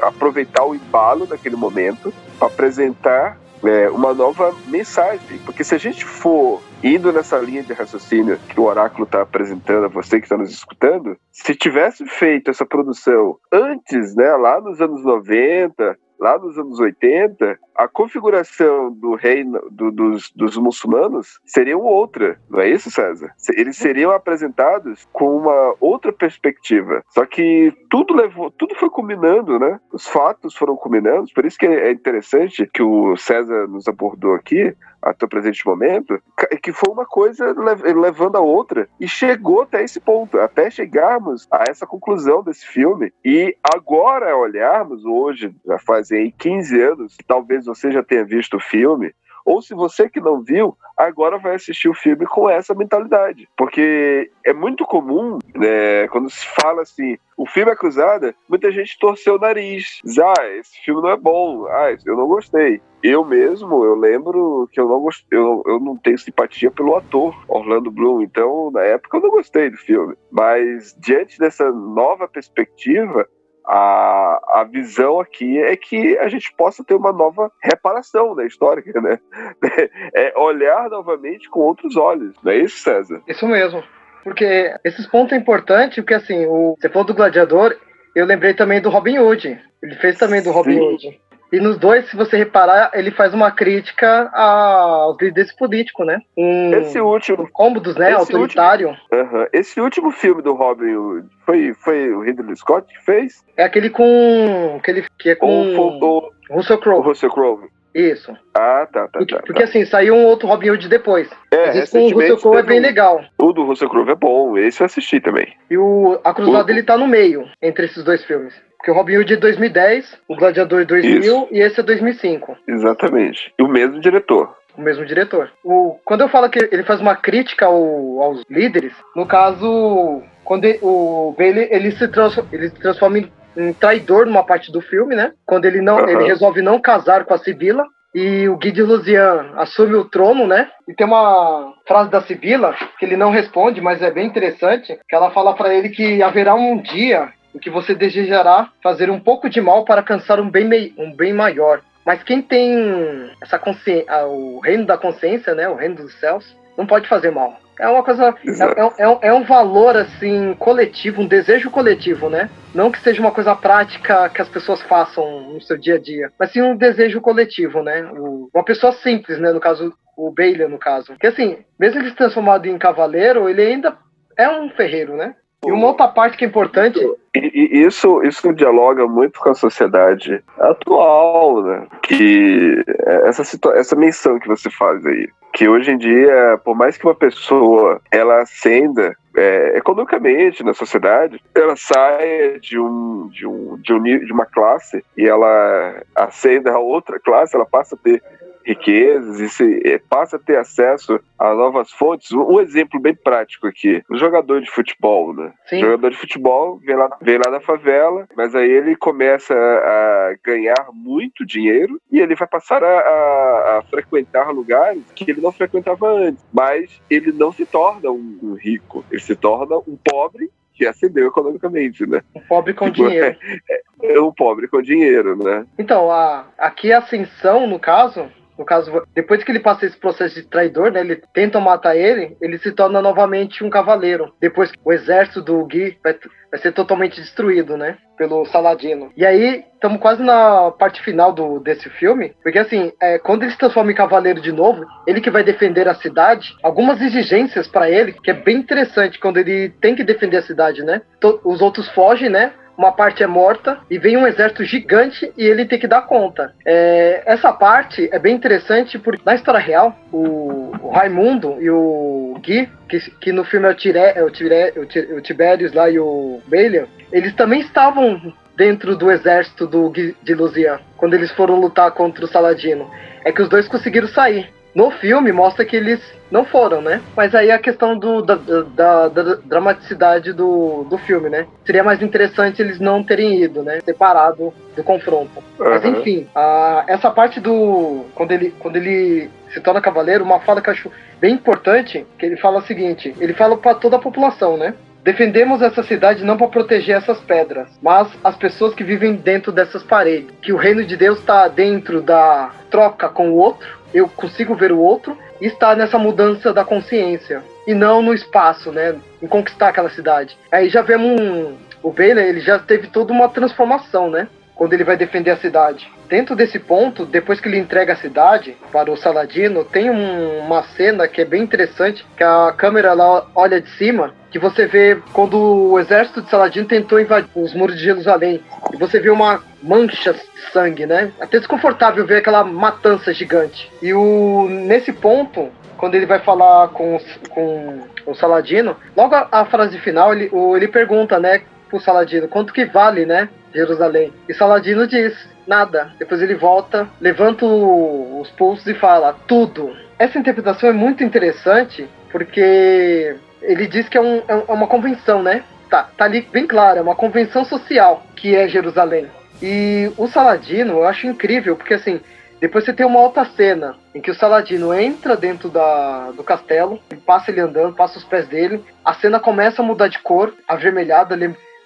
aproveitar 0.01 0.65
o 0.65 0.73
embalo 0.73 1.27
daquele 1.27 1.55
momento 1.55 2.11
para 2.39 2.47
apresentar 2.47 3.37
é, 3.63 3.89
uma 3.89 4.13
nova 4.13 4.53
mensagem. 4.67 5.37
Porque 5.45 5.63
se 5.63 5.75
a 5.75 5.77
gente 5.77 6.03
for 6.03 6.61
indo 6.83 7.11
nessa 7.13 7.37
linha 7.37 7.63
de 7.63 7.73
raciocínio 7.73 8.37
que 8.49 8.59
o 8.59 8.63
Oráculo 8.63 9.03
está 9.05 9.21
apresentando 9.21 9.85
a 9.85 9.89
você 9.89 10.19
que 10.19 10.25
está 10.25 10.37
nos 10.37 10.49
escutando, 10.49 11.17
se 11.31 11.55
tivesse 11.55 12.05
feito 12.05 12.51
essa 12.51 12.65
produção 12.65 13.37
antes, 13.51 14.15
né, 14.15 14.31
lá 14.35 14.59
nos 14.59 14.81
anos 14.81 15.03
90, 15.03 15.97
lá 16.23 16.39
nos 16.39 16.57
anos 16.57 16.79
80, 16.79 17.59
a 17.75 17.87
configuração 17.87 18.91
do 18.91 19.15
reino 19.15 19.59
do, 19.71 19.91
dos, 19.91 20.31
dos 20.35 20.57
muçulmanos 20.57 21.39
seria 21.45 21.77
outra, 21.77 22.39
não 22.49 22.59
é 22.59 22.69
isso, 22.69 22.89
César? 22.89 23.33
Eles 23.55 23.77
seriam 23.77 24.11
apresentados 24.11 25.07
com 25.11 25.37
uma 25.37 25.75
outra 25.79 26.11
perspectiva. 26.11 27.03
Só 27.09 27.25
que 27.25 27.73
tudo 27.89 28.15
levou, 28.15 28.51
tudo 28.51 28.75
foi 28.75 28.89
culminando, 28.89 29.59
né? 29.59 29.79
Os 29.91 30.07
fatos 30.07 30.55
foram 30.55 30.75
culminando, 30.75 31.27
por 31.33 31.45
isso 31.45 31.57
que 31.57 31.65
é 31.65 31.91
interessante 31.91 32.69
que 32.71 32.83
o 32.83 33.15
César 33.17 33.67
nos 33.67 33.87
abordou 33.87 34.33
aqui, 34.33 34.75
até 35.03 35.25
o 35.25 35.29
presente 35.29 35.65
momento, 35.65 36.19
que 36.61 36.71
foi 36.71 36.91
uma 36.91 37.05
coisa 37.05 37.53
levando 37.93 38.37
a 38.37 38.39
outra 38.39 38.87
e 38.99 39.07
chegou 39.07 39.61
até 39.61 39.83
esse 39.83 39.99
ponto, 39.99 40.39
até 40.39 40.69
chegarmos 40.69 41.47
a 41.51 41.65
essa 41.69 41.85
conclusão 41.85 42.41
desse 42.41 42.65
filme. 42.65 43.11
E 43.23 43.55
agora 43.61 44.35
olharmos 44.37 45.03
hoje, 45.05 45.53
já 45.65 45.77
fazem 45.77 46.33
15 46.37 46.81
anos, 46.81 47.17
talvez 47.27 47.62
você 47.65 47.91
já 47.91 48.03
tenha 48.03 48.25
visto 48.25 48.57
o 48.57 48.59
filme, 48.59 49.13
ou 49.45 49.61
se 49.61 49.73
você 49.73 50.09
que 50.09 50.21
não 50.21 50.41
viu, 50.41 50.77
agora 50.95 51.37
vai 51.37 51.55
assistir 51.55 51.89
o 51.89 51.93
filme 51.93 52.25
com 52.25 52.49
essa 52.49 52.73
mentalidade. 52.73 53.47
Porque 53.57 54.31
é 54.45 54.53
muito 54.53 54.85
comum, 54.85 55.39
né, 55.53 56.07
quando 56.09 56.29
se 56.29 56.45
fala 56.47 56.81
assim, 56.81 57.17
o 57.35 57.45
filme 57.45 57.71
é 57.71 57.75
cruzada, 57.75 58.33
muita 58.47 58.71
gente 58.71 58.97
torceu 58.97 59.35
o 59.35 59.39
nariz. 59.39 59.99
Diz, 60.03 60.17
ah, 60.19 60.47
esse 60.57 60.79
filme 60.83 61.01
não 61.01 61.09
é 61.09 61.17
bom, 61.17 61.67
ah, 61.67 61.95
eu 62.05 62.15
não 62.15 62.27
gostei. 62.27 62.81
Eu 63.01 63.25
mesmo, 63.25 63.83
eu 63.83 63.95
lembro 63.95 64.69
que 64.71 64.79
eu 64.79 64.87
não 64.87 65.01
gostei, 65.01 65.37
eu, 65.37 65.61
eu 65.65 65.77
não 65.77 65.97
tenho 65.97 66.17
simpatia 66.17 66.71
pelo 66.71 66.95
ator 66.95 67.35
Orlando 67.49 67.91
Bloom, 67.91 68.21
então 68.21 68.71
na 68.71 68.81
época 68.81 69.17
eu 69.17 69.21
não 69.21 69.29
gostei 69.29 69.69
do 69.69 69.77
filme. 69.77 70.15
Mas 70.31 70.95
diante 70.99 71.37
dessa 71.37 71.69
nova 71.69 72.29
perspectiva, 72.29 73.27
a, 73.65 74.59
a 74.59 74.63
visão 74.63 75.19
aqui 75.19 75.57
é 75.59 75.75
que 75.75 76.17
a 76.17 76.27
gente 76.27 76.53
possa 76.55 76.83
ter 76.83 76.95
uma 76.95 77.11
nova 77.11 77.51
reparação 77.61 78.35
da 78.35 78.45
histórica, 78.45 78.99
né? 79.01 79.19
É 80.15 80.37
olhar 80.37 80.89
novamente 80.89 81.49
com 81.49 81.59
outros 81.59 81.95
olhos, 81.95 82.35
não 82.43 82.51
é 82.51 82.57
isso, 82.57 82.77
César? 82.77 83.21
Isso 83.27 83.47
mesmo. 83.47 83.83
Porque 84.23 84.73
esses 84.83 85.05
pontos 85.07 85.33
é 85.33 85.37
importante, 85.37 86.01
porque 86.01 86.13
assim, 86.13 86.45
o, 86.45 86.75
você 86.79 86.89
falou 86.89 87.05
do 87.05 87.13
Gladiador, 87.13 87.75
eu 88.15 88.25
lembrei 88.25 88.53
também 88.53 88.81
do 88.81 88.89
Robin 88.89 89.17
Hood. 89.17 89.59
Ele 89.81 89.95
fez 89.95 90.17
também 90.17 90.41
do 90.41 90.51
Robin 90.51 90.73
Sim. 90.73 90.79
Hood. 90.79 91.21
E 91.53 91.59
nos 91.59 91.77
dois, 91.77 92.09
se 92.09 92.15
você 92.15 92.35
reparar, 92.35 92.89
ele 92.95 93.11
faz 93.11 93.31
uma 93.31 93.51
crítica 93.51 94.27
aos 94.33 95.15
líderes 95.21 95.55
políticos, 95.55 96.03
né? 96.03 96.19
Um 96.35 96.73
esse 96.73 96.99
último. 96.99 97.47
Cômodos, 97.53 97.95
né? 97.95 98.11
Autoritário. 98.11 98.87
Último, 98.89 99.21
uh 99.21 99.31
-huh. 99.31 99.47
Esse 99.53 99.79
último 99.79 100.09
filme 100.09 100.41
do 100.41 100.55
Robin 100.55 100.95
Hood 100.95 101.27
foi, 101.45 101.75
foi 101.75 102.11
o 102.11 102.21
Ridley 102.21 102.55
Scott 102.55 102.87
que 102.87 103.05
fez? 103.05 103.45
É 103.55 103.65
aquele 103.65 103.91
com. 103.91 104.77
Aquele 104.79 105.05
que 105.19 105.29
é 105.29 105.35
com. 105.35 105.77
O, 105.77 106.03
o, 106.03 106.31
Russell 106.49 106.79
Crowe. 106.79 107.03
Russell 107.03 107.29
Crowe. 107.29 107.69
Isso. 107.93 108.35
Ah, 108.55 108.87
tá, 108.91 109.07
tá, 109.07 109.19
porque, 109.19 109.35
tá, 109.35 109.43
Porque 109.45 109.61
assim, 109.61 109.85
saiu 109.85 110.15
um 110.15 110.25
outro 110.25 110.47
Robin 110.47 110.71
Hood 110.71 110.89
depois. 110.89 111.29
É, 111.51 111.67
Mas 111.67 111.75
esse 111.75 111.91
com 111.91 112.07
o 112.07 112.13
Russell 112.19 112.37
Crowe 112.37 112.57
é 112.57 112.63
bem 112.63 112.79
legal. 112.79 113.23
O 113.37 113.53
do 113.53 113.63
Russell 113.63 113.89
Crowe 113.89 114.09
é 114.09 114.15
bom, 114.15 114.57
esse 114.57 114.81
eu 114.81 114.85
assisti 114.85 115.19
também. 115.19 115.53
E 115.69 115.77
o 115.77 116.19
A 116.23 116.33
Cruzada, 116.33 116.71
o... 116.71 116.75
ele 116.75 116.81
tá 116.81 116.97
no 116.97 117.07
meio, 117.07 117.47
entre 117.61 117.85
esses 117.85 118.03
dois 118.03 118.25
filmes. 118.25 118.59
Porque 118.83 118.91
o 118.91 118.95
Robin 118.95 119.15
Hood 119.15 119.33
é 119.33 119.37
2010, 119.37 120.17
o 120.27 120.35
Gladiador 120.35 120.81
é 120.81 120.83
2000 120.83 121.21
Isso. 121.21 121.47
e 121.49 121.59
esse 121.61 121.79
é 121.79 121.83
2005. 121.83 122.57
Exatamente. 122.67 123.53
E 123.57 123.63
o 123.63 123.67
mesmo 123.69 123.97
diretor. 124.01 124.53
O 124.77 124.81
mesmo 124.81 125.05
diretor. 125.05 125.49
O, 125.63 125.97
quando 126.03 126.19
eu 126.19 126.27
falo 126.27 126.49
que 126.49 126.59
ele 126.69 126.83
faz 126.83 126.99
uma 126.99 127.15
crítica 127.15 127.65
ao, 127.65 128.21
aos 128.21 128.43
líderes, 128.49 128.91
no 129.15 129.25
caso, 129.25 130.21
quando 130.43 130.65
ele, 130.65 130.79
o 130.81 131.33
Bailey 131.37 131.69
ele 131.71 131.91
se, 131.93 132.09
transforma, 132.09 132.49
ele 132.51 132.67
se 132.67 132.75
transforma 132.75 133.19
em, 133.19 133.31
em, 133.55 133.71
traidor 133.71 134.25
numa 134.25 134.43
parte 134.43 134.69
do 134.69 134.81
filme, 134.81 135.15
né? 135.15 135.31
Quando 135.45 135.63
ele 135.63 135.79
não, 135.79 136.05
ele 136.09 136.25
resolve 136.25 136.61
não 136.61 136.77
casar 136.77 137.23
com 137.23 137.33
a 137.33 137.37
Sibila. 137.37 137.85
E 138.13 138.49
o 138.49 138.57
Guy 138.57 138.73
de 138.73 138.83
Luzian 138.83 139.53
assume 139.55 139.95
o 139.95 140.05
trono, 140.05 140.45
né? 140.45 140.69
E 140.89 140.93
tem 140.93 141.07
uma 141.07 141.73
frase 141.87 142.11
da 142.11 142.21
Sibila 142.21 142.75
que 142.99 143.05
ele 143.05 143.15
não 143.15 143.31
responde, 143.31 143.79
mas 143.79 144.01
é 144.01 144.11
bem 144.11 144.27
interessante, 144.27 144.99
que 145.07 145.15
ela 145.15 145.31
fala 145.31 145.53
para 145.53 145.73
ele 145.73 145.87
que 145.87 146.21
haverá 146.21 146.53
um 146.53 146.81
dia 146.81 147.31
em 147.53 147.59
que 147.59 147.69
você 147.69 147.93
desejará 147.93 148.69
fazer 148.81 149.09
um 149.09 149.19
pouco 149.19 149.49
de 149.49 149.61
mal 149.61 149.85
para 149.85 150.01
alcançar 150.01 150.39
um 150.39 150.49
bem, 150.49 150.93
um 150.97 151.15
bem 151.15 151.33
maior. 151.33 151.81
Mas 152.05 152.23
quem 152.23 152.41
tem 152.41 153.31
essa 153.41 153.57
consciência, 153.57 154.25
o 154.25 154.59
reino 154.59 154.85
da 154.85 154.97
consciência, 154.97 155.55
né, 155.55 155.69
o 155.69 155.75
reino 155.75 155.95
dos 155.95 156.13
céus, 156.19 156.55
não 156.77 156.85
pode 156.85 157.07
fazer 157.07 157.31
mal. 157.31 157.57
É 157.79 157.87
uma 157.87 158.03
coisa, 158.03 158.35
é, 158.45 159.03
é, 159.03 159.17
é, 159.29 159.33
um 159.33 159.43
valor 159.43 159.97
assim 159.97 160.53
coletivo, 160.59 161.21
um 161.21 161.27
desejo 161.27 161.71
coletivo, 161.71 162.29
né? 162.29 162.49
Não 162.73 162.91
que 162.91 162.99
seja 162.99 163.19
uma 163.19 163.31
coisa 163.31 163.55
prática 163.55 164.29
que 164.29 164.41
as 164.41 164.47
pessoas 164.47 164.81
façam 164.83 165.53
no 165.53 165.61
seu 165.61 165.77
dia 165.77 165.95
a 165.95 165.99
dia, 165.99 166.31
mas 166.39 166.51
sim 166.51 166.61
um 166.61 166.75
desejo 166.75 167.19
coletivo, 167.19 167.81
né? 167.81 168.03
O, 168.13 168.49
uma 168.53 168.63
pessoa 168.63 168.93
simples, 168.93 169.39
né? 169.39 169.51
No 169.51 169.59
caso, 169.59 169.91
o 170.15 170.31
Bailey, 170.31 170.67
no 170.67 170.77
caso. 170.77 171.07
Porque 171.07 171.27
assim, 171.27 171.57
mesmo 171.79 171.99
ele 171.99 172.09
se 172.09 172.15
transformado 172.15 172.67
em 172.67 172.77
cavaleiro, 172.77 173.49
ele 173.49 173.63
ainda 173.63 173.97
é 174.37 174.47
um 174.49 174.69
ferreiro, 174.69 175.15
né? 175.15 175.35
E 175.65 175.71
uma 175.71 175.87
outra 175.87 176.07
parte 176.07 176.37
que 176.37 176.45
é 176.45 176.47
importante. 176.47 176.99
E, 177.35 177.83
isso, 177.85 178.21
isso 178.23 178.53
dialoga 178.53 179.07
muito 179.07 179.39
com 179.39 179.49
a 179.49 179.55
sociedade 179.55 180.43
atual, 180.59 181.63
né? 181.63 181.87
Que 182.01 182.83
é 183.05 183.27
essa, 183.27 183.43
essa 183.73 183.95
menção 183.95 184.39
que 184.39 184.47
você 184.47 184.69
faz 184.69 185.05
aí. 185.05 185.27
Que 185.51 185.67
hoje 185.67 185.91
em 185.91 185.97
dia, 185.97 186.59
por 186.63 186.75
mais 186.75 186.97
que 186.97 187.05
uma 187.05 187.15
pessoa 187.15 188.01
ela 188.11 188.41
ascenda 188.41 189.15
é, 189.35 189.77
economicamente 189.77 190.63
na 190.63 190.73
sociedade, 190.73 191.41
ela 191.55 191.75
saia 191.75 192.59
de 192.59 192.79
um, 192.79 193.27
de, 193.31 193.47
um, 193.47 193.77
de, 193.77 193.93
um, 193.93 194.01
de 194.01 194.31
uma 194.31 194.45
classe 194.45 195.03
e 195.17 195.27
ela 195.27 196.03
ascenda 196.15 196.71
a 196.71 196.79
outra 196.79 197.19
classe, 197.19 197.55
ela 197.55 197.65
passa 197.65 197.95
a 197.95 197.97
ter 197.97 198.21
riquezas 198.65 199.39
e 199.39 199.49
se, 199.49 199.81
eh, 199.85 199.99
passa 200.09 200.37
a 200.37 200.39
ter 200.39 200.57
acesso 200.57 201.19
a 201.37 201.53
novas 201.53 201.91
fontes. 201.91 202.31
Um 202.31 202.59
exemplo 202.59 202.99
bem 202.99 203.15
prático 203.15 203.67
aqui: 203.67 204.03
o 204.09 204.17
jogador 204.17 204.61
de 204.61 204.69
futebol, 204.69 205.33
né? 205.33 205.53
Sim. 205.67 205.77
O 205.77 205.85
jogador 205.85 206.09
de 206.11 206.17
futebol 206.17 206.79
vem 206.83 206.95
lá, 206.95 207.17
vem 207.21 207.37
lá 207.37 207.51
da 207.51 207.59
favela, 207.59 208.27
mas 208.35 208.55
aí 208.55 208.69
ele 208.69 208.95
começa 208.95 209.53
a 209.53 210.35
ganhar 210.43 210.89
muito 210.93 211.45
dinheiro 211.45 211.99
e 212.11 212.19
ele 212.19 212.35
vai 212.35 212.47
passar 212.47 212.83
a, 212.83 212.99
a, 212.99 213.77
a 213.77 213.83
frequentar 213.89 214.51
lugares 214.51 215.03
que 215.15 215.29
ele 215.29 215.41
não 215.41 215.51
frequentava 215.51 216.09
antes. 216.09 216.43
Mas 216.51 217.01
ele 217.09 217.31
não 217.31 217.51
se 217.51 217.65
torna 217.65 218.09
um, 218.09 218.39
um 218.41 218.53
rico, 218.53 219.03
ele 219.11 219.21
se 219.21 219.35
torna 219.35 219.77
um 219.77 219.97
pobre 220.03 220.49
que 220.73 220.87
ascendeu 220.87 221.27
economicamente, 221.27 222.05
né? 222.05 222.21
Um 222.35 222.41
pobre 222.41 222.73
com 222.73 222.91
tipo, 222.91 223.07
dinheiro. 223.07 223.37
É, 223.69 224.15
é, 224.15 224.21
um 224.21 224.33
pobre 224.33 224.67
com 224.67 224.81
dinheiro, 224.81 225.37
né? 225.37 225.65
Então, 225.77 226.11
a, 226.11 226.45
aqui 226.57 226.91
a 226.91 226.97
ascensão, 226.97 227.67
no 227.67 227.79
caso, 227.79 228.29
no 228.57 228.65
caso, 228.65 229.03
depois 229.13 229.43
que 229.43 229.51
ele 229.51 229.59
passa 229.59 229.85
esse 229.85 229.97
processo 229.97 230.35
de 230.35 230.43
traidor, 230.43 230.91
né, 230.91 231.01
ele 231.01 231.21
tentam 231.33 231.61
matar 231.61 231.95
ele, 231.95 232.37
ele 232.41 232.57
se 232.57 232.71
torna 232.71 233.01
novamente 233.01 233.63
um 233.63 233.69
cavaleiro. 233.69 234.33
Depois 234.39 234.71
que 234.71 234.79
o 234.83 234.93
exército 234.93 235.41
do 235.41 235.65
Gui 235.65 235.97
vai, 236.03 236.15
vai 236.51 236.59
ser 236.59 236.71
totalmente 236.71 237.19
destruído, 237.19 237.75
né, 237.77 237.97
pelo 238.17 238.45
Saladino. 238.45 239.11
E 239.17 239.25
aí, 239.25 239.63
estamos 239.73 239.99
quase 239.99 240.23
na 240.23 240.71
parte 240.71 241.01
final 241.01 241.33
do, 241.33 241.59
desse 241.59 241.89
filme, 241.89 242.33
porque 242.43 242.59
assim, 242.59 242.91
é, 243.01 243.17
quando 243.17 243.43
ele 243.43 243.51
se 243.51 243.57
transforma 243.57 243.91
em 243.91 243.95
cavaleiro 243.95 244.41
de 244.41 244.51
novo, 244.51 244.85
ele 245.07 245.21
que 245.21 245.31
vai 245.31 245.43
defender 245.43 245.87
a 245.87 245.95
cidade, 245.95 246.55
algumas 246.63 247.01
exigências 247.01 247.67
para 247.67 247.89
ele, 247.89 248.13
que 248.13 248.31
é 248.31 248.33
bem 248.33 248.57
interessante 248.57 249.19
quando 249.19 249.37
ele 249.37 249.69
tem 249.81 249.95
que 249.95 250.03
defender 250.03 250.37
a 250.37 250.43
cidade, 250.43 250.83
né? 250.83 251.01
Os 251.43 251.61
outros 251.61 251.89
fogem, 251.89 252.29
né? 252.29 252.53
Uma 252.77 252.91
parte 252.91 253.23
é 253.23 253.27
morta 253.27 253.79
e 253.89 253.97
vem 253.97 254.17
um 254.17 254.27
exército 254.27 254.63
gigante 254.63 255.31
e 255.37 255.45
ele 255.45 255.65
tem 255.65 255.79
que 255.79 255.87
dar 255.87 256.03
conta. 256.03 256.53
É, 256.65 257.23
essa 257.25 257.51
parte 257.51 258.09
é 258.11 258.19
bem 258.19 258.35
interessante 258.35 258.97
porque 258.97 259.21
na 259.25 259.35
história 259.35 259.59
real, 259.59 259.95
o, 260.11 260.71
o 260.81 260.89
Raimundo 260.89 261.57
e 261.61 261.69
o 261.69 262.35
Gui, 262.41 262.69
que, 262.89 262.99
que 263.19 263.31
no 263.31 263.43
filme 263.43 263.67
é 263.67 263.71
o, 263.71 263.75
Tire, 263.75 263.99
é 263.99 264.23
o, 264.23 264.29
Tire, 264.29 264.73
o, 265.15 265.21
Tiberius 265.21 265.73
lá 265.73 265.89
e 265.89 265.99
o 265.99 266.41
Balian, 266.47 266.87
eles 267.11 267.33
também 267.35 267.61
estavam 267.61 268.33
dentro 268.55 268.95
do 268.95 269.11
exército 269.11 269.65
do 269.65 269.89
de 269.89 270.33
Luzian, 270.33 270.79
quando 270.97 271.15
eles 271.15 271.31
foram 271.31 271.59
lutar 271.59 271.91
contra 271.91 272.25
o 272.25 272.27
Saladino. 272.27 272.89
É 273.25 273.31
que 273.31 273.41
os 273.41 273.49
dois 273.49 273.67
conseguiram 273.67 274.07
sair. 274.07 274.51
No 274.75 274.89
filme 274.91 275.31
mostra 275.31 275.63
que 275.63 275.75
eles 275.75 276.01
não 276.31 276.43
foram, 276.45 276.81
né? 276.81 276.99
Mas 277.15 277.35
aí 277.35 277.51
a 277.51 277.59
questão 277.59 277.97
do, 277.97 278.23
da, 278.23 278.35
da, 278.35 279.07
da, 279.07 279.35
dramaticidade 279.45 280.33
do, 280.33 280.83
do 280.89 280.97
filme, 280.97 281.29
né? 281.29 281.45
Seria 281.63 281.83
mais 281.83 282.01
interessante 282.01 282.61
eles 282.61 282.79
não 282.79 283.03
terem 283.03 283.43
ido, 283.43 283.61
né? 283.61 283.79
Separado 283.85 284.51
do 284.75 284.83
confronto. 284.83 285.43
Uhum. 285.59 285.69
Mas 285.69 285.85
enfim, 285.85 286.27
a, 286.33 286.85
essa 286.87 287.11
parte 287.11 287.39
do. 287.39 288.05
Quando 288.15 288.31
ele, 288.31 288.53
quando 288.57 288.77
ele 288.77 289.29
se 289.53 289.61
torna 289.61 289.79
cavaleiro, 289.79 290.23
uma 290.23 290.39
fala 290.39 290.59
que 290.59 290.69
eu 290.69 290.73
acho 290.73 290.91
bem 291.21 291.35
importante, 291.35 292.05
que 292.17 292.25
ele 292.25 292.37
fala 292.37 292.59
o 292.59 292.63
seguinte: 292.63 293.13
ele 293.19 293.33
fala 293.33 293.55
para 293.55 293.75
toda 293.75 293.97
a 293.97 293.99
população, 293.99 294.57
né? 294.57 294.73
Defendemos 295.03 295.61
essa 295.61 295.83
cidade 295.83 296.23
não 296.23 296.37
para 296.37 296.47
proteger 296.47 296.95
essas 296.95 297.19
pedras, 297.19 297.67
mas 297.81 298.07
as 298.23 298.37
pessoas 298.37 298.73
que 298.73 298.85
vivem 298.85 299.15
dentro 299.15 299.51
dessas 299.51 299.83
paredes. 299.83 300.31
Que 300.41 300.53
o 300.53 300.57
reino 300.57 300.83
de 300.83 300.95
Deus 300.95 301.19
está 301.19 301.47
dentro 301.49 302.01
da 302.01 302.51
troca 302.71 303.09
com 303.09 303.29
o 303.29 303.35
outro 303.35 303.82
eu 303.93 304.07
consigo 304.09 304.55
ver 304.55 304.71
o 304.71 304.79
outro 304.79 305.17
e 305.39 305.47
estar 305.47 305.75
nessa 305.75 305.97
mudança 305.97 306.53
da 306.53 306.65
consciência 306.65 307.43
e 307.67 307.73
não 307.73 308.01
no 308.01 308.13
espaço, 308.13 308.71
né, 308.71 308.95
em 309.21 309.27
conquistar 309.27 309.69
aquela 309.69 309.89
cidade. 309.89 310.37
Aí 310.51 310.69
já 310.69 310.81
vemos 310.81 311.19
um, 311.19 311.55
o 311.81 311.91
Baylor, 311.91 312.23
ele 312.23 312.41
já 312.41 312.59
teve 312.59 312.87
toda 312.87 313.13
uma 313.13 313.29
transformação, 313.29 314.09
né, 314.09 314.27
quando 314.55 314.73
ele 314.73 314.83
vai 314.83 314.97
defender 314.97 315.31
a 315.31 315.37
cidade. 315.37 315.91
Dentro 316.13 316.35
desse 316.35 316.59
ponto, 316.59 317.07
depois 317.07 317.41
que 317.41 317.47
ele 317.47 317.57
entrega 317.57 317.93
a 317.93 317.95
cidade 317.95 318.55
para 318.71 318.91
o 318.91 318.95
Saladino, 318.95 319.65
tem 319.65 319.89
um, 319.89 320.41
uma 320.41 320.61
cena 320.61 321.07
que 321.07 321.19
é 321.19 321.25
bem 321.25 321.41
interessante, 321.41 322.05
que 322.15 322.23
a 322.23 322.53
câmera 322.55 322.93
lá 322.93 323.25
olha 323.33 323.59
de 323.59 323.67
cima 323.71 324.13
que 324.29 324.37
você 324.37 324.67
vê 324.67 325.01
quando 325.11 325.35
o 325.71 325.79
exército 325.79 326.21
de 326.21 326.29
Saladino 326.29 326.67
tentou 326.67 326.99
invadir 326.99 327.31
os 327.33 327.55
muros 327.55 327.75
de 327.75 327.83
Jerusalém. 327.83 328.43
E 328.71 328.77
você 328.77 328.99
vê 328.99 329.09
uma 329.09 329.41
mancha 329.63 330.13
de 330.13 330.51
sangue, 330.51 330.85
né? 330.85 331.11
Até 331.19 331.39
desconfortável 331.39 332.05
ver 332.05 332.17
aquela 332.17 332.43
matança 332.43 333.11
gigante. 333.11 333.71
E 333.81 333.91
o 333.91 334.47
nesse 334.47 334.93
ponto, 334.93 335.49
quando 335.77 335.95
ele 335.95 336.05
vai 336.05 336.19
falar 336.19 336.67
com, 336.67 336.99
com 337.31 337.79
o 338.05 338.13
Saladino, 338.13 338.77
logo 338.95 339.15
a, 339.15 339.29
a 339.31 339.45
frase 339.45 339.79
final, 339.79 340.13
ele, 340.13 340.29
o, 340.31 340.55
ele 340.55 340.67
pergunta, 340.67 341.19
né, 341.19 341.41
pro 341.69 341.79
Saladino, 341.79 342.27
quanto 342.27 342.53
que 342.53 342.65
vale, 342.65 343.03
né, 343.03 343.29
Jerusalém? 343.53 344.13
E 344.27 344.33
Saladino 344.33 344.87
diz, 344.87 345.15
nada. 345.47 345.93
Depois 345.99 346.21
ele 346.21 346.35
volta, 346.35 346.87
levanta 346.99 347.45
os 347.45 348.29
pulsos 348.31 348.67
e 348.67 348.73
fala, 348.73 349.15
tudo. 349.27 349.75
Essa 349.97 350.17
interpretação 350.17 350.69
é 350.69 350.73
muito 350.73 351.03
interessante, 351.03 351.87
porque 352.11 353.15
ele 353.41 353.67
diz 353.67 353.87
que 353.87 353.97
é, 353.97 354.01
um, 354.01 354.17
é, 354.27 354.43
é 354.47 354.51
uma 354.51 354.67
convenção, 354.67 355.21
né? 355.21 355.43
Tá, 355.69 355.89
tá 355.97 356.05
ali 356.05 356.21
bem 356.31 356.45
claro, 356.45 356.79
é 356.79 356.81
uma 356.81 356.95
convenção 356.95 357.43
social 357.43 358.03
que 358.15 358.35
é 358.35 358.47
Jerusalém. 358.47 359.07
E 359.41 359.91
o 359.97 360.07
Saladino 360.07 360.73
eu 360.73 360.85
acho 360.85 361.07
incrível, 361.07 361.55
porque 361.55 361.73
assim, 361.73 361.99
depois 362.39 362.63
você 362.63 362.73
tem 362.73 362.85
uma 362.85 362.99
outra 362.99 363.25
cena 363.25 363.75
em 363.95 364.01
que 364.01 364.11
o 364.11 364.15
Saladino 364.15 364.73
entra 364.73 365.15
dentro 365.15 365.49
da, 365.49 366.11
do 366.11 366.23
castelo, 366.23 366.79
passa 367.05 367.31
ele 367.31 367.39
andando, 367.39 367.75
passa 367.75 367.97
os 367.97 368.03
pés 368.03 368.27
dele, 368.27 368.63
a 368.83 368.93
cena 368.93 369.19
começa 369.19 369.61
a 369.61 369.65
mudar 369.65 369.87
de 369.87 369.99
cor, 369.99 370.33
avermelhada, 370.47 371.15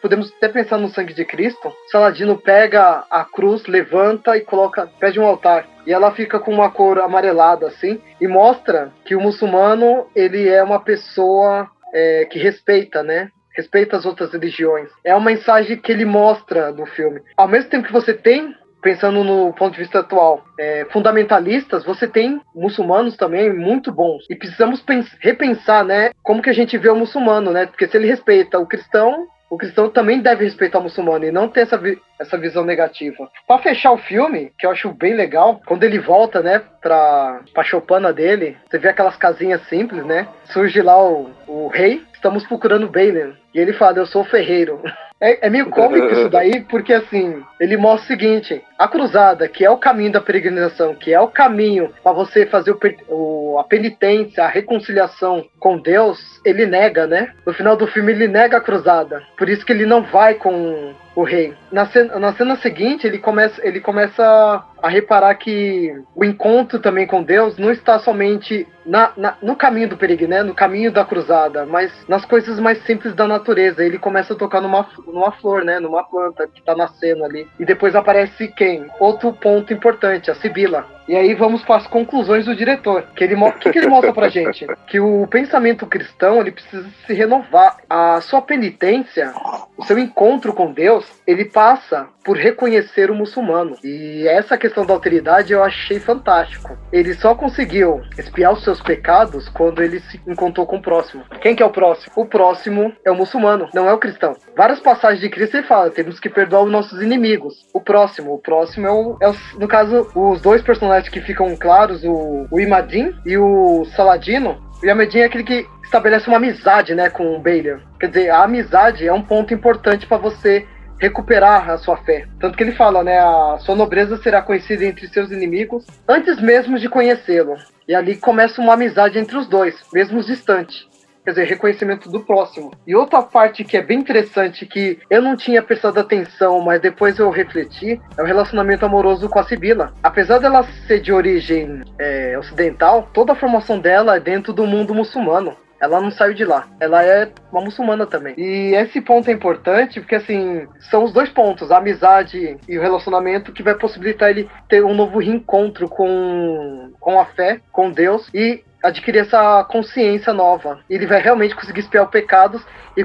podemos 0.02 0.34
até 0.38 0.48
pensar 0.50 0.78
no 0.78 0.90
sangue 0.90 1.14
de 1.14 1.26
Cristo. 1.26 1.72
Saladino 1.92 2.38
pega 2.38 3.06
a 3.10 3.24
cruz, 3.24 3.66
levanta 3.66 4.38
e 4.38 4.42
coloca 4.42 4.90
pé 5.00 5.12
de 5.12 5.20
um 5.20 5.26
altar. 5.26 5.68
E 5.86 5.94
ela 5.94 6.12
fica 6.12 6.40
com 6.40 6.52
uma 6.52 6.70
cor 6.70 7.00
amarelada 7.00 7.68
assim 7.68 8.02
e 8.20 8.28
mostra 8.28 8.92
que 9.06 9.16
o 9.16 9.22
muçulmano 9.22 10.08
ele 10.16 10.48
é 10.50 10.62
uma 10.64 10.80
pessoa 10.80 11.70
é, 11.94 12.26
que 12.26 12.40
respeita, 12.40 13.04
né? 13.04 13.30
Respeita 13.56 13.98
as 13.98 14.06
outras 14.06 14.32
religiões. 14.32 14.90
É 15.04 15.16
uma 15.16 15.32
mensagem 15.32 15.78
que 15.78 15.92
ele 15.92 16.06
mostra 16.06 16.72
no 16.72 16.86
filme. 16.86 17.22
Ao 17.36 17.48
mesmo 17.48 17.70
tempo 17.70 17.88
que 17.88 17.94
você 17.94 18.14
tem 18.14 18.54
pensando 18.82 19.24
no 19.24 19.52
ponto 19.54 19.74
de 19.74 19.80
vista 19.80 20.00
atual, 20.00 20.46
é, 20.58 20.86
fundamentalistas, 20.92 21.84
você 21.84 22.08
tem 22.08 22.40
muçulmanos 22.56 23.18
também 23.18 23.52
muito 23.52 23.92
bons. 23.92 24.24
E 24.30 24.36
precisamos 24.36 24.84
repensar, 25.20 25.84
né, 25.84 26.12
como 26.24 26.42
que 26.42 26.50
a 26.50 26.54
gente 26.54 26.78
vê 26.78 26.90
o 26.90 26.96
muçulmano, 26.96 27.52
né? 27.52 27.66
Porque 27.66 27.88
se 27.88 27.98
ele 27.98 28.08
respeita 28.08 28.60
o 28.60 28.68
cristão, 28.68 29.28
o 29.50 29.58
cristão 29.58 29.90
também 29.90 30.22
deve 30.22 30.44
respeitar 30.44 30.80
o 30.80 30.84
muçulmano 30.84 31.26
e 31.26 31.32
não 31.32 31.48
ter 31.48 31.62
essa, 31.62 31.78
vi 31.78 31.98
essa 32.20 32.38
visão 32.38 32.66
negativa. 32.66 33.30
Para 33.48 33.62
fechar 33.62 33.92
o 33.92 33.98
filme, 33.98 34.52
que 34.58 34.66
eu 34.66 34.72
acho 34.72 34.90
bem 34.92 35.14
legal, 35.14 35.62
quando 35.66 35.84
ele 35.84 36.00
volta, 36.00 36.42
né, 36.42 36.62
pra, 36.82 37.42
pra 37.54 37.64
choupana 37.64 38.12
dele, 38.12 38.58
você 38.70 38.78
vê 38.78 38.90
aquelas 38.90 39.16
casinhas 39.16 39.62
simples, 39.68 40.06
né? 40.06 40.28
Surge 40.46 40.82
lá 40.82 41.02
o, 41.02 41.30
o 41.48 41.68
rei, 41.68 42.04
estamos 42.14 42.46
procurando 42.46 42.90
Balen. 42.90 43.36
E 43.54 43.60
ele 43.60 43.74
fala, 43.74 44.00
eu 44.00 44.06
sou 44.06 44.24
o 44.24 44.26
ferreiro. 44.26 44.82
É, 45.20 45.48
é, 45.48 45.50
meio 45.50 45.72
cômico 45.72 46.06
isso 46.14 46.30
daí, 46.30 46.62
porque 46.62 46.94
assim, 46.94 47.44
ele 47.60 47.76
mostra 47.76 48.04
o 48.04 48.08
seguinte: 48.08 48.64
a 48.78 48.88
cruzada, 48.88 49.48
que 49.48 49.66
é 49.66 49.70
o 49.70 49.78
caminho 49.78 50.12
da 50.12 50.22
peregrinação, 50.22 50.94
que 50.94 51.14
é 51.14 51.20
o 51.20 51.28
caminho 51.28 51.92
para 52.04 52.12
você 52.12 52.46
fazer 52.46 52.72
o, 52.72 52.80
o, 53.10 53.60
a 53.60 53.64
penitência, 53.64 54.44
a 54.44 54.48
reconciliação 54.48 55.46
com 55.60 55.78
Deus, 55.78 56.20
ele 56.46 56.66
nega, 56.66 57.08
né? 57.08 57.34
No 57.46 57.54
final 57.54 57.76
do 57.76 57.88
filme, 57.88 58.12
ele 58.12 58.28
nega 58.28 58.58
a 58.58 58.62
cruzada. 58.62 59.24
Por 59.38 59.50
isso 59.50 59.66
que 59.66 59.72
ele 59.72 59.86
não 59.86 60.04
vai 60.04 60.36
com 60.36 60.94
o 61.18 61.24
rei. 61.24 61.56
Na 61.72 61.88
cena, 61.88 62.20
na 62.20 62.34
cena 62.34 62.56
seguinte, 62.58 63.08
ele 63.08 63.18
começa, 63.18 63.60
ele 63.66 63.80
começa 63.80 64.64
a 64.80 64.88
reparar 64.88 65.34
que 65.34 65.92
o 66.16 66.24
encontro 66.24 66.78
também 66.78 67.08
com 67.08 67.24
Deus 67.24 67.58
não 67.58 67.72
está 67.72 67.98
somente 67.98 68.68
na, 68.86 69.12
na, 69.18 69.36
no 69.42 69.56
caminho 69.56 69.90
do 69.90 69.98
perigo, 69.98 70.28
né? 70.28 70.44
No 70.44 70.54
caminho 70.54 70.92
da 70.92 71.04
cruzada, 71.04 71.66
mas 71.66 71.92
nas 72.08 72.24
coisas 72.24 72.60
mais 72.60 72.84
simples 72.86 73.16
da 73.16 73.28
natureza. 73.28 73.84
Ele 73.84 73.98
começa 73.98 74.34
a 74.34 74.38
tocar 74.38 74.62
numa, 74.62 74.88
numa 75.08 75.32
flor, 75.32 75.64
né? 75.64 75.80
Numa 75.80 76.04
planta 76.04 76.48
que 76.48 76.60
está 76.60 76.76
nascendo 76.76 77.26
ali. 77.26 77.48
E 77.60 77.66
depois 77.66 77.96
aparece 77.96 78.50
quem? 78.50 78.67
Outro 79.00 79.34
ponto 79.34 79.74
importante, 79.74 80.30
a 80.30 80.36
Sibila. 80.36 80.97
E 81.08 81.16
aí 81.16 81.34
vamos 81.34 81.64
para 81.64 81.78
as 81.78 81.88
conclusões 81.88 82.46
do 82.46 82.56
diretor. 82.56 83.04
Que 83.16 83.24
ele 83.24 83.36
que, 83.60 83.72
que 83.72 83.78
ele 83.78 83.88
mostra 83.88 84.14
pra 84.14 84.28
gente? 84.28 84.68
Que 84.88 85.00
o 85.00 85.26
pensamento 85.28 85.86
cristão 85.88 86.42
ele 86.42 86.52
precisa 86.52 86.86
se 87.06 87.14
renovar. 87.14 87.78
A 87.90 88.20
sua 88.22 88.42
penitência, 88.42 89.34
o 89.78 89.84
seu 89.84 89.98
encontro 89.98 90.54
com 90.54 90.72
Deus, 90.72 91.06
ele 91.26 91.46
passa 91.46 92.08
por 92.24 92.36
reconhecer 92.36 93.10
o 93.10 93.16
muçulmano. 93.16 93.78
E 93.82 94.28
essa 94.28 94.58
questão 94.58 94.86
da 94.86 94.94
alteridade 94.94 95.54
eu 95.54 95.64
achei 95.64 95.98
fantástico. 95.98 96.78
Ele 96.92 97.14
só 97.14 97.34
conseguiu 97.34 98.02
espiar 98.18 98.52
os 98.52 98.64
seus 98.66 98.82
pecados 98.82 99.48
quando 99.48 99.82
ele 99.82 100.02
se 100.02 100.20
encontrou 100.28 100.66
com 100.66 100.76
o 100.76 100.82
próximo. 100.82 101.24
Quem 101.40 101.56
que 101.56 101.64
é 101.64 101.66
o 101.66 101.70
próximo? 101.70 102.12
O 102.18 102.26
próximo 102.26 102.92
é 103.06 103.12
o 103.12 103.16
muçulmano, 103.16 103.70
não 103.74 103.88
é 103.88 103.94
o 103.94 103.98
cristão. 103.98 104.36
Várias 104.58 104.82
passagens 104.82 105.22
de 105.22 105.30
Cristo 105.30 105.56
ele 105.56 105.68
fala, 105.68 105.90
temos 105.90 106.20
que 106.20 106.30
perdoar 106.30 106.64
os 106.64 106.72
nossos 106.72 107.02
inimigos. 107.02 107.66
O 107.74 107.80
próximo, 107.80 108.34
o 108.34 108.40
próximo 108.40 108.86
é 108.86 108.92
o, 108.92 109.18
é 109.22 109.30
o 109.30 109.36
no 109.58 109.68
caso, 109.68 110.12
os 110.14 110.42
dois 110.42 110.62
personagens 110.62 110.97
que 111.04 111.22
ficam 111.22 111.56
claros, 111.56 112.04
o, 112.04 112.48
o 112.50 112.60
Imadin 112.60 113.14
e 113.26 113.38
o 113.38 113.86
Saladino. 113.96 114.58
O 114.82 114.86
Yamadin 114.86 115.20
é 115.20 115.26
aquele 115.26 115.44
que 115.44 115.66
estabelece 115.84 116.28
uma 116.28 116.38
amizade, 116.38 116.94
né, 116.94 117.10
com 117.10 117.36
o 117.36 117.40
Baylor. 117.40 117.80
Quer 118.00 118.08
dizer, 118.08 118.30
a 118.30 118.44
amizade 118.44 119.08
é 119.08 119.14
um 119.14 119.22
ponto 119.22 119.54
importante 119.54 120.06
para 120.06 120.18
você 120.18 120.68
recuperar 121.00 121.70
a 121.70 121.78
sua 121.78 121.98
fé. 121.98 122.26
Tanto 122.40 122.58
que 122.58 122.64
ele 122.64 122.72
fala, 122.72 123.04
né, 123.04 123.20
a 123.20 123.58
sua 123.60 123.76
nobreza 123.76 124.18
será 124.18 124.42
conhecida 124.42 124.86
entre 124.86 125.08
seus 125.08 125.32
inimigos 125.32 125.86
antes 126.08 126.40
mesmo 126.40 126.80
de 126.80 126.90
conhecê-lo. 126.90 127.56
E 127.88 127.96
ali 127.96 128.16
começa 128.18 128.62
uma 128.62 128.74
amizade 128.74 129.18
entre 129.18 129.38
os 129.38 129.48
dois, 129.48 129.76
mesmo 129.94 130.22
distantes 130.24 130.88
quer 131.28 131.32
dizer, 131.32 131.48
reconhecimento 131.48 132.10
do 132.10 132.22
próximo. 132.22 132.72
E 132.88 132.96
outra 132.96 133.22
parte 133.22 133.66
que 133.66 133.76
é 133.76 133.82
bem 133.82 134.00
interessante, 134.00 134.66
que 134.66 134.98
eu 135.10 135.22
não 135.22 135.36
tinha 135.36 135.62
prestado 135.62 136.00
atenção, 136.00 136.62
mas 136.62 136.80
depois 136.80 137.20
eu 137.20 137.30
refleti, 137.30 138.00
é 138.18 138.22
o 138.22 138.26
relacionamento 138.26 138.86
amoroso 138.86 139.28
com 139.28 139.38
a 139.38 139.44
Sibila. 139.44 139.94
Apesar 140.02 140.40
dela 140.40 140.64
ser 140.88 141.02
de 141.02 141.12
origem 141.12 141.84
é, 142.00 142.38
ocidental, 142.40 143.10
toda 143.12 143.34
a 143.34 143.36
formação 143.36 143.78
dela 143.78 144.16
é 144.16 144.22
dentro 144.22 144.54
do 144.54 144.66
mundo 144.66 144.96
muçulmano. 144.96 145.58
ela 145.82 146.02
não 146.02 146.10
saiu 146.10 146.34
de 146.34 146.46
lá. 146.46 146.66
Ela 146.80 147.04
é 147.04 147.30
uma 147.52 147.62
muçulmana 147.62 148.06
também. 148.06 148.34
E 148.38 148.74
esse 148.74 149.02
ponto 149.02 149.30
é 149.30 149.34
importante 149.34 150.00
porque, 150.00 150.16
assim, 150.16 150.66
são 150.90 151.04
os 151.04 151.12
dois 151.12 151.30
pontos, 151.30 151.72
a 151.72 151.78
amizade 151.78 152.58
e 152.68 152.78
o 152.80 152.82
relacionamento, 152.82 153.52
que 153.52 153.62
vai 153.62 153.76
possibilitar 153.76 154.30
ele 154.30 154.50
ter 154.70 154.84
um 154.84 154.96
novo 154.96 155.20
reencontro 155.20 155.90
com, 155.90 156.94
com 157.00 157.20
a 157.20 157.26
fé, 157.26 157.60
com 157.72 157.92
Deus 157.92 158.28
e 158.34 158.64
adquirir 158.88 159.20
essa 159.20 159.64
consciência 159.66 160.34
nova. 160.34 160.80
Ele 160.90 161.06
vai 161.06 161.22
realmente 161.22 161.56
conseguir 161.56 161.82
espiar 161.82 162.06
os 162.06 162.12
pecados 162.12 162.66
e, 162.96 163.02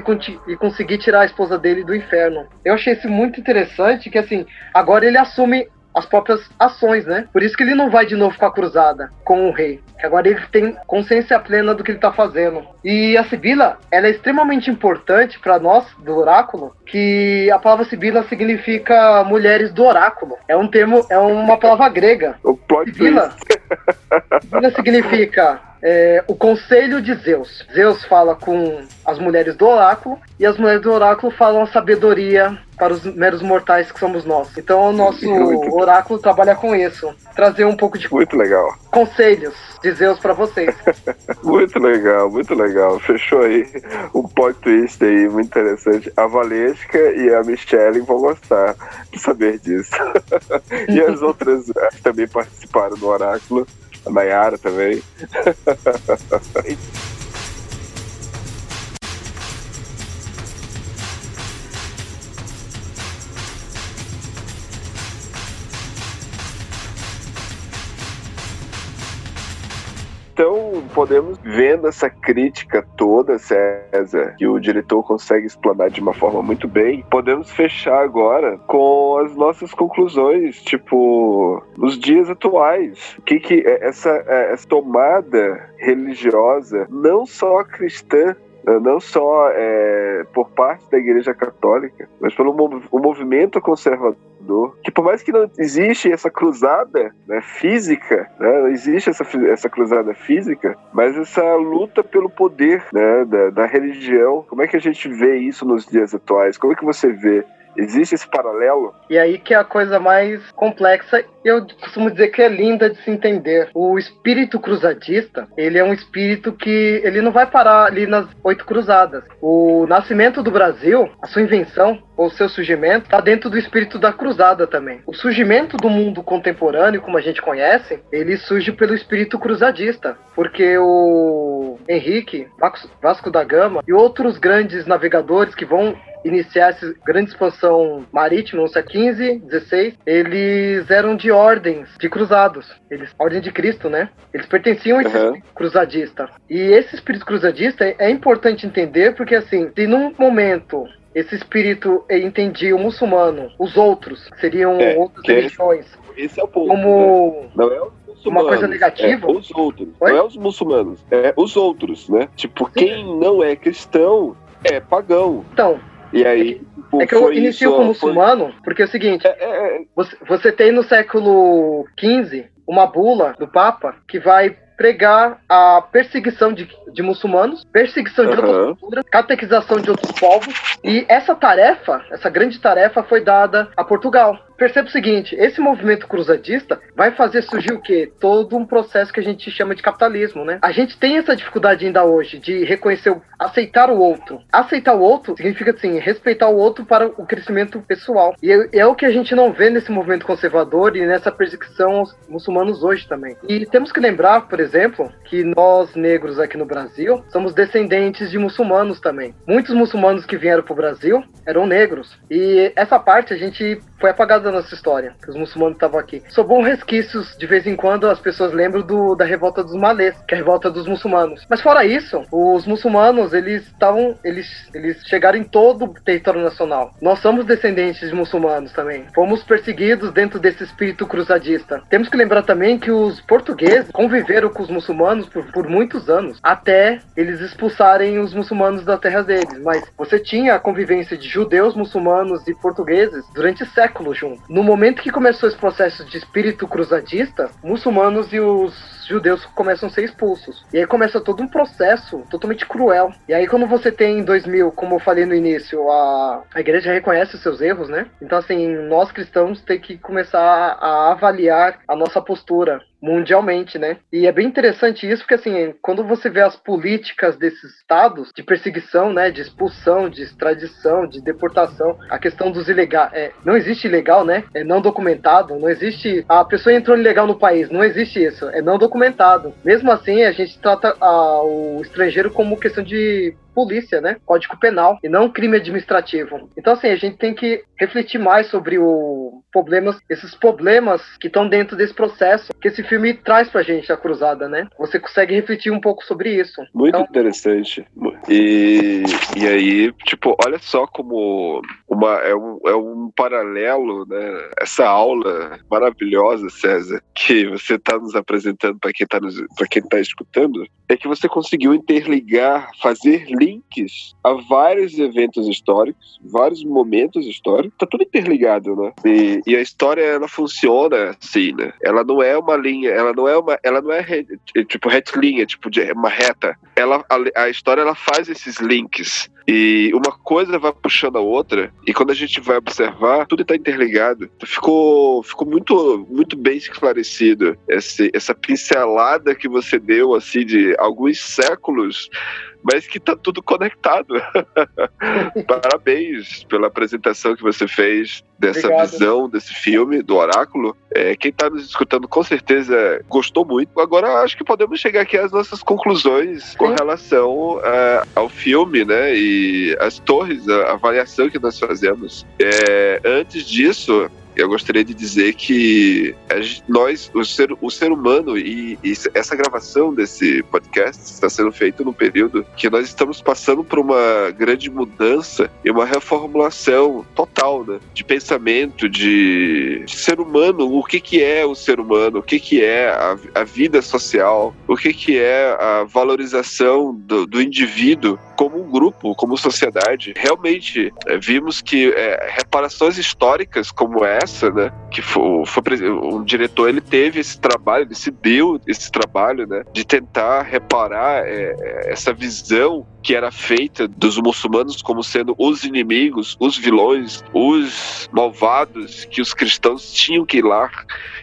e, 0.47 0.55
conseguir 0.55 0.97
tirar 0.97 1.21
a 1.21 1.25
esposa 1.25 1.57
dele 1.57 1.83
do 1.83 1.95
inferno. 1.95 2.47
Eu 2.63 2.73
achei 2.73 2.93
isso 2.93 3.07
muito 3.07 3.39
interessante, 3.39 4.09
que 4.09 4.17
assim, 4.17 4.45
agora 4.73 5.05
ele 5.05 5.17
assume 5.17 5.67
as 5.95 6.05
próprias 6.05 6.49
ações, 6.59 7.05
né? 7.05 7.27
Por 7.31 7.43
isso 7.43 7.55
que 7.55 7.63
ele 7.63 7.75
não 7.75 7.89
vai 7.89 8.05
de 8.05 8.15
novo 8.15 8.37
com 8.37 8.45
a 8.45 8.51
cruzada 8.51 9.11
com 9.23 9.47
o 9.47 9.51
rei. 9.51 9.79
Que 9.99 10.05
agora 10.05 10.27
ele 10.27 10.41
tem 10.51 10.75
consciência 10.87 11.39
plena 11.39 11.75
do 11.75 11.83
que 11.83 11.91
ele 11.91 11.99
tá 11.99 12.11
fazendo. 12.11 12.65
E 12.83 13.15
a 13.15 13.23
Sibila, 13.25 13.77
ela 13.91 14.07
é 14.07 14.11
extremamente 14.11 14.71
importante 14.71 15.39
para 15.39 15.59
nós 15.59 15.85
do 15.99 16.17
oráculo, 16.17 16.75
que 16.85 17.49
a 17.51 17.59
palavra 17.59 17.85
Sibila 17.85 18.23
significa 18.23 19.23
mulheres 19.23 19.71
do 19.71 19.85
oráculo. 19.85 20.35
É 20.47 20.57
um 20.57 20.67
termo, 20.67 21.05
é 21.09 21.17
uma 21.17 21.57
palavra 21.57 21.89
grega. 21.89 22.35
O 22.43 22.57
plot 22.57 22.91
Sibila, 22.91 23.31
Sibila 24.41 24.71
significa 24.71 25.61
é, 25.83 26.23
o 26.27 26.35
conselho 26.35 27.01
de 27.01 27.13
Zeus. 27.15 27.65
Zeus 27.73 28.05
fala 28.05 28.35
com 28.35 28.81
as 29.05 29.19
mulheres 29.19 29.55
do 29.55 29.67
oráculo 29.67 30.17
e 30.39 30.45
as 30.45 30.57
mulheres 30.57 30.81
do 30.81 30.91
oráculo 30.91 31.31
falam 31.31 31.61
a 31.61 31.67
sabedoria 31.67 32.57
para 32.77 32.93
os 32.93 33.03
meros 33.03 33.41
mortais 33.41 33.91
que 33.91 33.99
somos 33.99 34.23
nós. 34.23 34.57
Então 34.57 34.89
o 34.89 34.93
nosso 34.93 35.27
oráculo 35.75 36.19
trabalha 36.19 36.55
com 36.55 36.73
isso, 36.73 37.13
trazer 37.35 37.65
um 37.65 37.75
pouco 37.75 37.97
de 37.97 38.11
muito 38.11 38.35
legal 38.37 38.73
conselhos 38.93 39.55
de 39.81 39.91
Zeus 39.91 40.19
para 40.19 40.33
vocês. 40.33 40.73
muito 41.43 41.79
legal, 41.79 42.29
muito 42.29 42.53
legal. 42.53 42.99
Fechou 42.99 43.41
aí 43.41 43.67
um 44.13 44.23
plot 44.23 44.57
twist 44.59 45.03
aí 45.03 45.27
muito 45.27 45.47
interessante. 45.47 46.13
A 46.15 46.27
Valesca 46.27 46.99
e 47.15 47.33
a 47.33 47.41
Michelle 47.41 47.99
vão 48.01 48.19
gostar 48.19 48.75
de 49.11 49.19
saber 49.19 49.59
disso. 49.59 49.91
e 50.87 51.01
as 51.01 51.21
outras 51.23 51.65
também 52.03 52.27
participaram 52.27 52.95
do 52.95 53.07
oráculo 53.07 53.67
a 54.05 54.09
Nayara 54.09 54.57
também. 54.57 55.03
Então, 70.33 70.83
podemos, 70.95 71.37
vendo 71.43 71.87
essa 71.87 72.09
crítica 72.09 72.83
toda, 72.97 73.37
César, 73.37 74.35
que 74.35 74.47
o 74.47 74.59
diretor 74.59 75.03
consegue 75.03 75.45
explanar 75.45 75.91
de 75.91 76.01
uma 76.01 76.13
forma 76.13 76.41
muito 76.41 76.67
bem, 76.67 77.05
podemos 77.07 77.51
fechar 77.51 78.01
agora 78.01 78.57
com 78.65 79.19
as 79.23 79.35
nossas 79.35 79.75
conclusões, 79.75 80.59
tipo, 80.63 81.63
nos 81.77 81.99
dias 81.99 82.31
atuais. 82.31 83.15
O 83.19 83.21
que 83.21 83.39
que 83.39 83.63
é 83.63 83.87
essa, 83.87 84.09
é, 84.09 84.53
essa 84.53 84.67
tomada 84.67 85.69
religiosa, 85.77 86.87
não 86.89 87.27
só 87.27 87.63
cristã, 87.63 88.35
não 88.81 88.99
só 88.99 89.49
é, 89.51 90.25
por 90.33 90.49
parte 90.49 90.89
da 90.89 90.97
Igreja 90.97 91.33
Católica, 91.33 92.07
mas 92.19 92.33
pelo 92.33 92.53
mov 92.53 92.83
movimento 92.93 93.61
conservador 93.61 94.23
que 94.83 94.91
por 94.91 95.05
mais 95.05 95.23
que 95.23 95.31
não 95.31 95.49
existe 95.57 96.11
essa 96.11 96.29
cruzada 96.29 97.13
né, 97.27 97.41
física, 97.41 98.29
né, 98.39 98.61
não 98.61 98.67
existe 98.67 99.09
essa, 99.09 99.25
essa 99.47 99.69
cruzada 99.69 100.13
física, 100.13 100.77
mas 100.93 101.17
essa 101.17 101.55
luta 101.55 102.03
pelo 102.03 102.29
poder 102.29 102.83
né, 102.93 103.25
da, 103.25 103.49
da 103.49 103.65
religião, 103.65 104.45
como 104.47 104.61
é 104.61 104.67
que 104.67 104.75
a 104.75 104.81
gente 104.81 105.07
vê 105.07 105.37
isso 105.37 105.65
nos 105.65 105.85
dias 105.85 106.13
atuais? 106.13 106.57
Como 106.57 106.73
é 106.73 106.75
que 106.75 106.85
você 106.85 107.07
vê 107.11 107.45
Existe 107.77 108.15
esse 108.15 108.27
paralelo? 108.29 108.93
E 109.09 109.17
aí 109.17 109.37
que 109.37 109.53
é 109.53 109.57
a 109.57 109.63
coisa 109.63 109.99
mais 109.99 110.39
complexa 110.51 111.23
eu 111.43 111.65
costumo 111.81 112.09
dizer 112.09 112.29
que 112.29 112.41
é 112.41 112.47
linda 112.47 112.89
de 112.89 112.97
se 113.03 113.11
entender. 113.11 113.69
O 113.73 113.97
espírito 113.99 114.59
cruzadista, 114.59 115.47
ele 115.57 115.77
é 115.77 115.83
um 115.83 115.93
espírito 115.93 116.53
que 116.53 117.01
ele 117.03 117.21
não 117.21 117.31
vai 117.31 117.45
parar 117.45 117.85
ali 117.85 118.07
nas 118.07 118.27
oito 118.43 118.65
cruzadas. 118.65 119.23
O 119.41 119.85
nascimento 119.87 120.41
do 120.41 120.51
Brasil, 120.51 121.09
a 121.21 121.27
sua 121.27 121.41
invenção, 121.41 122.01
ou 122.15 122.29
seu 122.29 122.47
surgimento, 122.47 123.05
está 123.05 123.19
dentro 123.19 123.49
do 123.49 123.57
espírito 123.57 123.99
da 123.99 124.13
cruzada 124.13 124.67
também. 124.67 125.01
O 125.05 125.13
surgimento 125.13 125.75
do 125.77 125.89
mundo 125.89 126.23
contemporâneo, 126.23 127.01
como 127.01 127.17
a 127.17 127.21
gente 127.21 127.41
conhece, 127.41 127.99
ele 128.11 128.37
surge 128.37 128.71
pelo 128.71 128.93
espírito 128.93 129.39
cruzadista, 129.39 130.15
porque 130.35 130.77
o 130.77 131.77
Henrique 131.89 132.47
Vasco 133.01 133.31
da 133.31 133.43
Gama 133.43 133.81
e 133.87 133.91
outros 133.91 134.37
grandes 134.37 134.85
navegadores 134.85 135.55
que 135.55 135.65
vão 135.65 135.95
iniciar 136.23 136.69
essa 136.69 136.93
grande 137.05 137.31
expansão 137.31 138.05
marítima 138.11 138.61
no 138.61 138.67
século 138.67 139.13
XV, 139.13 139.41
XVI, 139.49 139.97
eles 140.05 140.89
eram 140.89 141.15
de 141.15 141.31
ordens 141.31 141.89
de 141.99 142.09
cruzados. 142.09 142.71
Eles, 142.89 143.13
ordem 143.17 143.41
de 143.41 143.51
Cristo, 143.51 143.89
né? 143.89 144.09
Eles 144.33 144.45
pertenciam 144.45 144.99
a 144.99 145.01
esse 145.01 145.15
uhum. 145.15 145.25
espírito 145.25 145.53
cruzadista. 145.53 146.29
E 146.49 146.59
esse 146.59 146.95
espírito 146.95 147.25
cruzadista 147.25 147.85
é, 147.85 147.95
é 147.99 148.09
importante 148.09 148.65
entender 148.65 149.15
porque, 149.15 149.35
assim, 149.35 149.69
se 149.75 149.87
num 149.87 150.13
momento 150.17 150.85
esse 151.13 151.35
espírito 151.35 152.03
entendia 152.09 152.75
o 152.75 152.79
muçulmano, 152.79 153.51
os 153.59 153.77
outros, 153.77 154.29
seriam 154.39 154.79
é, 154.79 154.97
outras 154.97 155.23
é 155.29 155.33
religiões. 155.33 155.85
Esse 156.17 156.39
é 156.39 156.43
o 156.43 156.47
ponto. 156.47 156.67
Como. 156.67 157.41
Né? 157.41 157.49
Não 157.55 157.73
é 157.73 157.81
o 157.81 157.91
uma 158.25 158.43
coisa 158.45 158.67
negativa? 158.67 159.27
É 159.27 159.31
os 159.31 159.51
outros. 159.51 159.89
Oi? 159.99 160.11
Não 160.11 160.17
é 160.17 160.23
os 160.23 160.37
muçulmanos, 160.37 161.05
é 161.11 161.33
os 161.35 161.55
outros, 161.55 162.09
né? 162.09 162.29
Tipo, 162.35 162.65
Sim. 162.67 162.71
quem 162.73 163.19
não 163.19 163.43
é 163.43 163.55
cristão 163.55 164.35
é 164.63 164.79
pagão. 164.79 165.43
Então, 165.51 165.79
e 166.13 166.25
aí. 166.25 166.61
Tipo, 166.93 167.01
é 167.01 167.07
que 167.07 167.15
eu 167.15 167.33
inicio 167.33 167.69
isso, 167.69 167.75
como 167.75 167.87
muçulmano, 167.87 168.45
foi... 168.45 168.61
porque 168.63 168.81
é 168.83 168.85
o 168.85 168.89
seguinte: 168.89 169.25
é, 169.25 169.35
é, 169.39 169.77
é... 169.77 169.81
Você, 169.95 170.17
você 170.27 170.51
tem 170.51 170.71
no 170.71 170.83
século 170.83 171.85
XV 171.99 172.45
uma 172.67 172.85
bula 172.85 173.35
do 173.37 173.47
Papa 173.47 173.95
que 174.07 174.19
vai 174.19 174.55
pregar 174.77 175.39
a 175.47 175.81
perseguição 175.81 176.51
de, 176.51 176.67
de 176.91 177.01
muçulmanos, 177.01 177.63
perseguição 177.65 178.25
de 178.25 178.31
uhum. 178.31 178.47
outras 178.47 178.79
culturas, 178.79 179.05
catequização 179.09 179.77
de 179.77 179.89
outros 179.89 180.11
povos. 180.19 180.77
E 180.83 181.05
essa 181.07 181.35
tarefa, 181.35 182.03
essa 182.11 182.29
grande 182.29 182.59
tarefa, 182.59 183.03
foi 183.03 183.21
dada 183.21 183.69
a 183.77 183.83
Portugal. 183.83 184.37
Perceba 184.57 184.87
o 184.87 184.91
seguinte: 184.91 185.35
esse 185.37 185.59
movimento 185.59 186.07
cruzadista 186.07 186.79
vai 186.95 187.11
fazer 187.11 187.41
surgir 187.41 187.73
o 187.73 187.81
quê? 187.81 188.11
Todo 188.19 188.57
um 188.57 188.65
processo 188.65 189.11
que 189.11 189.19
a 189.19 189.23
gente 189.23 189.49
chama 189.51 189.75
de 189.75 189.81
capitalismo, 189.81 190.45
né? 190.45 190.59
A 190.61 190.71
gente 190.71 190.97
tem 190.97 191.17
essa 191.17 191.35
dificuldade 191.35 191.85
ainda 191.85 192.03
hoje 192.03 192.39
de 192.39 192.63
reconhecer, 192.63 193.15
aceitar 193.37 193.89
o 193.89 193.99
outro. 193.99 194.41
Aceitar 194.51 194.93
o 194.93 195.01
outro 195.01 195.35
significa, 195.35 195.71
assim, 195.71 195.99
respeitar 195.99 196.49
o 196.49 196.57
outro 196.57 196.85
para 196.85 197.07
o 197.07 197.25
crescimento 197.25 197.81
pessoal. 197.81 198.35
E 198.41 198.51
é, 198.51 198.69
é 198.73 198.85
o 198.85 198.95
que 198.95 199.05
a 199.05 199.11
gente 199.11 199.35
não 199.35 199.51
vê 199.51 199.69
nesse 199.69 199.91
movimento 199.91 200.25
conservador 200.25 200.95
e 200.95 201.05
nessa 201.05 201.31
perseguição 201.31 201.97
aos 201.97 202.17
muçulmanos 202.29 202.83
hoje 202.83 203.07
também. 203.07 203.35
E 203.47 203.65
temos 203.65 203.91
que 203.91 203.99
lembrar, 203.99 204.47
por 204.47 204.59
exemplo, 204.59 205.11
que 205.25 205.43
nós 205.43 205.95
negros 205.95 206.39
aqui 206.39 206.57
no 206.57 206.65
Brasil 206.65 207.23
somos 207.29 207.53
descendentes 207.53 208.31
de 208.31 208.37
muçulmanos 208.37 208.99
também. 208.99 209.33
Muitos 209.47 209.73
muçulmanos 209.73 210.25
que 210.25 210.37
vieram 210.37 210.63
para 210.63 210.73
o 210.73 210.75
Brasil 210.75 211.23
eram 211.45 211.65
negros. 211.65 212.17
E 212.29 212.71
essa 212.75 212.99
parte 212.99 213.33
a 213.33 213.37
gente 213.37 213.79
foi 214.03 214.09
apagada 214.09 214.43
da 214.43 214.51
nossa 214.51 214.75
história, 214.75 215.15
que 215.23 215.29
os 215.29 215.35
muçulmanos 215.37 215.77
estavam 215.77 215.97
aqui. 215.97 216.21
Sobrou 216.27 216.61
resquícios, 216.61 217.37
de 217.37 217.47
vez 217.47 217.65
em 217.65 217.73
quando 217.73 218.09
as 218.09 218.19
pessoas 218.19 218.51
lembram 218.51 218.81
do, 218.81 219.15
da 219.15 219.23
revolta 219.23 219.63
dos 219.63 219.75
malês, 219.75 220.13
que 220.27 220.35
é 220.35 220.37
a 220.37 220.41
revolta 220.41 220.69
dos 220.69 220.85
muçulmanos. 220.85 221.45
Mas 221.49 221.61
fora 221.61 221.85
isso, 221.85 222.21
os 222.29 222.67
muçulmanos, 222.67 223.31
eles 223.31 223.65
estavam, 223.65 224.13
eles, 224.21 224.69
eles 224.73 225.01
chegaram 225.07 225.39
em 225.39 225.45
todo 225.45 225.85
o 225.85 225.93
território 225.93 226.41
nacional. 226.41 226.93
Nós 227.01 227.19
somos 227.19 227.45
descendentes 227.45 228.09
de 228.09 228.13
muçulmanos 228.13 228.73
também. 228.73 229.05
Fomos 229.15 229.41
perseguidos 229.41 230.11
dentro 230.11 230.37
desse 230.37 230.65
espírito 230.65 231.07
cruzadista. 231.07 231.81
Temos 231.89 232.09
que 232.09 232.17
lembrar 232.17 232.41
também 232.41 232.77
que 232.77 232.91
os 232.91 233.21
portugueses 233.21 233.89
conviveram 233.89 234.49
com 234.49 234.63
os 234.63 234.69
muçulmanos 234.69 235.29
por, 235.29 235.49
por 235.49 235.65
muitos 235.69 236.09
anos, 236.09 236.41
até 236.43 236.99
eles 237.15 237.39
expulsarem 237.39 238.19
os 238.19 238.33
muçulmanos 238.33 238.83
das 238.83 238.99
terras 238.99 239.25
deles. 239.25 239.63
Mas 239.63 239.81
você 239.97 240.19
tinha 240.19 240.55
a 240.55 240.59
convivência 240.59 241.17
de 241.17 241.29
judeus, 241.29 241.73
muçulmanos 241.73 242.45
e 242.49 242.53
portugueses 242.53 243.23
durante 243.33 243.65
séculos 243.67 243.92
séculos 243.93 244.17
junto. 244.17 244.41
No 244.49 244.63
momento 244.63 245.01
que 245.01 245.11
começou 245.11 245.47
esse 245.47 245.57
processo 245.57 246.03
de 246.05 246.17
espírito 246.17 246.67
cruzadista, 246.67 247.49
muçulmanos 247.63 248.33
e 248.33 248.39
os 248.39 249.05
judeus 249.07 249.45
começam 249.45 249.87
a 249.87 249.91
ser 249.91 250.03
expulsos. 250.03 250.65
E 250.73 250.77
aí 250.77 250.87
começa 250.87 251.21
todo 251.21 251.43
um 251.43 251.47
processo 251.47 252.23
totalmente 252.29 252.65
cruel. 252.65 253.11
E 253.27 253.33
aí 253.33 253.47
quando 253.47 253.67
você 253.67 253.91
tem 253.91 254.19
em 254.19 254.23
2000, 254.23 254.71
como 254.71 254.95
eu 254.95 254.99
falei 254.99 255.25
no 255.25 255.35
início, 255.35 255.89
a, 255.91 256.43
a 256.53 256.59
igreja 256.59 256.91
reconhece 256.91 257.35
os 257.35 257.41
seus 257.41 257.61
erros, 257.61 257.89
né? 257.89 258.07
Então 258.21 258.37
assim, 258.37 258.67
nós 258.87 259.11
cristãos 259.11 259.61
tem 259.61 259.79
que 259.79 259.97
começar 259.97 260.39
a 260.39 261.11
avaliar 261.11 261.79
a 261.87 261.95
nossa 261.95 262.21
postura 262.21 262.81
mundialmente, 263.03 263.77
né? 263.77 263.97
E 264.11 264.25
é 264.25 264.31
bem 264.31 264.47
interessante 264.47 265.09
isso, 265.09 265.23
porque 265.23 265.35
assim, 265.35 265.75
quando 265.81 266.05
você 266.05 266.29
vê 266.29 266.41
as 266.41 266.55
políticas 266.55 267.35
desses 267.35 267.75
estados 267.75 268.29
de 268.33 268.41
perseguição, 268.41 269.11
né, 269.11 269.29
de 269.29 269.41
expulsão, 269.41 270.09
de 270.09 270.23
extradição, 270.23 271.05
de 271.05 271.21
deportação, 271.21 271.99
a 272.09 272.17
questão 272.17 272.49
dos 272.49 272.69
ilegais, 272.69 273.11
é, 273.13 273.31
não 273.43 273.57
existe 273.57 273.87
ilegal, 273.87 274.23
né? 274.23 274.45
É 274.53 274.63
não 274.63 274.81
documentado, 274.81 275.59
não 275.59 275.67
existe 275.69 276.23
a 276.29 276.45
pessoa 276.45 276.73
entrou 276.73 276.97
ilegal 276.97 277.27
no 277.27 277.37
país, 277.37 277.69
não 277.69 277.83
existe 277.83 278.23
isso, 278.23 278.47
é 278.49 278.61
não 278.61 278.77
documentado. 278.77 279.53
Mesmo 279.65 279.91
assim, 279.91 280.23
a 280.23 280.31
gente 280.31 280.57
trata 280.59 280.95
a, 281.01 281.43
o 281.43 281.81
estrangeiro 281.81 282.31
como 282.31 282.59
questão 282.59 282.83
de 282.83 283.35
polícia, 283.53 284.01
né? 284.01 284.17
Código 284.25 284.57
penal 284.59 284.97
e 285.03 285.09
não 285.09 285.29
crime 285.29 285.57
administrativo. 285.57 286.49
Então, 286.57 286.73
assim, 286.73 286.87
a 286.87 286.95
gente 286.95 287.17
tem 287.17 287.33
que 287.33 287.63
refletir 287.77 288.19
mais 288.19 288.47
sobre 288.47 288.77
o 288.77 289.41
problemas, 289.51 289.97
esses 290.09 290.33
problemas 290.35 291.01
que 291.17 291.27
estão 291.27 291.47
dentro 291.47 291.77
desse 291.77 291.93
processo 291.93 292.51
que 292.59 292.67
esse 292.67 292.83
filme 292.83 293.13
traz 293.13 293.49
pra 293.49 293.61
gente 293.61 293.91
a 293.91 293.97
cruzada, 293.97 294.49
né? 294.49 294.67
Você 294.79 294.99
consegue 294.99 295.35
refletir 295.35 295.71
um 295.71 295.79
pouco 295.79 296.03
sobre 296.03 296.41
isso. 296.41 296.61
Muito 296.73 296.89
então... 296.89 297.01
interessante. 297.01 297.85
E, 298.27 299.03
e 299.37 299.47
aí, 299.47 299.91
tipo, 300.05 300.35
olha 300.43 300.57
só 300.59 300.87
como 300.87 301.61
uma, 301.87 302.15
é, 302.21 302.33
um, 302.33 302.59
é 302.65 302.75
um 302.75 303.11
paralelo, 303.15 304.05
né? 304.07 304.49
Essa 304.59 304.87
aula 304.87 305.59
maravilhosa, 305.69 306.49
César, 306.49 307.01
que 307.13 307.47
você 307.47 307.75
está 307.75 307.97
nos 307.97 308.15
apresentando 308.15 308.79
para 308.79 308.91
quem 308.91 309.05
está 309.05 309.19
tá 309.89 309.99
escutando, 309.99 310.65
é 310.89 310.97
que 310.97 311.07
você 311.07 311.27
conseguiu 311.29 311.73
interligar, 311.73 312.69
fazer 312.81 313.25
links 313.43 314.15
a 314.23 314.33
vários 314.33 314.97
eventos 314.97 315.47
históricos, 315.47 316.19
vários 316.23 316.63
momentos 316.63 317.25
históricos, 317.25 317.77
tá 317.77 317.85
tudo 317.85 318.03
interligado, 318.03 318.75
né? 318.75 318.91
E, 319.05 319.41
e, 319.45 319.55
a 319.55 319.61
história 319.61 320.01
ela 320.01 320.27
funciona 320.27 321.15
assim, 321.21 321.53
né? 321.53 321.73
Ela 321.81 322.03
não 322.03 322.21
é 322.21 322.37
uma 322.37 322.55
linha, 322.55 322.89
ela 322.89 323.13
não 323.13 323.27
é 323.27 323.37
uma, 323.37 323.59
ela 323.63 323.81
não 323.81 323.91
é 323.91 324.01
re, 324.01 324.25
tipo 324.67 324.89
retilínea, 324.89 325.45
tipo 325.45 325.69
de 325.69 325.81
uma 325.91 326.09
reta. 326.09 326.57
Ela 326.75 327.03
a, 327.09 327.43
a 327.43 327.49
história 327.49 327.81
ela 327.81 327.95
faz 327.95 328.29
esses 328.29 328.59
links 328.59 329.29
e 329.47 329.91
uma 329.93 330.11
coisa 330.11 330.57
vai 330.57 330.71
puxando 330.71 331.17
a 331.17 331.21
outra, 331.21 331.73
e 331.85 331.93
quando 331.93 332.11
a 332.11 332.15
gente 332.15 332.39
vai 332.39 332.57
observar, 332.57 333.27
tudo 333.27 333.41
está 333.41 333.55
interligado. 333.55 334.29
Ficou, 334.45 335.21
ficou 335.21 335.47
muito, 335.47 336.07
muito 336.09 336.37
bem 336.37 336.57
esclarecido 336.57 337.57
esse, 337.67 338.09
essa 338.13 338.33
pincelada 338.33 339.35
que 339.35 339.49
você 339.49 339.77
deu 339.77 340.15
assim 340.15 340.45
de 340.45 340.75
alguns 340.79 341.19
séculos 341.19 342.09
mas 342.63 342.87
que 342.87 342.99
tá 342.99 343.15
tudo 343.15 343.43
conectado. 343.43 344.13
Parabéns 345.47 346.43
pela 346.45 346.67
apresentação 346.67 347.35
que 347.35 347.41
você 347.41 347.67
fez 347.67 348.23
dessa 348.39 348.67
Obrigado. 348.67 348.91
visão 348.91 349.29
desse 349.29 349.53
filme, 349.53 350.01
do 350.01 350.15
Oráculo. 350.15 350.75
É, 350.91 351.15
quem 351.15 351.29
está 351.29 351.49
nos 351.49 351.65
escutando 351.65 352.07
com 352.07 352.23
certeza 352.23 353.03
gostou 353.09 353.45
muito. 353.45 353.79
Agora 353.79 354.21
acho 354.21 354.37
que 354.37 354.43
podemos 354.43 354.79
chegar 354.79 355.01
aqui 355.01 355.17
às 355.17 355.31
nossas 355.31 355.61
conclusões 355.61 356.43
Sim. 356.43 356.57
com 356.57 356.67
relação 356.67 357.57
uh, 357.57 358.07
ao 358.15 358.29
filme, 358.29 358.85
né? 358.85 359.15
E 359.15 359.75
as 359.79 359.99
torres, 359.99 360.47
a 360.47 360.73
avaliação 360.73 361.29
que 361.29 361.39
nós 361.39 361.59
fazemos. 361.59 362.25
É, 362.39 363.01
antes 363.03 363.45
disso, 363.45 364.09
eu 364.35 364.47
gostaria 364.47 364.83
de 364.83 364.93
dizer 364.93 365.33
que 365.35 366.15
nós, 366.67 367.11
o 367.13 367.23
ser, 367.23 367.55
o 367.61 367.69
ser 367.69 367.91
humano, 367.91 368.37
e, 368.37 368.77
e, 368.83 368.93
essa 369.13 369.35
gravação 369.35 369.93
desse 369.93 370.43
podcast 370.43 371.03
está 371.03 371.29
sendo 371.29 371.51
feita 371.51 371.83
num 371.83 371.93
período 371.93 372.45
que 372.55 372.69
nós 372.69 372.87
estamos 372.87 373.21
passando 373.21 373.63
por 373.63 373.79
uma 373.79 374.31
grande 374.31 374.69
mudança 374.69 375.49
e 375.63 375.71
uma 375.71 375.85
reformulação 375.85 377.05
total 377.15 377.63
né, 377.63 377.79
de 377.93 378.03
pensamento, 378.03 378.89
de, 378.89 379.83
de, 379.85 379.95
ser 379.95 380.19
humano, 380.19 380.77
o 380.77 380.83
que, 380.83 380.99
que 380.99 381.23
é 381.23 381.45
o 381.45 381.55
ser 381.55 381.79
humano, 381.79 382.19
o 382.19 382.23
que, 382.23 382.39
que 382.39 382.63
é 382.63 382.89
a, 382.89 383.17
a 383.35 383.43
vida 383.43 383.81
social, 383.81 384.55
o 384.67 384.75
que, 384.75 384.93
que 384.93 385.17
é 385.17 385.55
a 385.59 385.83
valorização 385.83 386.93
do, 386.93 387.25
do 387.25 387.41
indivíduo 387.41 388.17
como 388.35 388.61
um 388.61 388.69
grupo, 388.69 389.15
como 389.15 389.37
sociedade. 389.37 390.13
Realmente, 390.17 390.91
é, 391.07 391.17
vimos 391.17 391.61
que 391.61 391.93
é, 391.93 392.31
reparações 392.31 392.97
históricas 392.97 393.71
como 393.71 394.03
essa 394.03 394.22
essa, 394.23 394.49
né? 394.49 394.71
Que 394.89 395.01
foi, 395.01 395.45
foi 395.45 395.63
o 395.89 396.23
diretor 396.23 396.69
ele 396.69 396.81
teve 396.81 397.19
esse 397.19 397.39
trabalho, 397.39 397.85
ele 397.85 397.95
se 397.95 398.11
deu 398.11 398.59
esse 398.67 398.91
trabalho, 398.91 399.47
né? 399.47 399.63
De 399.71 399.85
tentar 399.85 400.41
reparar 400.43 401.25
é, 401.25 401.55
é, 401.59 401.91
essa 401.91 402.13
visão 402.13 402.85
que 403.03 403.13
era 403.13 403.29
feita 403.31 403.85
dos 403.87 404.17
muçulmanos 404.17 404.81
como 404.81 405.03
sendo 405.03 405.35
os 405.37 405.63
inimigos, 405.63 406.37
os 406.39 406.57
vilões, 406.57 407.23
os 407.33 408.09
malvados 408.13 409.05
que 409.05 409.21
os 409.21 409.33
cristãos 409.33 409.91
tinham 409.91 410.25
que 410.25 410.37
ir 410.37 410.45
lá 410.45 410.71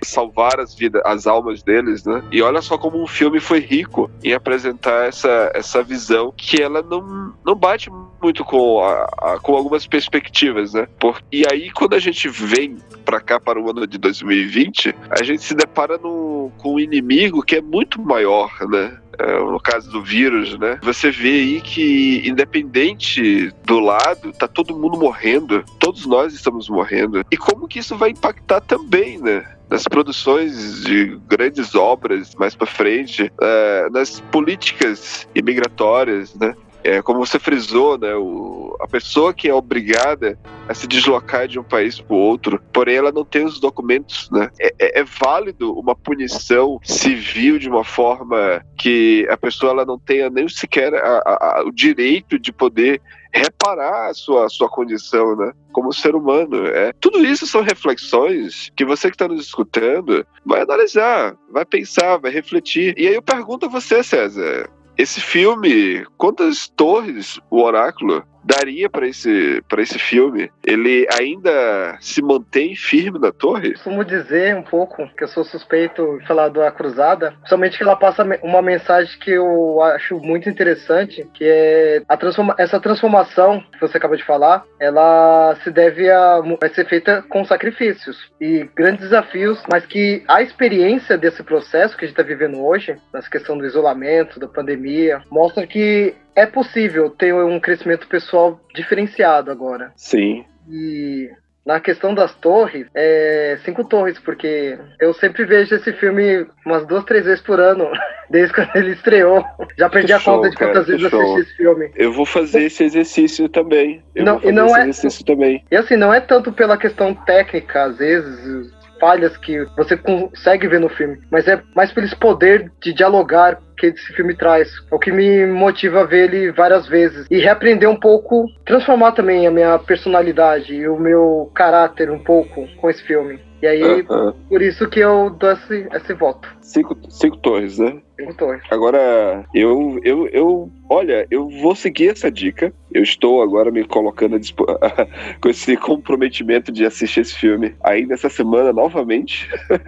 salvar 0.02 0.60
as 0.60 0.74
vidas, 0.74 1.00
as 1.06 1.26
almas 1.26 1.62
deles, 1.62 2.04
né? 2.04 2.22
E 2.30 2.42
olha 2.42 2.60
só 2.60 2.76
como 2.76 3.02
um 3.02 3.06
filme 3.06 3.40
foi 3.40 3.60
rico 3.60 4.10
em 4.22 4.34
apresentar 4.34 5.06
essa, 5.06 5.50
essa 5.54 5.82
visão 5.82 6.32
que 6.36 6.60
ela 6.60 6.82
não, 6.82 7.32
não 7.44 7.54
bate 7.54 7.90
muito 8.22 8.44
com, 8.44 8.82
a, 8.84 9.08
a, 9.18 9.38
com 9.40 9.54
algumas 9.54 9.86
perspectivas, 9.86 10.74
né? 10.74 10.86
Por, 10.98 11.22
e 11.32 11.44
aí 11.50 11.70
quando 11.70 11.94
a 11.94 11.98
gente 11.98 12.28
vem 12.28 12.76
para 13.04 13.20
cá 13.20 13.40
para 13.40 13.60
o 13.60 13.70
ano 13.70 13.86
de 13.86 13.98
2020, 13.98 14.94
a 15.10 15.22
gente 15.22 15.42
se 15.42 15.54
depara 15.54 15.98
no, 15.98 16.52
com 16.58 16.74
um 16.74 16.80
inimigo 16.80 17.42
que 17.42 17.56
é 17.56 17.60
muito 17.60 18.00
maior, 18.00 18.50
né? 18.68 18.98
É, 19.18 19.38
no 19.38 19.60
caso 19.60 19.90
do 19.90 20.02
vírus, 20.02 20.58
né? 20.58 20.78
Você 20.82 21.10
vê 21.10 21.40
aí 21.40 21.60
que, 21.60 22.22
independente 22.26 23.52
do 23.66 23.78
lado, 23.78 24.32
tá 24.32 24.48
todo 24.48 24.76
mundo 24.76 24.98
morrendo. 24.98 25.62
Todos 25.78 26.06
nós 26.06 26.32
estamos 26.32 26.70
morrendo. 26.70 27.22
E 27.30 27.36
como 27.36 27.68
que 27.68 27.80
isso 27.80 27.96
vai 27.96 28.10
impactar 28.10 28.60
também, 28.60 29.18
né? 29.18 29.44
nas 29.70 29.84
produções 29.84 30.82
de 30.82 31.16
grandes 31.28 31.76
obras 31.76 32.34
mais 32.34 32.56
para 32.56 32.66
frente, 32.66 33.32
é, 33.40 33.88
nas 33.90 34.18
políticas 34.32 35.28
imigratórias, 35.32 36.34
né? 36.34 36.54
É, 36.82 37.02
como 37.02 37.24
você 37.24 37.38
frisou, 37.38 37.98
né, 37.98 38.14
o, 38.14 38.76
a 38.80 38.88
pessoa 38.88 39.34
que 39.34 39.48
é 39.48 39.54
obrigada 39.54 40.38
a 40.68 40.74
se 40.74 40.86
deslocar 40.86 41.46
de 41.46 41.58
um 41.58 41.62
país 41.62 42.00
para 42.00 42.14
o 42.14 42.18
outro, 42.18 42.62
porém 42.72 42.96
ela 42.96 43.12
não 43.12 43.24
tem 43.24 43.44
os 43.44 43.60
documentos, 43.60 44.30
né? 44.30 44.48
É, 44.58 44.74
é, 44.78 45.00
é, 45.00 45.04
válido 45.04 45.78
uma 45.78 45.94
punição 45.94 46.78
civil 46.82 47.58
de 47.58 47.68
uma 47.68 47.84
forma 47.84 48.64
que 48.78 49.26
a 49.30 49.36
pessoa 49.36 49.72
ela 49.72 49.84
não 49.84 49.98
tenha 49.98 50.30
nem 50.30 50.48
sequer 50.48 50.94
a, 50.94 51.22
a, 51.26 51.64
o 51.66 51.72
direito 51.72 52.38
de 52.38 52.52
poder 52.52 53.00
reparar 53.32 54.10
a 54.10 54.14
sua, 54.14 54.46
a 54.46 54.48
sua 54.48 54.68
condição, 54.68 55.36
né? 55.36 55.52
Como 55.72 55.92
ser 55.92 56.14
humano. 56.14 56.66
É. 56.66 56.92
Tudo 57.00 57.24
isso 57.24 57.46
são 57.46 57.62
reflexões 57.62 58.70
que 58.76 58.84
você 58.84 59.08
que 59.08 59.14
está 59.14 59.28
nos 59.28 59.44
escutando 59.44 60.26
vai 60.44 60.62
analisar, 60.62 61.36
vai 61.50 61.64
pensar, 61.64 62.16
vai 62.16 62.30
refletir. 62.30 62.94
E 62.98 63.06
aí 63.06 63.14
eu 63.14 63.22
pergunto 63.22 63.66
a 63.66 63.68
você, 63.68 64.02
César, 64.02 64.68
esse 64.96 65.20
filme, 65.20 66.04
quantas 66.16 66.68
torres 66.68 67.40
o 67.50 67.62
Oráculo 67.62 68.24
daria 68.44 68.88
para 68.88 69.06
esse, 69.06 69.62
esse 69.78 69.98
filme? 69.98 70.50
Ele 70.64 71.06
ainda 71.18 71.96
se 72.00 72.22
mantém 72.22 72.74
firme 72.74 73.18
na 73.18 73.32
torre? 73.32 73.72
Costumo 73.72 74.04
dizer 74.04 74.54
um 74.56 74.62
pouco 74.62 75.08
que 75.16 75.24
eu 75.24 75.28
sou 75.28 75.44
suspeito 75.44 76.18
de 76.18 76.26
falar 76.26 76.48
da 76.48 76.70
Cruzada, 76.70 77.34
somente 77.46 77.76
que 77.76 77.82
ela 77.82 77.96
passa 77.96 78.26
uma 78.42 78.62
mensagem 78.62 79.18
que 79.18 79.30
eu 79.30 79.82
acho 79.82 80.18
muito 80.18 80.48
interessante, 80.48 81.28
que 81.34 81.44
é 81.44 82.02
a 82.08 82.16
transforma 82.16 82.54
essa 82.58 82.80
transformação 82.80 83.62
que 83.72 83.80
você 83.80 83.96
acabou 83.96 84.16
de 84.16 84.24
falar, 84.24 84.64
ela 84.78 85.56
se 85.62 85.70
deve 85.70 86.10
a 86.10 86.40
vai 86.60 86.68
ser 86.70 86.86
feita 86.86 87.22
com 87.28 87.44
sacrifícios 87.44 88.30
e 88.40 88.68
grandes 88.74 89.02
desafios, 89.02 89.62
mas 89.70 89.84
que 89.86 90.22
a 90.28 90.42
experiência 90.42 91.16
desse 91.16 91.42
processo 91.42 91.96
que 91.96 92.04
a 92.04 92.08
gente 92.08 92.18
está 92.18 92.22
vivendo 92.22 92.62
hoje, 92.62 92.96
nessa 93.12 93.30
questão 93.30 93.56
do 93.56 93.66
isolamento, 93.66 94.40
da 94.40 94.48
pandemia, 94.48 95.22
mostra 95.30 95.66
que 95.66 96.14
é 96.34 96.46
possível 96.46 97.10
ter 97.10 97.34
um 97.34 97.58
crescimento 97.60 98.06
pessoal 98.06 98.60
diferenciado 98.74 99.50
agora. 99.50 99.92
Sim. 99.96 100.44
E 100.68 101.30
na 101.64 101.78
questão 101.78 102.14
das 102.14 102.34
torres, 102.34 102.86
é 102.94 103.58
cinco 103.64 103.84
torres, 103.84 104.18
porque 104.18 104.78
eu 104.98 105.12
sempre 105.14 105.44
vejo 105.44 105.74
esse 105.74 105.92
filme 105.92 106.46
umas 106.64 106.86
duas, 106.86 107.04
três 107.04 107.24
vezes 107.24 107.40
por 107.42 107.60
ano, 107.60 107.90
desde 108.30 108.54
quando 108.54 108.74
ele 108.74 108.92
estreou. 108.92 109.44
Já 109.78 109.88
perdi 109.88 110.08
que 110.08 110.12
a 110.14 110.18
show, 110.18 110.36
conta 110.36 110.50
de 110.50 110.56
quantas 110.56 110.86
cara, 110.86 110.98
vezes 110.98 111.12
eu 111.12 111.20
assisti 111.20 111.40
esse 111.40 111.56
filme. 111.56 111.90
Eu 111.94 112.12
vou 112.12 112.26
fazer 112.26 112.62
esse 112.64 112.84
exercício 112.84 113.48
também. 113.48 114.02
Eu 114.14 114.24
não, 114.24 114.40
e 114.42 114.50
não 114.50 114.74
é, 114.76 114.80
exercício 114.82 115.24
também. 115.24 115.64
E 115.70 115.76
assim, 115.76 115.96
não 115.96 116.12
é 116.12 116.20
tanto 116.20 116.52
pela 116.52 116.76
questão 116.76 117.14
técnica, 117.14 117.84
às 117.84 117.98
vezes, 117.98 118.72
falhas 118.98 119.36
que 119.36 119.64
você 119.76 119.96
consegue 119.96 120.68
ver 120.68 120.80
no 120.80 120.88
filme, 120.88 121.18
mas 121.30 121.48
é 121.48 121.60
mais 121.74 121.92
pelo 121.92 122.08
poder 122.16 122.70
de 122.80 122.92
dialogar 122.92 123.58
que 123.80 123.86
esse 123.86 124.12
filme 124.12 124.34
traz. 124.34 124.68
É 124.90 124.94
o 124.94 124.98
que 124.98 125.10
me 125.10 125.46
motiva 125.46 126.02
a 126.02 126.04
ver 126.04 126.32
ele 126.32 126.52
várias 126.52 126.86
vezes. 126.86 127.26
E 127.30 127.38
reaprender 127.38 127.88
um 127.88 127.98
pouco, 127.98 128.46
transformar 128.66 129.12
também 129.12 129.46
a 129.46 129.50
minha 129.50 129.78
personalidade 129.78 130.74
e 130.74 130.86
o 130.86 130.98
meu 130.98 131.50
caráter 131.54 132.10
um 132.10 132.18
pouco 132.18 132.68
com 132.76 132.90
esse 132.90 133.02
filme. 133.02 133.40
E 133.62 133.66
aí, 133.66 133.82
uh 133.82 134.06
-huh. 134.06 134.34
por 134.48 134.62
isso 134.62 134.88
que 134.88 135.00
eu 135.00 135.28
dou 135.30 135.52
esse, 135.52 135.86
esse 135.92 136.14
voto. 136.14 136.48
Cinco, 136.62 136.96
cinco 137.10 137.36
torres, 137.36 137.78
né? 137.78 138.00
Cinco 138.18 138.34
torres. 138.34 138.62
Agora, 138.70 139.44
eu, 139.54 140.00
eu, 140.02 140.26
eu, 140.28 140.70
olha, 140.88 141.26
eu 141.30 141.48
vou 141.48 141.74
seguir 141.74 142.08
essa 142.08 142.30
dica. 142.30 142.72
Eu 142.92 143.02
estou 143.02 143.42
agora 143.42 143.70
me 143.70 143.84
colocando 143.84 144.38
com 145.42 145.48
esse 145.48 145.76
comprometimento 145.76 146.72
de 146.72 146.86
assistir 146.86 147.20
esse 147.20 147.34
filme 147.34 147.74
ainda 147.84 148.14
essa 148.14 148.30
semana 148.30 148.72
novamente, 148.72 149.46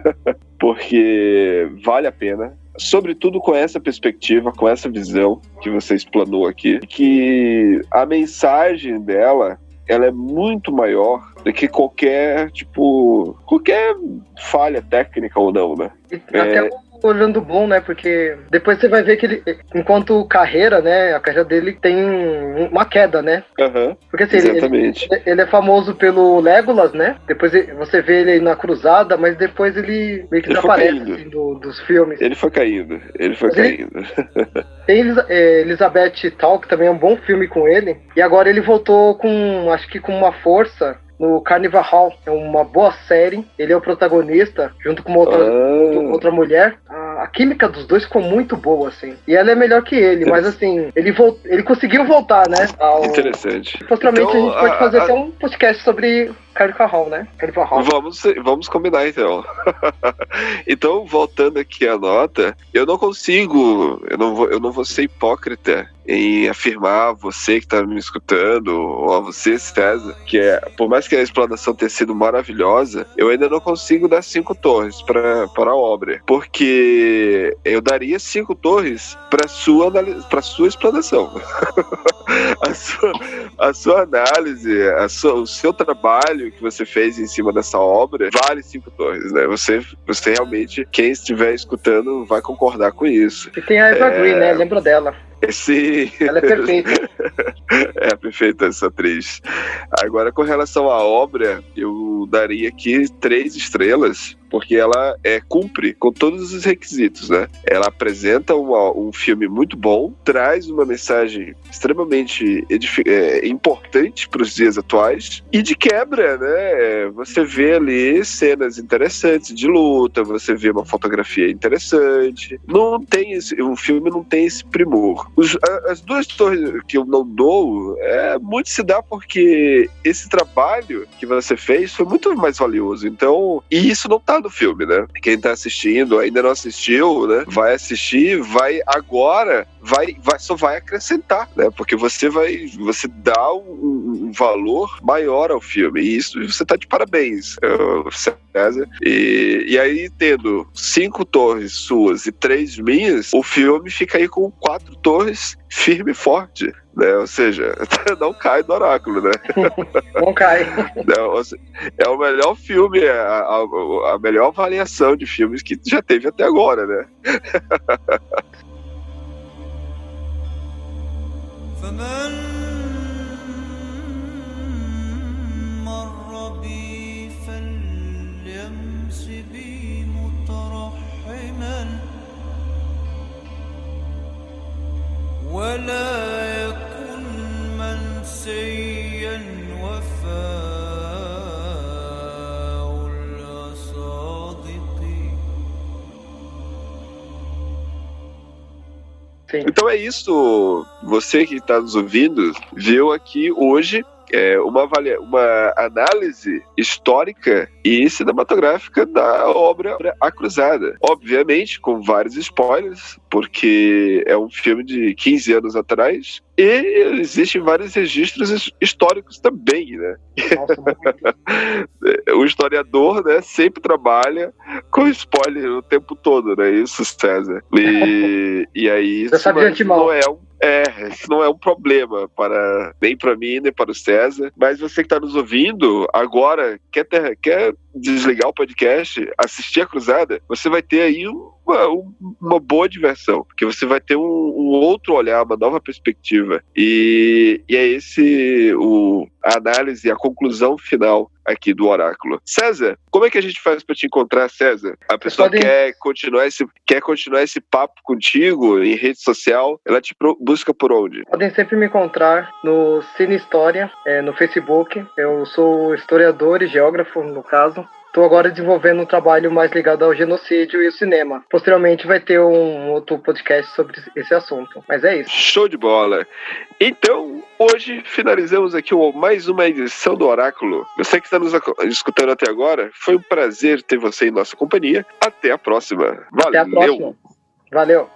porque 0.59 1.67
vale 1.83 2.05
a 2.05 2.11
pena 2.11 2.55
sobretudo 2.77 3.39
com 3.39 3.55
essa 3.55 3.79
perspectiva, 3.79 4.51
com 4.51 4.67
essa 4.67 4.89
visão 4.89 5.41
que 5.61 5.69
você 5.69 5.95
explanou 5.95 6.47
aqui, 6.47 6.79
que 6.79 7.81
a 7.91 8.05
mensagem 8.05 8.99
dela 8.99 9.59
ela 9.87 10.05
é 10.05 10.11
muito 10.11 10.71
maior 10.71 11.21
do 11.43 11.51
que 11.51 11.67
qualquer, 11.67 12.49
tipo, 12.51 13.37
qualquer 13.45 13.95
falha 14.39 14.81
técnica 14.81 15.39
ou 15.39 15.51
não, 15.51 15.75
né? 15.75 15.91
Até 16.29 16.67
é... 16.67 16.69
Orlando 17.03 17.41
Bloom, 17.41 17.67
né? 17.67 17.79
Porque 17.81 18.35
depois 18.49 18.79
você 18.79 18.87
vai 18.87 19.03
ver 19.03 19.17
que 19.17 19.25
ele, 19.25 19.43
enquanto 19.75 20.25
carreira, 20.25 20.81
né? 20.81 21.13
A 21.13 21.19
carreira 21.19 21.45
dele 21.45 21.73
tem 21.73 21.95
uma 22.71 22.85
queda, 22.85 23.21
né? 23.21 23.43
Aham. 23.59 23.95
Porque 24.09 24.23
assim, 24.23 24.37
Exatamente. 24.37 25.07
ele, 25.11 25.21
ele 25.25 25.41
é 25.41 25.45
famoso 25.47 25.93
pelo 25.95 26.39
Legolas, 26.39 26.93
né? 26.93 27.17
Depois 27.27 27.53
ele- 27.53 27.73
você 27.73 28.01
vê 28.01 28.21
ele 28.21 28.39
na 28.39 28.55
Cruzada, 28.55 29.17
mas 29.17 29.35
depois 29.35 29.75
ele 29.75 30.25
meio 30.31 30.41
que 30.43 30.49
Ele 30.49 30.55
desaparece 30.55 31.11
assim, 31.11 31.29
do- 31.29 31.55
dos 31.55 31.79
filmes. 31.81 32.21
Ele 32.21 32.35
foi 32.35 32.49
caindo. 32.51 33.01
Ele 33.19 33.35
foi 33.35 33.49
Mas 33.49 33.57
ele- 33.57 33.77
caindo. 33.77 33.93
Tem 34.87 34.99
Elis- 34.99 35.25
é, 35.29 35.61
Elizabeth 35.61 36.31
Tal, 36.37 36.59
que 36.59 36.67
também 36.67 36.87
é 36.87 36.91
um 36.91 36.97
bom 36.97 37.15
filme 37.17 37.47
com 37.47 37.67
ele. 37.67 37.97
E 38.15 38.21
agora 38.21 38.49
ele 38.49 38.61
voltou 38.61 39.15
com, 39.15 39.71
acho 39.71 39.87
que 39.89 39.99
com 39.99 40.15
uma 40.15 40.31
força 40.31 40.97
no 41.23 41.41
Carnival 41.41 41.83
Hall. 41.83 42.13
É 42.25 42.31
uma 42.31 42.63
boa 42.63 42.91
série. 43.07 43.45
Ele 43.57 43.71
é 43.71 43.77
o 43.77 43.81
protagonista, 43.81 44.71
junto 44.83 45.01
com 45.03 45.09
uma 45.11 45.19
outra, 45.19 45.37
Ah, 45.37 46.11
outra 46.11 46.31
mulher. 46.31 46.75
A, 46.89 47.23
a 47.23 47.27
química 47.27 47.69
dos 47.69 47.85
dois 47.87 48.03
ficou 48.03 48.21
muito 48.21 48.57
boa, 48.57 48.89
assim. 48.89 49.15
E 49.27 49.35
ela 49.35 49.51
é 49.51 49.55
melhor 49.55 49.81
que 49.83 49.95
ele, 49.95 50.25
mas 50.29 50.45
assim, 50.45 50.91
ele, 50.95 51.11
vol 51.11 51.39
ele 51.45 51.63
conseguiu 51.63 52.05
voltar, 52.05 52.47
né? 52.49 52.67
Ao... 52.79 53.05
interessante. 53.05 53.83
Posteriormente 53.85 54.27
Então, 54.29 54.41
a 54.41 54.51
gente 54.51 54.59
pode 54.59 54.73
a- 54.73 54.79
fazer 54.79 54.99
a- 54.99 55.03
até 55.03 55.13
um 55.13 55.31
podcast 55.31 55.83
sobre 55.83 56.31
Carnival 56.53 56.87
Hall, 56.87 57.09
né? 57.09 57.27
Carnival 57.37 57.65
Hall. 57.65 57.83
Vamos, 57.83 58.21
vamos 58.43 58.67
combinar 58.67 59.07
então. 59.07 59.43
então, 60.67 61.05
voltando 61.05 61.59
aqui 61.59 61.87
à 61.87 61.97
nota, 61.97 62.55
eu 62.73 62.85
não 62.85 62.97
consigo, 62.97 64.01
eu 64.09 64.17
não 64.17 64.35
vou, 64.35 64.49
eu 64.49 64.59
não 64.59 64.71
vou 64.71 64.85
ser 64.85 65.03
hipócrita 65.03 65.89
em 66.07 66.49
afirmar 66.49 67.13
você 67.13 67.59
que 67.59 67.65
está 67.65 67.85
me 67.85 67.97
escutando, 67.97 68.69
ou 68.69 69.13
a 69.13 69.19
você, 69.19 69.57
César, 69.57 70.15
que 70.25 70.37
é, 70.37 70.59
por 70.77 70.89
mais 70.89 71.07
que 71.07 71.15
a 71.15 71.21
explanação 71.21 71.73
tenha 71.73 71.89
sido 71.89 72.13
maravilhosa, 72.13 73.07
eu 73.17 73.29
ainda 73.29 73.47
não 73.47 73.59
consigo 73.59 74.07
dar 74.07 74.21
cinco 74.21 74.53
torres 74.53 75.01
para 75.01 75.47
a 75.55 75.75
obra, 75.75 76.21
porque 76.25 77.55
eu 77.63 77.81
daria 77.81 78.19
cinco 78.19 78.53
torres 78.53 79.17
para 79.29 79.47
sua 79.47 79.91
para 80.29 80.41
sua 80.41 80.67
explanação. 80.67 81.33
a, 82.61 82.73
sua, 82.73 83.13
a 83.59 83.73
sua 83.73 84.01
análise, 84.01 84.89
a 84.89 85.07
sua, 85.07 85.33
o 85.35 85.47
seu 85.47 85.73
trabalho 85.73 86.42
que 86.51 86.61
você 86.61 86.85
fez 86.85 87.19
em 87.19 87.27
cima 87.27 87.51
dessa 87.51 87.77
obra 87.79 88.29
vale 88.47 88.63
cinco 88.63 88.91
torres, 88.91 89.31
né? 89.31 89.45
Você, 89.47 89.81
você 90.05 90.33
realmente, 90.33 90.87
quem 90.91 91.11
estiver 91.11 91.53
escutando, 91.53 92.25
vai 92.25 92.41
concordar 92.41 92.91
com 92.91 93.05
isso. 93.05 93.49
E 93.55 93.61
tem 93.61 93.79
a 93.79 93.87
Eva 93.87 94.05
É. 94.07 94.19
Green, 94.19 94.35
né? 94.35 94.53
Lembra 94.53 94.81
dela. 94.81 95.15
Esse 95.49 96.11
Ela 96.19 96.39
é 96.39 96.41
perfeita. 96.41 97.09
é 97.97 98.15
perfeita 98.15 98.65
essa 98.67 98.87
atriz. 98.87 99.41
Agora, 100.03 100.31
com 100.31 100.43
relação 100.43 100.89
à 100.89 101.03
obra, 101.03 101.63
eu 101.75 102.27
daria 102.29 102.69
aqui 102.69 103.05
três 103.19 103.55
estrelas, 103.55 104.37
porque 104.49 104.75
ela 104.75 105.17
é, 105.23 105.41
cumpre 105.41 105.93
com 105.95 106.11
todos 106.11 106.53
os 106.53 106.63
requisitos, 106.63 107.27
né? 107.29 107.47
Ela 107.65 107.87
apresenta 107.87 108.55
uma- 108.55 108.95
um 108.95 109.11
filme 109.11 109.47
muito 109.47 109.75
bom, 109.75 110.13
traz 110.23 110.69
uma 110.69 110.85
mensagem 110.85 111.55
extremamente 111.71 112.63
é, 113.05 113.47
importante 113.47 114.29
para 114.29 114.43
os 114.43 114.53
dias 114.53 114.77
atuais 114.77 115.43
e 115.51 115.61
de 115.63 115.75
quebra, 115.75 116.37
né? 116.37 117.09
Você 117.15 117.43
vê 117.43 117.73
ali 117.73 118.23
cenas 118.23 118.77
interessantes 118.77 119.53
de 119.55 119.67
luta, 119.67 120.23
você 120.23 120.53
vê 120.53 120.69
uma 120.69 120.85
fotografia 120.85 121.49
interessante. 121.49 122.59
Não 122.67 122.99
tem 123.03 123.33
esse, 123.33 123.59
o 123.59 123.75
filme 123.75 124.11
não 124.11 124.23
tem 124.23 124.45
esse 124.45 124.63
primor. 124.65 125.31
Os- 125.35 125.57
as 125.87 126.01
duas 126.01 126.27
torres 126.27 126.59
que 126.87 126.97
eu 126.97 127.05
não 127.05 127.25
dou, 127.25 127.97
é 127.99 128.37
muito 128.39 128.69
se 128.69 128.83
dá 128.83 129.01
porque 129.01 129.89
esse 130.03 130.29
trabalho 130.29 131.07
que 131.19 131.25
você 131.25 131.57
fez 131.57 131.93
foi 131.93 132.05
muito 132.05 132.35
mais 132.35 132.57
valioso. 132.57 133.07
Então, 133.07 133.63
e 133.69 133.89
isso 133.89 134.07
não 134.07 134.19
tá 134.19 134.39
no 134.39 134.49
filme, 134.49 134.85
né? 134.85 135.05
Quem 135.21 135.39
tá 135.39 135.51
assistindo, 135.51 136.19
ainda 136.19 136.43
não 136.43 136.51
assistiu, 136.51 137.27
né? 137.27 137.43
Vai 137.47 137.73
assistir, 137.73 138.41
vai 138.41 138.79
agora, 138.87 139.67
vai, 139.81 140.15
vai 140.21 140.39
só 140.39 140.55
vai 140.55 140.77
acrescentar, 140.77 141.49
né? 141.55 141.69
Porque 141.75 141.95
você 141.95 142.29
vai, 142.29 142.67
você 142.79 143.07
dá 143.07 143.53
um 143.53 144.02
valor 144.33 144.97
maior 145.01 145.51
ao 145.51 145.61
filme. 145.61 146.01
E 146.01 146.17
isso 146.17 146.41
você 146.47 146.65
tá 146.65 146.75
de 146.75 146.87
parabéns, 146.87 147.55
eh, 147.61 148.33
César. 148.53 148.87
E, 149.01 149.65
e 149.67 149.79
aí, 149.79 150.09
tendo 150.09 150.67
cinco 150.73 151.23
torres 151.25 151.73
suas 151.73 152.25
e 152.25 152.31
três 152.31 152.77
minhas, 152.77 153.31
o 153.33 153.41
filme 153.41 153.89
fica 153.89 154.17
aí 154.17 154.27
com 154.27 154.51
quatro 154.51 154.95
torres 154.97 155.57
firme 155.69 156.11
e 156.11 156.15
forte. 156.15 156.71
Né? 156.95 157.15
Ou 157.17 157.25
seja, 157.25 157.73
não 158.19 158.31
cai 158.33 158.61
do 158.61 158.73
oráculo, 158.73 159.21
né? 159.21 159.31
Não 160.13 160.31
cai. 160.33 160.63
Não, 161.07 161.43
se- 161.43 161.59
é 161.97 162.07
o 162.07 162.17
melhor 162.19 162.55
filme, 162.55 163.03
a, 163.07 163.39
a- 163.39 164.13
a 164.13 164.19
melhor 164.19 164.49
avaliação 164.49 165.15
de 165.15 165.25
filmes 165.25 165.63
que 165.63 165.79
já 165.83 166.03
teve 166.03 166.27
até 166.27 166.43
agora, 166.43 166.85
né? 166.85 167.05
ولا 185.52 186.66
يكن 186.66 187.22
منسيا 187.78 189.36
وفاء 189.82 190.28
الأصادق 193.06 194.98
Sim. 199.50 199.64
Então 199.66 199.88
é 199.88 199.96
isso. 199.96 200.84
Você 201.04 201.46
que 201.46 201.54
está 201.56 201.80
nos 201.80 201.94
ouvindo 201.94 202.52
viu 202.76 203.12
aqui 203.12 203.50
hoje 203.50 204.04
é, 204.33 204.59
uma, 204.59 204.83
avalia- 204.83 205.21
uma 205.21 205.73
análise 205.77 206.61
histórica 206.75 207.69
e 207.85 208.09
cinematográfica 208.09 209.05
da 209.05 209.47
obra 209.49 209.95
A 210.19 210.31
Cruzada. 210.31 210.97
Obviamente, 211.01 211.79
com 211.79 212.01
vários 212.01 212.35
spoilers, 212.35 213.19
porque 213.29 214.23
é 214.25 214.35
um 214.37 214.49
filme 214.49 214.83
de 214.83 215.13
15 215.15 215.53
anos 215.53 215.75
atrás. 215.75 216.41
E 216.57 216.63
existem 217.19 217.61
vários 217.61 217.93
registros 217.93 218.49
his- 218.51 218.71
históricos 218.81 219.39
também, 219.39 219.97
né? 219.97 220.15
O 222.35 222.43
historiador, 222.45 223.23
né, 223.23 223.41
sempre 223.41 223.81
trabalha 223.81 224.53
com 224.91 225.07
spoiler 225.07 225.69
o 225.71 225.81
tempo 225.81 226.15
todo, 226.15 226.55
né? 226.55 226.69
Isso, 226.71 227.03
César. 227.05 227.63
E, 227.73 228.67
e 228.75 228.89
aí 228.89 229.23
isso 229.25 229.35
não 229.85 230.11
é 230.11 230.21
um 230.29 230.37
é, 230.63 231.07
isso 231.09 231.29
não 231.29 231.43
é 231.43 231.49
um 231.49 231.57
problema 231.57 232.27
para 232.29 232.93
nem 233.01 233.17
para 233.17 233.35
mim 233.35 233.59
nem 233.59 233.71
para 233.71 233.91
o 233.91 233.95
César. 233.95 234.51
Mas 234.55 234.79
você 234.79 234.95
que 235.03 235.07
está 235.07 235.19
nos 235.19 235.35
ouvindo 235.35 236.07
agora 236.13 236.79
quer 236.91 237.03
ter- 237.05 237.37
quer 237.41 237.73
desligar 237.93 238.49
o 238.49 238.53
podcast, 238.53 239.29
assistir 239.37 239.81
a 239.81 239.85
Cruzada, 239.87 240.41
você 240.47 240.69
vai 240.69 240.81
ter 240.81 241.01
aí 241.01 241.27
um- 241.27 241.51
uma 241.65 242.59
boa 242.59 242.87
diversão, 242.89 243.43
porque 243.45 243.65
você 243.65 243.85
vai 243.85 243.99
ter 244.01 244.15
um, 244.15 244.21
um 244.21 244.71
outro 244.81 245.13
olhar, 245.13 245.43
uma 245.43 245.57
nova 245.57 245.79
perspectiva. 245.79 246.61
E, 246.75 247.61
e 247.67 247.75
é 247.75 247.85
esse 247.87 248.73
o 248.75 249.27
a 249.43 249.57
análise, 249.57 250.09
a 250.09 250.15
conclusão 250.15 250.77
final 250.77 251.29
aqui 251.45 251.73
do 251.73 251.87
oráculo. 251.87 252.39
César, 252.45 252.97
como 253.11 253.25
é 253.25 253.29
que 253.29 253.37
a 253.37 253.41
gente 253.41 253.59
faz 253.61 253.83
para 253.83 253.93
te 253.93 254.05
encontrar, 254.05 254.49
César? 254.49 254.97
A 255.09 255.17
pessoa 255.17 255.49
podem- 255.49 255.61
quer 255.61 255.93
continuar 255.99 256.47
esse 256.47 256.65
quer 256.87 257.01
continuar 257.01 257.43
esse 257.43 257.59
papo 257.59 257.95
contigo 258.03 258.79
em 258.81 258.95
rede 258.95 259.21
social, 259.21 259.81
ela 259.85 259.99
te 259.99 260.15
pro- 260.15 260.37
busca 260.39 260.73
por 260.73 260.93
onde? 260.93 261.23
Podem 261.25 261.49
sempre 261.53 261.75
me 261.75 261.87
encontrar 261.87 262.49
no 262.63 263.01
Cine 263.17 263.35
História, 263.35 263.91
é, 264.07 264.21
no 264.21 264.33
Facebook. 264.33 265.05
Eu 265.17 265.45
sou 265.47 265.93
historiador 265.93 266.61
e 266.61 266.67
geógrafo, 266.67 267.21
no 267.21 267.43
caso. 267.43 267.85
Estou 268.13 268.25
agora 268.25 268.51
desenvolvendo 268.51 269.01
um 269.01 269.07
trabalho 269.07 269.51
mais 269.51 269.71
ligado 269.71 270.05
ao 270.05 270.13
genocídio 270.13 270.83
e 270.83 270.87
o 270.87 270.91
cinema. 270.91 271.43
Posteriormente 271.49 272.05
vai 272.05 272.19
ter 272.19 272.39
um 272.39 272.91
outro 272.91 273.17
podcast 273.17 273.73
sobre 273.73 273.99
esse 274.15 274.31
assunto. 274.35 274.85
Mas 274.87 275.03
é 275.03 275.21
isso. 275.21 275.31
Show 275.31 275.67
de 275.67 275.75
bola. 275.77 276.23
Então, 276.79 277.43
hoje 277.57 278.03
finalizamos 278.05 278.75
aqui 278.75 278.93
mais 279.15 279.47
uma 279.47 279.65
edição 279.65 280.13
do 280.13 280.27
Oráculo. 280.27 280.85
Você 280.95 281.19
que 281.19 281.25
está 281.25 281.39
nos 281.39 281.53
escutando 281.85 282.33
até 282.33 282.47
agora, 282.47 282.91
foi 282.93 283.15
um 283.15 283.21
prazer 283.21 283.81
ter 283.81 283.97
você 283.97 284.27
em 284.27 284.31
nossa 284.31 284.55
companhia. 284.55 285.03
Até 285.19 285.49
a 285.49 285.57
próxima. 285.57 286.23
Até 286.37 286.59
Valeu. 286.59 286.61
a 286.61 286.69
próxima. 286.69 287.15
Valeu. 287.71 288.09